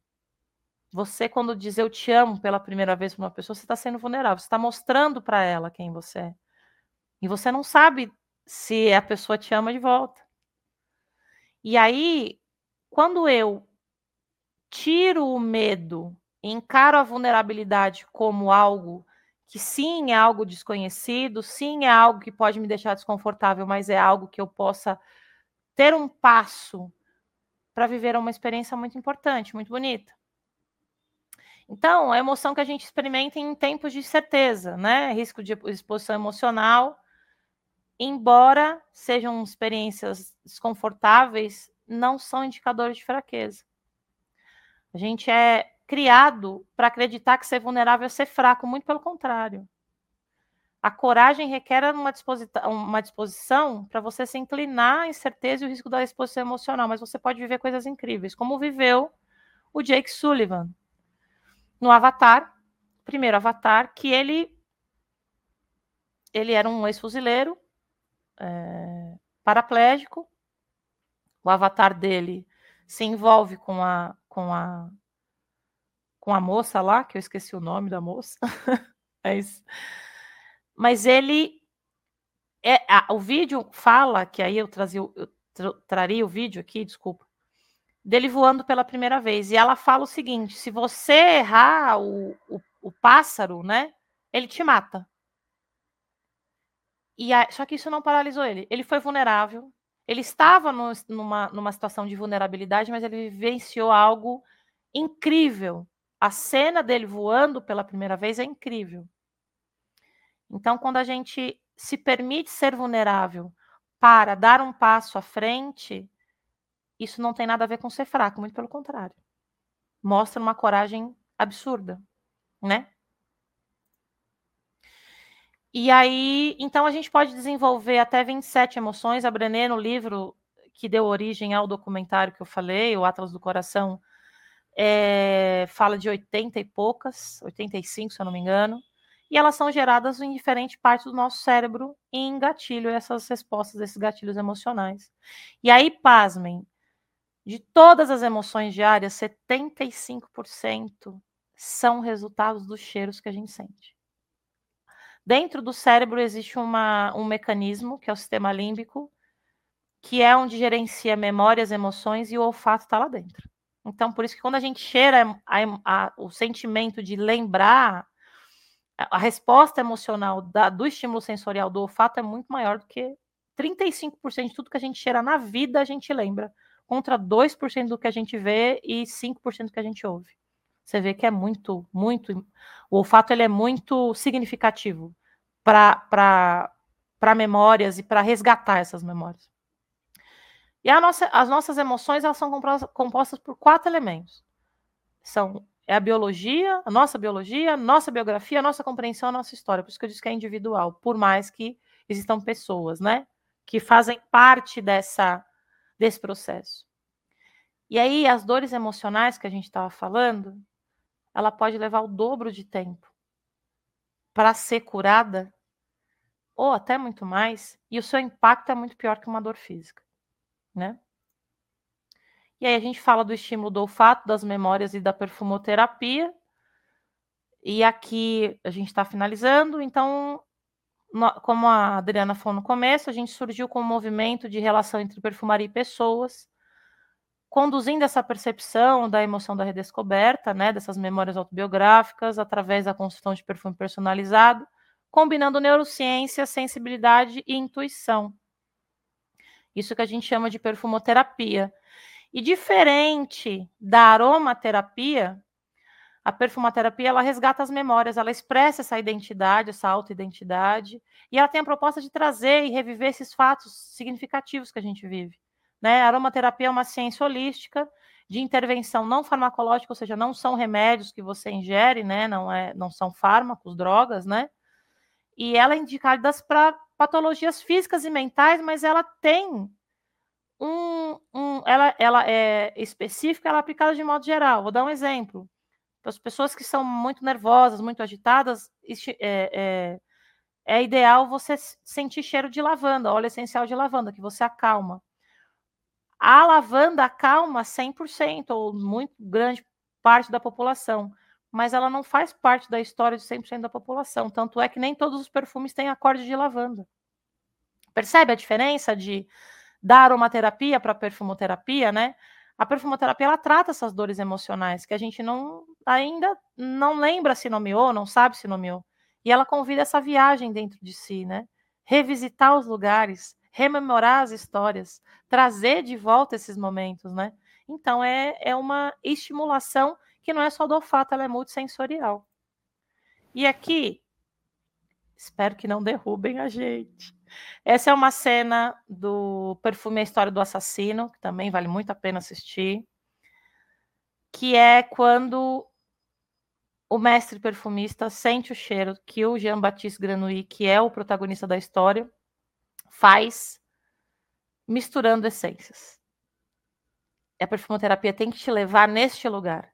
Você, 0.92 1.28
quando 1.28 1.54
diz 1.54 1.78
eu 1.78 1.90
te 1.90 2.10
amo 2.10 2.40
pela 2.40 2.60
primeira 2.60 2.96
vez 2.96 3.14
para 3.14 3.24
uma 3.24 3.30
pessoa, 3.30 3.54
você 3.54 3.62
está 3.64 3.76
sendo 3.76 3.98
vulnerável, 3.98 4.38
você 4.38 4.46
está 4.46 4.58
mostrando 4.58 5.20
para 5.20 5.42
ela 5.42 5.70
quem 5.70 5.92
você 5.92 6.18
é. 6.20 6.34
E 7.20 7.28
você 7.28 7.50
não 7.52 7.62
sabe 7.62 8.12
se 8.46 8.92
a 8.92 9.02
pessoa 9.02 9.36
te 9.36 9.54
ama 9.54 9.72
de 9.72 9.78
volta. 9.78 10.20
E 11.62 11.76
aí, 11.76 12.40
quando 12.88 13.28
eu 13.28 13.66
tiro 14.70 15.26
o 15.26 15.40
medo 15.40 16.16
encaro 16.42 16.98
a 16.98 17.02
vulnerabilidade 17.02 18.06
como 18.12 18.52
algo 18.52 19.04
que 19.48 19.58
sim 19.58 20.12
é 20.12 20.14
algo 20.16 20.44
desconhecido, 20.44 21.42
sim 21.42 21.84
é 21.84 21.90
algo 21.90 22.20
que 22.20 22.32
pode 22.32 22.58
me 22.58 22.66
deixar 22.66 22.94
desconfortável, 22.94 23.66
mas 23.66 23.88
é 23.88 23.98
algo 23.98 24.28
que 24.28 24.40
eu 24.40 24.46
possa 24.46 24.98
ter 25.74 25.94
um 25.94 26.08
passo 26.08 26.92
para 27.76 27.86
viver 27.86 28.16
uma 28.16 28.30
experiência 28.30 28.74
muito 28.74 28.96
importante, 28.96 29.54
muito 29.54 29.68
bonita. 29.68 30.10
Então, 31.68 32.10
a 32.10 32.16
emoção 32.16 32.54
que 32.54 32.60
a 32.62 32.64
gente 32.64 32.84
experimenta 32.84 33.38
em 33.38 33.54
tempos 33.54 33.92
de 33.92 34.02
certeza, 34.02 34.78
né? 34.78 35.12
Risco 35.12 35.42
de 35.42 35.52
exposição 35.66 36.14
emocional, 36.14 36.98
embora 37.98 38.82
sejam 38.94 39.42
experiências 39.42 40.34
desconfortáveis, 40.42 41.70
não 41.86 42.18
são 42.18 42.42
indicadores 42.42 42.96
de 42.96 43.04
fraqueza. 43.04 43.62
A 44.94 44.96
gente 44.96 45.30
é 45.30 45.70
criado 45.86 46.66
para 46.74 46.86
acreditar 46.86 47.36
que 47.36 47.46
ser 47.46 47.60
vulnerável 47.60 48.06
é 48.06 48.08
ser 48.08 48.24
fraco, 48.24 48.66
muito 48.66 48.86
pelo 48.86 49.00
contrário. 49.00 49.68
A 50.82 50.90
coragem 50.90 51.48
requer 51.48 51.82
uma, 51.92 52.12
disposição, 52.12 52.70
uma 52.70 53.00
disposição 53.00 53.84
para 53.86 54.00
você 54.00 54.24
se 54.26 54.38
inclinar 54.38 55.00
à 55.00 55.08
incerteza 55.08 55.64
e 55.64 55.66
o 55.66 55.70
risco 55.70 55.90
da 55.90 56.02
exposição 56.02 56.42
emocional, 56.42 56.86
mas 56.86 57.00
você 57.00 57.18
pode 57.18 57.40
viver 57.40 57.58
coisas 57.58 57.86
incríveis, 57.86 58.34
como 58.34 58.58
viveu 58.58 59.10
o 59.72 59.82
Jake 59.82 60.10
Sullivan, 60.10 60.70
no 61.80 61.90
Avatar, 61.90 62.54
primeiro 63.04 63.36
Avatar, 63.36 63.92
que 63.94 64.12
ele 64.12 64.54
ele 66.32 66.52
era 66.52 66.68
um 66.68 66.86
ex-fuzileiro 66.86 67.58
é, 68.38 69.14
paraplégico. 69.42 70.28
O 71.42 71.48
avatar 71.48 71.98
dele 71.98 72.46
se 72.86 73.04
envolve 73.04 73.56
com 73.56 73.82
a 73.82 74.14
com 74.28 74.52
a 74.52 74.90
com 76.20 76.34
a 76.34 76.40
moça 76.40 76.80
lá, 76.80 77.04
que 77.04 77.16
eu 77.16 77.20
esqueci 77.20 77.54
o 77.54 77.60
nome 77.60 77.88
da 77.88 78.00
moça. 78.00 78.38
é 79.22 79.38
isso. 79.38 79.62
Mas 80.76 81.06
ele 81.06 81.60
é, 82.62 82.76
a, 82.88 83.12
o 83.12 83.18
vídeo 83.18 83.66
fala 83.72 84.26
que 84.26 84.42
aí 84.42 84.58
eu 84.58 84.68
trazia 84.68 85.00
eu 85.00 85.72
traria 85.86 86.24
o 86.24 86.28
vídeo 86.28 86.60
aqui, 86.60 86.84
desculpa 86.84 87.26
dele 88.06 88.28
voando 88.28 88.64
pela 88.64 88.84
primeira 88.84 89.20
vez. 89.20 89.50
E 89.50 89.56
ela 89.56 89.74
fala 89.74 90.04
o 90.04 90.06
seguinte: 90.06 90.54
se 90.54 90.70
você 90.70 91.38
errar 91.38 91.98
o, 92.00 92.30
o, 92.48 92.60
o 92.80 92.92
pássaro, 92.92 93.62
né, 93.64 93.92
ele 94.32 94.46
te 94.46 94.62
mata. 94.62 95.06
E 97.18 97.32
a, 97.32 97.50
só 97.50 97.66
que 97.66 97.74
isso 97.74 97.90
não 97.90 98.00
paralisou 98.00 98.44
ele. 98.44 98.66
Ele 98.70 98.84
foi 98.84 99.00
vulnerável. 99.00 99.72
Ele 100.06 100.20
estava 100.20 100.70
no, 100.70 100.92
numa, 101.08 101.48
numa 101.48 101.72
situação 101.72 102.06
de 102.06 102.14
vulnerabilidade, 102.14 102.92
mas 102.92 103.02
ele 103.02 103.30
vivenciou 103.30 103.90
algo 103.90 104.42
incrível. 104.94 105.86
A 106.20 106.30
cena 106.30 106.82
dele 106.82 107.06
voando 107.06 107.60
pela 107.60 107.82
primeira 107.82 108.16
vez 108.16 108.38
é 108.38 108.44
incrível. 108.44 109.08
Então, 110.50 110.78
quando 110.78 110.96
a 110.96 111.04
gente 111.04 111.60
se 111.76 111.98
permite 111.98 112.50
ser 112.50 112.74
vulnerável 112.74 113.52
para 114.00 114.34
dar 114.34 114.60
um 114.60 114.72
passo 114.72 115.18
à 115.18 115.22
frente, 115.22 116.08
isso 116.98 117.20
não 117.20 117.34
tem 117.34 117.46
nada 117.46 117.64
a 117.64 117.66
ver 117.66 117.78
com 117.78 117.90
ser 117.90 118.04
fraco, 118.04 118.40
muito 118.40 118.54
pelo 118.54 118.68
contrário. 118.68 119.14
Mostra 120.02 120.40
uma 120.40 120.54
coragem 120.54 121.14
absurda, 121.38 122.00
né? 122.62 122.88
E 125.72 125.90
aí, 125.90 126.56
então 126.58 126.86
a 126.86 126.90
gente 126.90 127.10
pode 127.10 127.34
desenvolver 127.34 127.98
até 127.98 128.24
27 128.24 128.78
emoções. 128.78 129.24
A 129.24 129.30
Brené, 129.30 129.68
no 129.68 129.76
livro 129.78 130.34
que 130.72 130.88
deu 130.88 131.04
origem 131.04 131.52
ao 131.54 131.66
documentário 131.66 132.32
que 132.32 132.40
eu 132.40 132.46
falei, 132.46 132.96
o 132.96 133.04
Atlas 133.04 133.32
do 133.32 133.40
Coração, 133.40 134.00
é, 134.76 135.66
fala 135.68 135.98
de 135.98 136.08
80 136.08 136.60
e 136.60 136.64
poucas, 136.64 137.40
85, 137.42 138.12
se 138.12 138.20
eu 138.20 138.24
não 138.24 138.32
me 138.32 138.38
engano, 138.38 138.80
e 139.30 139.36
elas 139.36 139.54
são 139.54 139.70
geradas 139.70 140.20
em 140.20 140.32
diferentes 140.32 140.76
partes 140.76 141.06
do 141.06 141.12
nosso 141.12 141.42
cérebro 141.42 141.96
em 142.12 142.38
gatilho 142.38 142.90
essas 142.90 143.28
respostas, 143.28 143.80
esses 143.80 143.96
gatilhos 143.96 144.36
emocionais. 144.36 145.10
E 145.62 145.70
aí, 145.70 145.90
pasmem, 145.90 146.66
de 147.44 147.58
todas 147.58 148.10
as 148.10 148.22
emoções 148.22 148.74
diárias, 148.74 149.14
75% 149.14 151.20
são 151.54 152.00
resultados 152.00 152.66
dos 152.66 152.80
cheiros 152.80 153.20
que 153.20 153.28
a 153.28 153.32
gente 153.32 153.50
sente. 153.50 153.96
Dentro 155.24 155.60
do 155.60 155.72
cérebro 155.72 156.20
existe 156.20 156.58
uma, 156.58 157.12
um 157.16 157.24
mecanismo, 157.24 157.98
que 157.98 158.10
é 158.10 158.12
o 158.12 158.16
sistema 158.16 158.52
límbico, 158.52 159.10
que 160.00 160.22
é 160.22 160.36
onde 160.36 160.56
gerencia 160.56 161.16
memórias, 161.16 161.72
emoções 161.72 162.30
e 162.30 162.38
o 162.38 162.42
olfato 162.42 162.84
está 162.84 162.98
lá 162.98 163.08
dentro. 163.08 163.48
Então, 163.84 164.12
por 164.12 164.24
isso 164.24 164.36
que 164.36 164.42
quando 164.42 164.56
a 164.56 164.60
gente 164.60 164.80
cheira 164.80 165.36
a, 165.44 165.58
a, 165.84 166.12
o 166.16 166.30
sentimento 166.30 167.02
de 167.02 167.16
lembrar, 167.16 168.06
a, 168.96 169.18
resposta 169.18 169.80
emocional 169.80 170.40
da, 170.40 170.68
do 170.68 170.86
estímulo 170.86 171.20
sensorial 171.20 171.68
do 171.68 171.80
olfato 171.80 172.18
é 172.18 172.22
muito 172.22 172.46
maior 172.48 172.78
do 172.78 172.86
que 172.86 173.16
35% 173.58 174.48
de 174.48 174.54
tudo 174.54 174.70
que 174.70 174.76
a 174.76 174.80
gente 174.80 174.98
cheira 174.98 175.22
na 175.22 175.36
vida 175.36 175.80
a 175.80 175.84
gente 175.84 176.12
lembra, 176.12 176.52
contra 176.86 177.18
2% 177.18 177.88
do 177.88 177.98
que 177.98 178.06
a 178.06 178.10
gente 178.10 178.38
vê 178.38 178.80
e 178.82 179.04
5% 179.04 179.66
do 179.66 179.72
que 179.72 179.80
a 179.80 179.82
gente 179.82 180.06
ouve. 180.06 180.30
Você 180.84 181.00
vê 181.00 181.12
que 181.14 181.26
é 181.26 181.30
muito, 181.30 181.84
muito. 181.92 182.46
O 182.90 182.98
olfato 182.98 183.32
ele 183.32 183.42
é 183.42 183.48
muito 183.48 184.14
significativo 184.14 185.14
para 185.64 186.70
memórias 187.36 187.98
e 187.98 188.02
para 188.02 188.20
resgatar 188.20 188.78
essas 188.78 189.02
memórias. 189.02 189.50
E 190.84 191.00
nossa, 191.00 191.26
as 191.32 191.48
nossas 191.48 191.78
emoções 191.78 192.22
elas 192.22 192.36
são 192.36 192.48
compostas 192.94 193.40
por 193.40 193.56
quatro 193.56 193.90
elementos. 193.90 194.44
São 195.24 195.66
é 195.86 195.94
a 195.94 196.00
biologia, 196.00 196.82
a 196.84 196.90
nossa 196.90 197.16
biologia, 197.16 197.74
a 197.74 197.76
nossa 197.76 198.10
biografia, 198.10 198.58
a 198.58 198.62
nossa 198.62 198.82
compreensão, 198.82 199.28
a 199.28 199.32
nossa 199.32 199.54
história. 199.54 199.84
Por 199.84 199.90
isso 199.90 199.98
que 199.98 200.04
eu 200.04 200.08
disse 200.08 200.20
que 200.20 200.28
é 200.28 200.32
individual, 200.32 200.94
por 200.94 201.16
mais 201.16 201.48
que 201.50 201.78
existam 202.08 202.40
pessoas, 202.40 203.00
né, 203.00 203.26
que 203.64 203.80
fazem 203.80 204.20
parte 204.30 204.80
dessa 204.80 205.44
desse 205.98 206.20
processo. 206.20 206.86
E 207.88 207.98
aí 207.98 208.26
as 208.26 208.44
dores 208.44 208.72
emocionais 208.72 209.38
que 209.38 209.46
a 209.46 209.50
gente 209.50 209.64
estava 209.64 209.88
falando, 209.88 210.60
ela 211.34 211.50
pode 211.50 211.78
levar 211.78 212.00
o 212.00 212.08
dobro 212.08 212.52
de 212.52 212.64
tempo 212.64 213.10
para 214.34 214.52
ser 214.52 214.80
curada, 214.80 215.52
ou 216.54 216.72
até 216.72 216.98
muito 216.98 217.24
mais, 217.24 217.78
e 217.90 217.98
o 217.98 218.02
seu 218.02 218.18
impacto 218.18 218.70
é 218.70 218.74
muito 218.74 218.96
pior 218.96 219.18
que 219.20 219.28
uma 219.28 219.40
dor 219.40 219.56
física, 219.56 220.02
né? 220.74 220.98
E 222.60 222.66
aí 222.66 222.74
a 222.74 222.80
gente 222.80 223.00
fala 223.00 223.24
do 223.24 223.34
estímulo 223.34 223.70
do 223.70 223.80
olfato, 223.80 224.26
das 224.26 224.42
memórias 224.42 224.94
e 224.94 225.00
da 225.00 225.12
perfumoterapia. 225.12 226.32
E 227.62 227.82
aqui 227.82 228.58
a 228.64 228.70
gente 228.70 228.88
está 228.88 229.04
finalizando, 229.04 229.82
então, 229.82 230.40
como 231.42 231.66
a 231.66 231.96
Adriana 231.96 232.34
falou 232.34 232.60
no 232.60 232.62
começo, 232.62 233.10
a 233.10 233.12
gente 233.12 233.32
surgiu 233.32 233.68
com 233.68 233.80
um 233.80 233.84
movimento 233.84 234.48
de 234.48 234.58
relação 234.58 235.00
entre 235.00 235.20
perfumaria 235.20 235.66
e 235.66 235.70
pessoas, 235.70 236.48
conduzindo 237.48 238.04
essa 238.04 238.22
percepção 238.22 239.10
da 239.10 239.22
emoção 239.22 239.56
da 239.56 239.64
redescoberta, 239.64 240.54
né, 240.54 240.72
dessas 240.72 240.96
memórias 240.96 241.36
autobiográficas, 241.36 242.38
através 242.38 242.84
da 242.84 242.94
construção 242.94 243.34
de 243.34 243.42
perfume 243.42 243.74
personalizado, 243.74 244.66
combinando 245.10 245.60
neurociência, 245.60 246.46
sensibilidade 246.46 247.42
e 247.46 247.56
intuição. 247.56 248.32
Isso 249.74 249.94
que 249.94 250.02
a 250.02 250.06
gente 250.06 250.26
chama 250.26 250.48
de 250.48 250.58
perfumoterapia. 250.58 251.72
E 252.36 252.42
diferente 252.42 253.66
da 253.80 254.00
aromaterapia, 254.12 255.42
a 256.22 256.30
perfumaterapia 256.30 257.08
ela 257.08 257.22
resgata 257.22 257.62
as 257.62 257.70
memórias, 257.70 258.18
ela 258.18 258.30
expressa 258.30 258.82
essa 258.82 258.98
identidade, 258.98 259.70
essa 259.70 259.88
autoidentidade, 259.88 261.02
e 261.32 261.38
ela 261.38 261.48
tem 261.48 261.62
a 261.62 261.64
proposta 261.64 261.98
de 261.98 262.10
trazer 262.10 262.66
e 262.66 262.68
reviver 262.68 263.08
esses 263.08 263.32
fatos 263.32 263.72
significativos 263.94 264.70
que 264.70 264.78
a 264.78 264.82
gente 264.82 265.08
vive. 265.08 265.34
Né? 265.80 266.02
A 266.02 266.08
aromaterapia 266.08 266.66
é 266.66 266.70
uma 266.70 266.84
ciência 266.84 267.24
holística 267.24 267.88
de 268.28 268.38
intervenção 268.38 269.06
não 269.06 269.24
farmacológica, 269.24 269.90
ou 269.90 269.96
seja, 269.96 270.14
não 270.14 270.34
são 270.34 270.56
remédios 270.56 271.12
que 271.12 271.22
você 271.22 271.50
ingere, 271.50 272.04
né? 272.04 272.28
Não, 272.28 272.52
é, 272.52 272.74
não 272.74 272.90
são 272.90 273.10
fármacos, 273.14 273.74
drogas, 273.74 274.26
né? 274.26 274.50
E 275.38 275.56
ela 275.56 275.72
é 275.72 275.78
indicada 275.78 276.30
para 276.46 276.78
patologias 276.98 277.62
físicas 277.62 278.04
e 278.04 278.10
mentais, 278.10 278.60
mas 278.60 278.84
ela 278.84 279.02
tem 279.02 279.70
um, 280.60 281.18
um 281.34 281.62
ela, 281.66 281.94
ela 281.98 282.28
é 282.28 282.72
específica, 282.76 283.48
ela 283.48 283.58
é 283.58 283.60
aplicada 283.60 283.94
de 283.94 284.02
modo 284.02 284.24
geral. 284.24 284.62
Vou 284.62 284.72
dar 284.72 284.84
um 284.84 284.90
exemplo. 284.90 285.48
Para 286.02 286.10
as 286.10 286.18
pessoas 286.18 286.54
que 286.54 286.64
são 286.64 286.84
muito 286.84 287.24
nervosas, 287.24 287.80
muito 287.80 288.02
agitadas, 288.02 288.70
é, 289.20 289.50
é, 289.52 290.00
é 290.64 290.82
ideal 290.82 291.28
você 291.28 291.56
sentir 291.84 292.22
cheiro 292.22 292.48
de 292.48 292.62
lavanda, 292.62 293.12
óleo 293.12 293.26
essencial 293.26 293.66
de 293.66 293.74
lavanda, 293.74 294.12
que 294.12 294.20
você 294.20 294.44
acalma. 294.44 295.02
A 296.18 296.46
lavanda 296.46 297.04
acalma 297.04 297.62
100% 297.62 298.50
ou 298.50 298.72
muito 298.72 299.14
grande 299.18 299.66
parte 300.02 300.30
da 300.30 300.40
população, 300.40 301.12
mas 301.50 301.74
ela 301.74 301.90
não 301.90 302.02
faz 302.02 302.32
parte 302.32 302.70
da 302.70 302.80
história 302.80 303.18
de 303.18 303.24
100% 303.24 303.60
da 303.60 303.68
população. 303.68 304.30
Tanto 304.30 304.60
é 304.60 304.68
que 304.68 304.78
nem 304.78 304.94
todos 304.94 305.20
os 305.20 305.28
perfumes 305.28 305.74
têm 305.74 305.88
acorde 305.88 306.24
de 306.24 306.36
lavanda. 306.36 306.86
Percebe 307.92 308.32
a 308.32 308.36
diferença 308.36 308.94
de 308.94 309.26
da 309.86 309.98
aromaterapia 309.98 310.80
para 310.80 310.90
a 310.90 310.94
perfumoterapia, 310.96 311.92
né? 311.92 312.16
A 312.58 312.66
perfumoterapia 312.66 313.28
ela 313.28 313.38
trata 313.38 313.70
essas 313.70 313.92
dores 313.92 314.18
emocionais 314.18 314.84
que 314.84 314.92
a 314.92 314.98
gente 314.98 315.22
não 315.22 315.64
ainda 315.86 316.36
não 316.56 316.98
lembra 316.98 317.36
se 317.36 317.48
nomeou, 317.48 317.92
não 317.92 318.04
sabe 318.04 318.36
se 318.36 318.48
nomeou. 318.48 318.84
E 319.24 319.30
ela 319.30 319.46
convida 319.46 319.82
essa 319.82 320.00
viagem 320.00 320.52
dentro 320.52 320.76
de 320.82 320.92
si, 320.92 321.24
né? 321.24 321.46
Revisitar 321.84 322.58
os 322.58 322.66
lugares, 322.66 323.36
rememorar 323.52 324.24
as 324.24 324.32
histórias, 324.32 325.00
trazer 325.28 325.84
de 325.84 325.96
volta 325.96 326.34
esses 326.34 326.56
momentos, 326.56 327.12
né? 327.12 327.32
Então 327.68 328.02
é, 328.02 328.36
é 328.40 328.56
uma 328.56 328.92
estimulação 329.04 329.96
que 330.20 330.32
não 330.32 330.42
é 330.42 330.50
só 330.50 330.66
do 330.66 330.74
olfato, 330.74 331.14
ela 331.14 331.22
é 331.22 331.28
multissensorial. 331.28 332.26
E 333.32 333.46
aqui, 333.46 334.02
espero 335.16 335.54
que 335.54 335.68
não 335.68 335.80
derrubem 335.80 336.40
a 336.40 336.48
gente. 336.48 337.15
Essa 337.64 337.90
é 337.90 337.94
uma 337.94 338.10
cena 338.10 338.74
do 338.88 339.58
Perfume 339.62 340.00
a 340.00 340.02
História 340.02 340.32
do 340.32 340.40
Assassino, 340.40 341.10
que 341.10 341.20
também 341.20 341.50
vale 341.50 341.68
muito 341.68 341.90
a 341.90 341.94
pena 341.94 342.18
assistir, 342.18 342.86
que 344.32 344.54
é 344.54 344.82
quando 344.82 345.66
o 346.88 346.98
mestre 346.98 347.40
perfumista 347.40 348.08
sente 348.08 348.52
o 348.52 348.54
cheiro 348.54 348.96
que 349.04 349.26
o 349.26 349.38
Jean-Baptiste 349.38 350.00
Granouille, 350.00 350.44
que 350.44 350.66
é 350.66 350.80
o 350.80 350.90
protagonista 350.90 351.46
da 351.46 351.56
história, 351.56 352.10
faz 352.90 353.60
misturando 354.66 355.26
essências. 355.26 356.00
A 357.40 357.46
perfumoterapia 357.46 358.12
tem 358.12 358.30
que 358.30 358.38
te 358.38 358.50
levar 358.50 358.88
neste 358.88 359.28
lugar. 359.28 359.72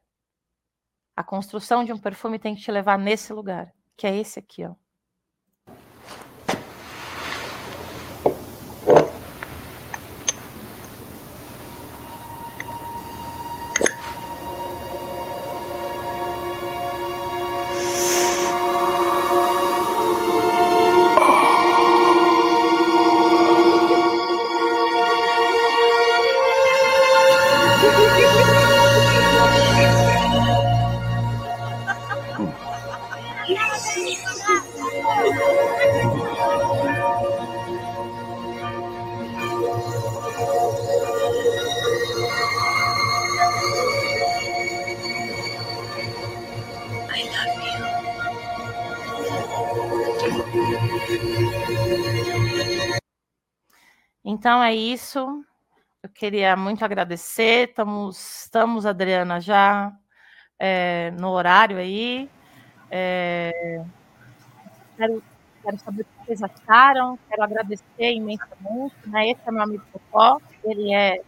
A 1.15 1.23
construção 1.23 1.85
de 1.85 1.93
um 1.93 1.99
perfume 1.99 2.39
tem 2.39 2.55
que 2.55 2.63
te 2.63 2.73
levar 2.73 2.99
nesse 2.99 3.33
lugar, 3.33 3.73
que 3.97 4.07
é 4.07 4.17
esse 4.17 4.39
aqui, 4.39 4.65
ó. 4.65 4.75
Isso. 54.75 55.45
Eu 56.03 56.09
queria 56.09 56.57
muito 56.57 56.85
agradecer. 56.85 57.69
Estamos, 57.69 58.43
estamos 58.45 58.87
Adriana, 58.87 59.41
já 59.41 59.93
é, 60.59 61.13
no 61.13 61.31
horário 61.31 61.79
aí. 61.79 62.29
É, 62.91 63.85
espero 64.91 65.23
quero 65.63 65.79
saber 65.79 66.03
o 66.03 66.05
que 66.05 66.27
vocês 66.27 66.43
acharam, 66.43 67.19
quero 67.29 67.43
agradecer 67.43 68.13
imensamente, 68.13 68.95
né? 69.07 69.31
Esse 69.31 69.41
é 69.47 69.53
meu 69.53 69.63
amigo 69.63 69.85
Popó, 69.93 70.39
ele 70.65 70.93
é 70.93 71.23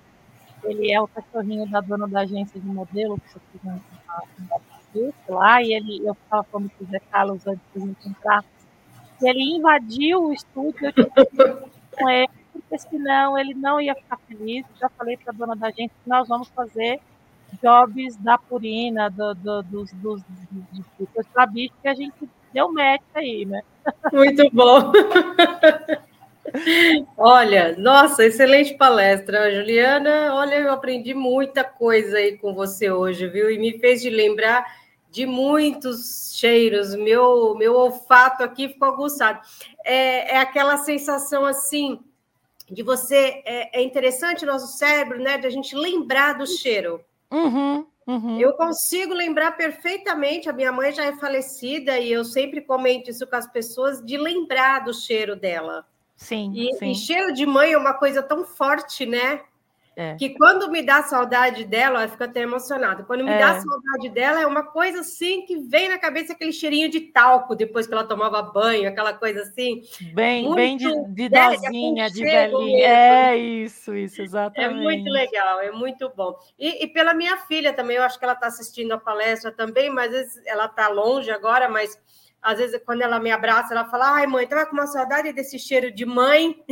ele 0.64 0.90
é 0.90 1.01
o 1.01 1.07
cachorrinho 1.07 1.68
da 1.68 1.80
dona 1.80 2.09
da 2.09 2.20
agência 2.20 2.59
de 2.59 2.66
modelo, 2.66 3.20
que 3.20 3.38
vocês 4.92 5.14
lá, 5.28 5.61
e 5.61 5.74
ele, 5.74 6.07
eu 6.07 6.12
estava 6.12 6.42
falando 6.45 6.70
com 6.70 6.84
o 6.84 6.86
Zé 6.86 7.01
Carlos 7.11 7.47
antes 7.47 7.62
de 7.74 7.80
gente 7.80 8.09
entrar, 8.09 8.45
e 9.20 9.28
ele 9.28 9.57
invadiu 9.57 10.24
o 10.24 10.32
estúdio, 10.32 10.86
eu 10.86 10.92
tive 10.92 11.16
com 11.92 12.09
ele, 12.09 12.28
porque 12.55 12.79
senão 12.79 13.37
ele 13.37 13.55
não 13.55 13.81
ia 13.81 13.95
ficar 13.95 14.19
feliz. 14.29 14.65
Já 14.81 14.89
falei 14.89 15.17
para 15.17 15.33
a 15.33 15.37
dona 15.37 15.57
da 15.57 15.67
agência 15.67 15.97
que 16.03 16.09
nós 16.09 16.29
vamos 16.29 16.49
fazer 16.49 17.01
jobs 17.63 18.17
da 18.17 18.39
Purina, 18.39 19.11
do, 19.11 19.35
do, 19.35 19.63
dos, 19.63 19.93
dos, 19.93 20.23
dos, 20.23 20.87
dos 20.99 21.27
para 21.33 21.47
que 21.49 21.89
a 21.89 21.95
gente 21.95 22.29
deu 22.53 22.73
match 22.73 23.03
aí, 23.15 23.45
né? 23.45 23.63
Muito 24.13 24.49
bom. 24.53 24.93
Olha, 27.17 27.75
nossa, 27.77 28.25
excelente 28.25 28.75
palestra, 28.75 29.53
Juliana. 29.53 30.35
Olha, 30.35 30.55
eu 30.57 30.73
aprendi 30.73 31.13
muita 31.15 31.65
coisa 31.65 32.19
aí 32.19 32.39
com 32.39 32.55
você 32.55 32.91
hoje, 32.91 33.27
viu? 33.27 33.51
E 33.51 33.59
me 33.59 33.79
fez 33.79 34.01
de 34.03 34.11
lembrar 34.11 34.65
de 35.11 35.27
muitos 35.27 36.33
cheiros. 36.37 36.95
Meu, 36.95 37.55
meu 37.57 37.75
olfato 37.75 38.45
aqui 38.45 38.69
ficou 38.69 38.89
aguçado. 38.89 39.41
É, 39.85 40.37
é 40.37 40.39
aquela 40.39 40.77
sensação 40.79 41.45
assim 41.45 42.01
de 42.71 42.83
você. 42.83 43.43
É, 43.45 43.81
é 43.81 43.83
interessante 43.83 44.45
o 44.45 44.47
nosso 44.47 44.79
cérebro, 44.79 45.19
né? 45.19 45.39
De 45.39 45.47
a 45.47 45.51
gente 45.51 45.75
lembrar 45.75 46.35
do 46.35 46.47
cheiro. 46.47 47.01
Uhum, 47.31 47.87
uhum. 48.07 48.39
Eu 48.39 48.53
consigo 48.55 49.12
lembrar 49.12 49.53
perfeitamente, 49.53 50.49
a 50.49 50.53
minha 50.53 50.71
mãe 50.71 50.93
já 50.93 51.05
é 51.05 51.17
falecida 51.17 51.99
e 51.99 52.12
eu 52.12 52.25
sempre 52.25 52.61
comento 52.61 53.11
isso 53.11 53.27
com 53.27 53.37
as 53.37 53.51
pessoas, 53.51 54.05
de 54.05 54.17
lembrar 54.17 54.85
do 54.85 54.95
cheiro 54.95 55.35
dela. 55.35 55.87
Sim, 56.17 56.53
e, 56.55 56.75
sim. 56.77 56.93
e 56.93 56.95
cheiro 56.95 57.33
de 57.33 57.45
mãe 57.45 57.73
é 57.73 57.79
uma 57.79 57.95
coisa 57.95 58.23
tão 58.23 58.45
forte, 58.45 59.05
né? 59.05 59.43
É. 59.97 60.16
Que 60.16 60.30
quando 60.30 60.70
me 60.70 60.82
dá 60.82 61.03
saudade 61.03 61.64
dela, 61.64 62.03
eu 62.03 62.09
fico 62.09 62.24
até 62.24 62.40
emocionada. 62.40 63.05
Quando 63.05 63.24
me 63.24 63.30
é. 63.30 63.38
dá 63.38 63.61
saudade 63.61 64.09
dela, 64.11 64.40
é 64.40 64.47
uma 64.47 64.64
coisa 64.64 65.01
assim 65.01 65.47
que 65.47 65.57
vem 65.57 65.88
na 65.88 65.99
cabeça 65.99 66.32
aquele 66.32 66.53
cheirinho 66.53 66.90
de 66.90 67.01
talco 67.01 67.55
depois 67.55 67.86
que 67.86 67.92
ela 67.92 68.05
tomava 68.05 68.42
banho, 68.42 68.88
aquela 68.88 69.12
coisa 69.12 69.42
assim. 69.42 69.82
Bem, 70.12 70.53
bem 70.55 70.76
de, 70.76 70.90
de 71.11 71.28
dozinha, 71.28 72.11
de 72.11 72.22
velhinha. 72.24 72.86
É 72.86 73.36
isso, 73.36 73.95
isso, 73.95 74.20
exatamente. 74.20 74.80
É 74.80 74.82
muito 74.82 75.11
legal, 75.11 75.61
é 75.61 75.70
muito 75.70 76.11
bom. 76.16 76.36
E, 76.59 76.84
e 76.84 76.88
pela 76.88 77.14
minha 77.14 77.36
filha 77.38 77.72
também, 77.72 77.97
eu 77.97 78.03
acho 78.03 78.18
que 78.18 78.24
ela 78.24 78.34
está 78.34 78.49
assistindo 78.49 78.92
a 78.92 78.99
palestra 78.99 79.53
também, 79.53 79.90
mas 79.90 80.36
ela 80.45 80.66
está 80.66 80.88
longe 80.88 81.30
agora, 81.30 81.68
mas 81.68 81.97
às 82.45 82.59
vezes, 82.59 82.78
quando 82.84 83.01
ela 83.01 83.18
me 83.18 83.30
abraça, 83.30 83.72
ela 83.72 83.86
fala: 83.86 84.16
Ai, 84.16 84.26
mãe, 84.26 84.47
tava 84.47 84.66
com 84.66 84.74
uma 84.74 84.86
saudade 84.86 85.32
desse 85.32 85.59
cheiro 85.59 85.90
de 85.90 86.05
mãe. 86.05 86.62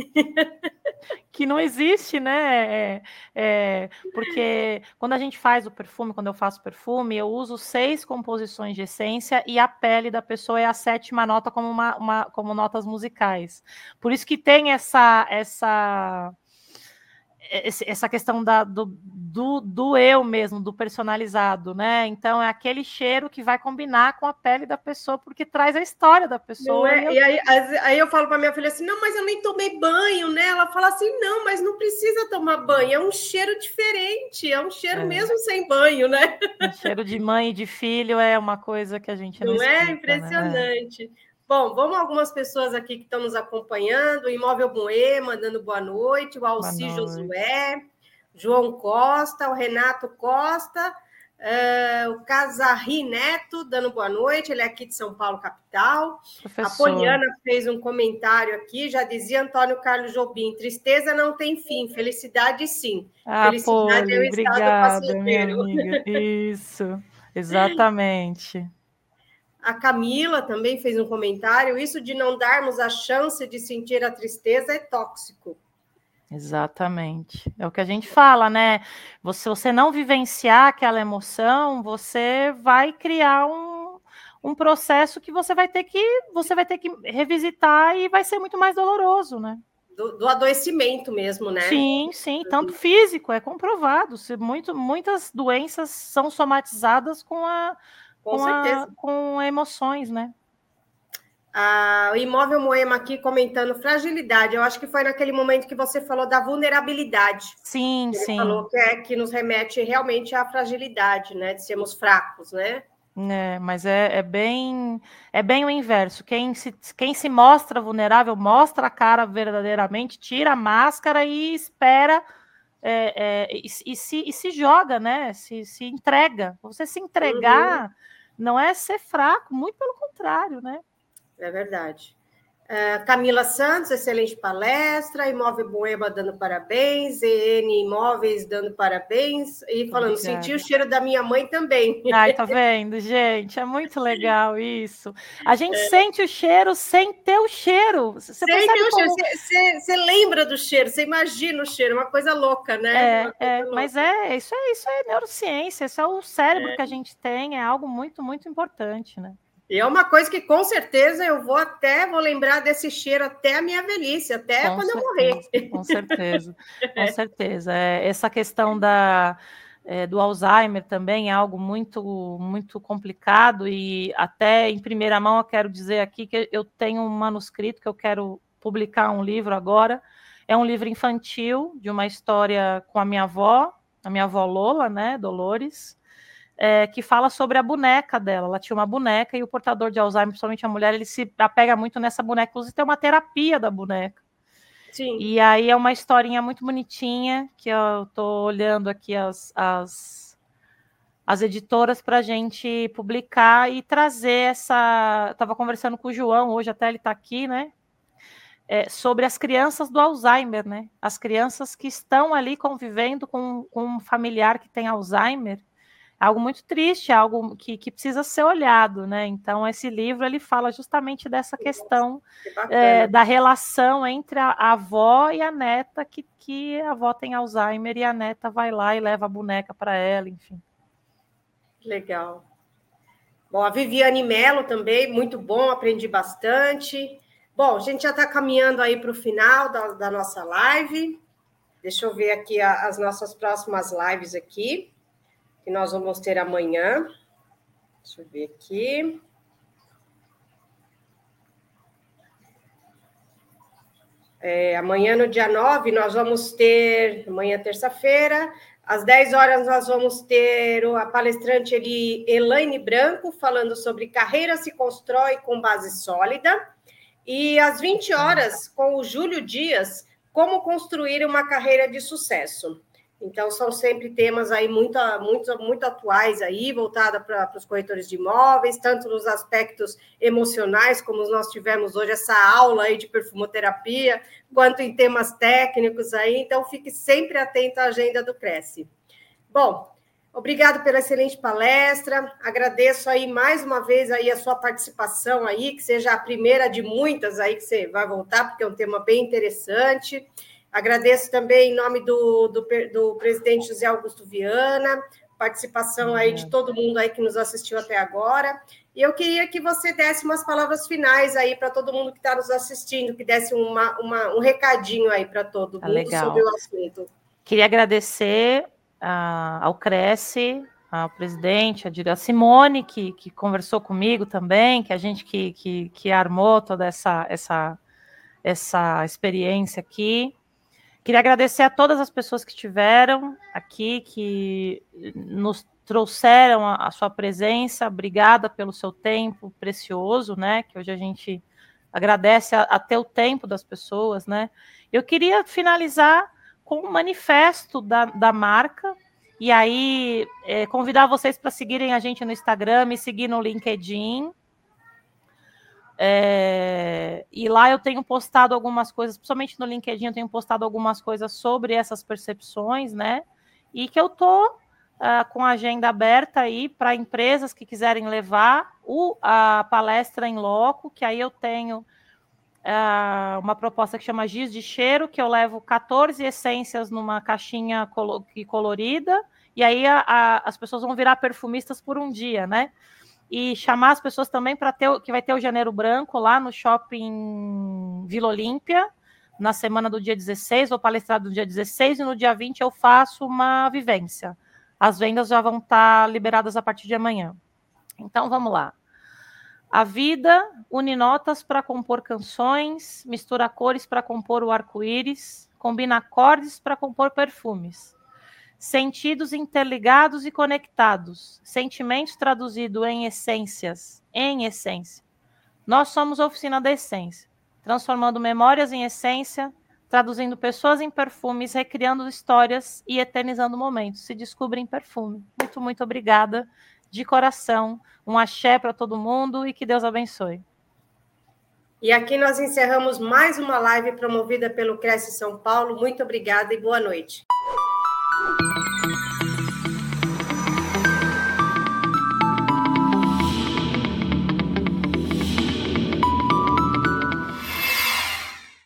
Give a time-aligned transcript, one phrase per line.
[1.33, 2.95] Que não existe, né?
[2.95, 3.03] É,
[3.35, 8.05] é, porque quando a gente faz o perfume, quando eu faço perfume, eu uso seis
[8.05, 12.25] composições de essência e a pele da pessoa é a sétima nota como, uma, uma
[12.25, 13.61] como notas musicais.
[13.99, 15.27] Por isso que tem essa.
[15.29, 16.33] essa
[17.49, 22.05] essa questão da, do, do, do, eu mesmo, do personalizado, né?
[22.07, 25.81] Então é aquele cheiro que vai combinar com a pele da pessoa, porque traz a
[25.81, 26.89] história da pessoa.
[26.89, 27.01] É?
[27.01, 27.11] E, eu...
[27.13, 27.39] e aí,
[27.79, 30.47] aí, eu falo para minha filha assim: não, mas eu nem tomei banho, né?
[30.47, 34.71] Ela fala assim: não, mas não precisa tomar banho, é um cheiro diferente, é um
[34.71, 35.05] cheiro é.
[35.05, 36.37] mesmo sem banho, né?
[36.79, 39.91] Cheiro de mãe e de filho é uma coisa que a gente não, não é
[39.91, 41.07] impressionante.
[41.07, 41.09] Né?
[41.55, 44.25] Bom, vamos algumas pessoas aqui que estão nos acompanhando.
[44.25, 46.39] O Imóvel Boê, mandando boa noite.
[46.39, 47.79] O Alci Josué,
[48.33, 50.91] João Costa, o Renato Costa,
[51.37, 54.51] uh, o Casarri Neto, dando boa noite.
[54.51, 56.19] Ele é aqui de São Paulo, capital.
[56.41, 56.89] Professor.
[56.89, 58.89] A Poliana fez um comentário aqui.
[58.89, 63.07] Já dizia Antônio Carlos Jobim: tristeza não tem fim, felicidade sim.
[63.23, 66.09] Ah, felicidade Poli, é o obrigada, estado amiga.
[66.09, 66.99] Isso,
[67.35, 68.67] exatamente.
[69.63, 74.11] A Camila também fez um comentário: isso de não darmos a chance de sentir a
[74.11, 75.57] tristeza é tóxico.
[76.29, 77.53] Exatamente.
[77.59, 78.81] É o que a gente fala, né?
[79.33, 83.99] Se você não vivenciar aquela emoção, você vai criar um,
[84.43, 86.03] um processo que você vai ter que
[86.33, 89.59] você vai ter que revisitar e vai ser muito mais doloroso, né?
[89.95, 91.61] Do, do adoecimento mesmo, né?
[91.61, 94.17] Sim, sim, tanto físico, é comprovado.
[94.17, 97.77] Se muito, muitas doenças são somatizadas com a
[98.23, 100.33] com, com, a, com emoções, né?
[101.53, 104.55] Ah, o imóvel Moema aqui comentando fragilidade.
[104.55, 107.45] Eu acho que foi naquele momento que você falou da vulnerabilidade.
[107.63, 108.37] Sim, Ele sim.
[108.37, 111.53] Falou que é que nos remete realmente à fragilidade, né?
[111.53, 112.81] De sermos fracos, né?
[113.15, 114.99] É, mas é, é, bem
[115.31, 116.23] é bem o inverso.
[116.23, 122.23] Quem se, quem se mostra vulnerável mostra a cara verdadeiramente, tira a máscara e espera
[122.81, 125.31] é, é, e, e, se, e se joga, né?
[125.33, 126.57] Se, se entrega.
[126.63, 127.89] Você se entregar uhum.
[128.37, 130.79] Não é ser fraco, muito pelo contrário, né?
[131.37, 132.15] É verdade.
[132.67, 135.27] É, Camila Santos, excelente palestra.
[135.29, 137.21] Imóvel Boema dando parabéns.
[137.21, 139.61] EN Imóveis dando parabéns.
[139.63, 140.41] E falando, Obrigada.
[140.41, 142.01] senti o cheiro da minha mãe também.
[142.13, 143.59] Ai, tá vendo, gente?
[143.59, 145.13] É muito legal isso.
[145.45, 145.89] A gente é.
[145.89, 148.13] sente o cheiro sem ter o cheiro.
[148.13, 149.15] Você sem ter o como...
[149.15, 149.79] cheiro.
[149.79, 153.33] Você, lembra do cheiro, você imagina o cheiro, uma coisa louca, né?
[153.39, 153.75] É, é louca.
[153.75, 156.75] mas é isso, é isso é neurociência, isso é o cérebro é.
[156.75, 159.33] que a gente tem, é algo muito, muito importante, né?
[159.69, 163.57] E é uma coisa que com certeza eu vou até vou lembrar desse cheiro até
[163.57, 165.69] a minha velhice, até com quando certeza, eu morrer.
[165.69, 166.55] Com certeza,
[166.95, 167.73] com certeza.
[167.73, 169.37] É, essa questão da,
[169.85, 175.43] é, do Alzheimer também é algo muito, muito complicado, e até em primeira mão eu
[175.43, 180.01] quero dizer aqui que eu tenho um manuscrito que eu quero publicar um livro agora.
[180.45, 184.89] É um livro infantil de uma história com a minha avó, a minha avó Lola,
[184.89, 185.97] né, Dolores
[186.65, 188.47] é, que fala sobre a boneca dela.
[188.47, 191.75] Ela tinha uma boneca e o portador de Alzheimer, principalmente a mulher, ele se apega
[191.75, 192.51] muito nessa boneca.
[192.51, 194.23] Inclusive, tem uma terapia da boneca.
[194.89, 195.17] Sim.
[195.19, 200.39] E aí é uma historinha muito bonitinha, que eu tô olhando aqui as, as,
[201.27, 205.31] as editoras para a gente publicar e trazer essa.
[205.31, 207.73] Estava conversando com o João hoje, até ele está aqui, né?
[208.69, 210.87] É, sobre as crianças do Alzheimer, né?
[211.01, 215.59] As crianças que estão ali convivendo com, com um familiar que tem Alzheimer
[216.23, 219.27] algo muito triste, algo que, que precisa ser olhado, né?
[219.27, 224.71] Então, esse livro ele fala justamente dessa questão que é, da relação entre a, a,
[224.71, 228.95] avó e a neta, que, que a avó tem Alzheimer e a neta vai lá
[228.95, 230.61] e leva a boneca para ela, enfim.
[231.83, 232.45] Legal.
[233.51, 237.19] Bom, a Viviane Mello também, muito bom, aprendi bastante.
[237.53, 241.21] Bom, a gente já está caminhando aí para o final da, da, nossa live.
[241.81, 244.92] Deixa eu ver aqui a, as nossas próximas lives aqui
[245.63, 247.07] que nós vamos ter amanhã.
[248.03, 249.21] Deixa eu ver aqui.
[254.41, 258.53] É, amanhã, no dia 9, nós vamos ter, amanhã, terça-feira,
[258.85, 261.73] às 10 horas, nós vamos ter a palestrante
[262.27, 266.51] Elaine Branco, falando sobre carreira se constrói com base sólida.
[267.25, 272.82] E às 20 horas, com o Júlio Dias, como construir uma carreira de sucesso.
[273.23, 278.15] Então, são sempre temas aí muito, muito, muito atuais aí, voltada para os corretores de
[278.15, 284.21] imóveis, tanto nos aspectos emocionais, como nós tivemos hoje essa aula aí de perfumoterapia,
[284.53, 286.35] quanto em temas técnicos aí.
[286.35, 288.85] Então, fique sempre atento à agenda do Cresce.
[289.49, 289.89] Bom,
[290.33, 292.29] obrigado pela excelente palestra.
[292.41, 296.81] Agradeço aí mais uma vez aí a sua participação aí, que seja a primeira de
[296.81, 300.27] muitas aí que você vai voltar, porque é um tema bem interessante.
[300.73, 305.03] Agradeço também em nome do, do, do presidente José Augusto Viana,
[305.37, 308.59] participação aí de todo mundo aí que nos assistiu até agora.
[308.95, 312.35] E eu queria que você desse umas palavras finais aí para todo mundo que está
[312.35, 316.25] nos assistindo, que desse uma, uma, um recadinho aí para todo tá mundo legal.
[316.25, 317.07] sobre o assunto.
[317.43, 318.65] Queria agradecer
[319.01, 325.25] uh, ao Cresce, ao presidente, a Simone, que, que conversou comigo também, que a gente
[325.25, 327.77] que, que, que armou toda essa, essa,
[328.43, 330.35] essa experiência aqui.
[331.03, 334.81] Queria agradecer a todas as pessoas que estiveram aqui, que
[335.13, 337.87] nos trouxeram a, a, sua presença.
[337.87, 340.63] Obrigada pelo seu tempo precioso, né?
[340.63, 341.43] Que hoje a gente
[341.91, 344.49] agradece até o tempo das pessoas, né?
[344.91, 346.31] Eu queria finalizar
[346.63, 348.95] com um manifesto da, da marca.
[349.39, 354.31] E aí, é, convidar vocês para seguirem a gente no Instagram, me seguir no LinkedIn,
[356.05, 361.01] é, e lá eu tenho postado algumas coisas, principalmente no LinkedIn, eu tenho postado algumas
[361.01, 363.23] coisas sobre essas percepções, né?
[363.73, 368.73] E que eu tô uh, com a agenda aberta aí para empresas que quiserem levar
[368.83, 374.51] o, a palestra em loco, que aí eu tenho uh, uma proposta que chama Giz
[374.51, 379.23] de Cheiro, que eu levo 14 essências numa caixinha colo colorida,
[379.55, 382.73] e aí a, a, as pessoas vão virar perfumistas por um dia, né?
[383.35, 386.53] E chamar as pessoas também para ter que vai ter o Janeiro Branco lá no
[386.53, 388.87] shopping Vila Olímpia,
[389.39, 392.69] na semana do dia 16, vou palestrar do dia 16 e no dia 20 eu
[392.69, 394.37] faço uma vivência.
[394.79, 397.35] As vendas já vão estar tá liberadas a partir de amanhã.
[397.97, 398.71] Então vamos lá.
[399.67, 406.59] A vida une notas para compor canções, mistura cores para compor o arco-íris, combina acordes
[406.59, 407.95] para compor perfumes
[408.63, 415.03] sentidos interligados e conectados, sentimentos traduzido em essências, em essência.
[415.67, 417.29] Nós somos oficina da essência,
[417.61, 419.53] transformando memórias em essência,
[419.89, 424.05] traduzindo pessoas em perfumes, recriando histórias e eternizando momentos.
[424.05, 425.25] Se descobre em perfume.
[425.37, 426.47] Muito, muito obrigada
[426.89, 427.81] de coração.
[428.07, 430.41] Um axé para todo mundo e que Deus abençoe.
[431.81, 435.75] E aqui nós encerramos mais uma live promovida pelo Cresce São Paulo.
[435.75, 437.25] Muito obrigada e boa noite.
[438.25, 438.41] Thank
[438.85, 439.12] you.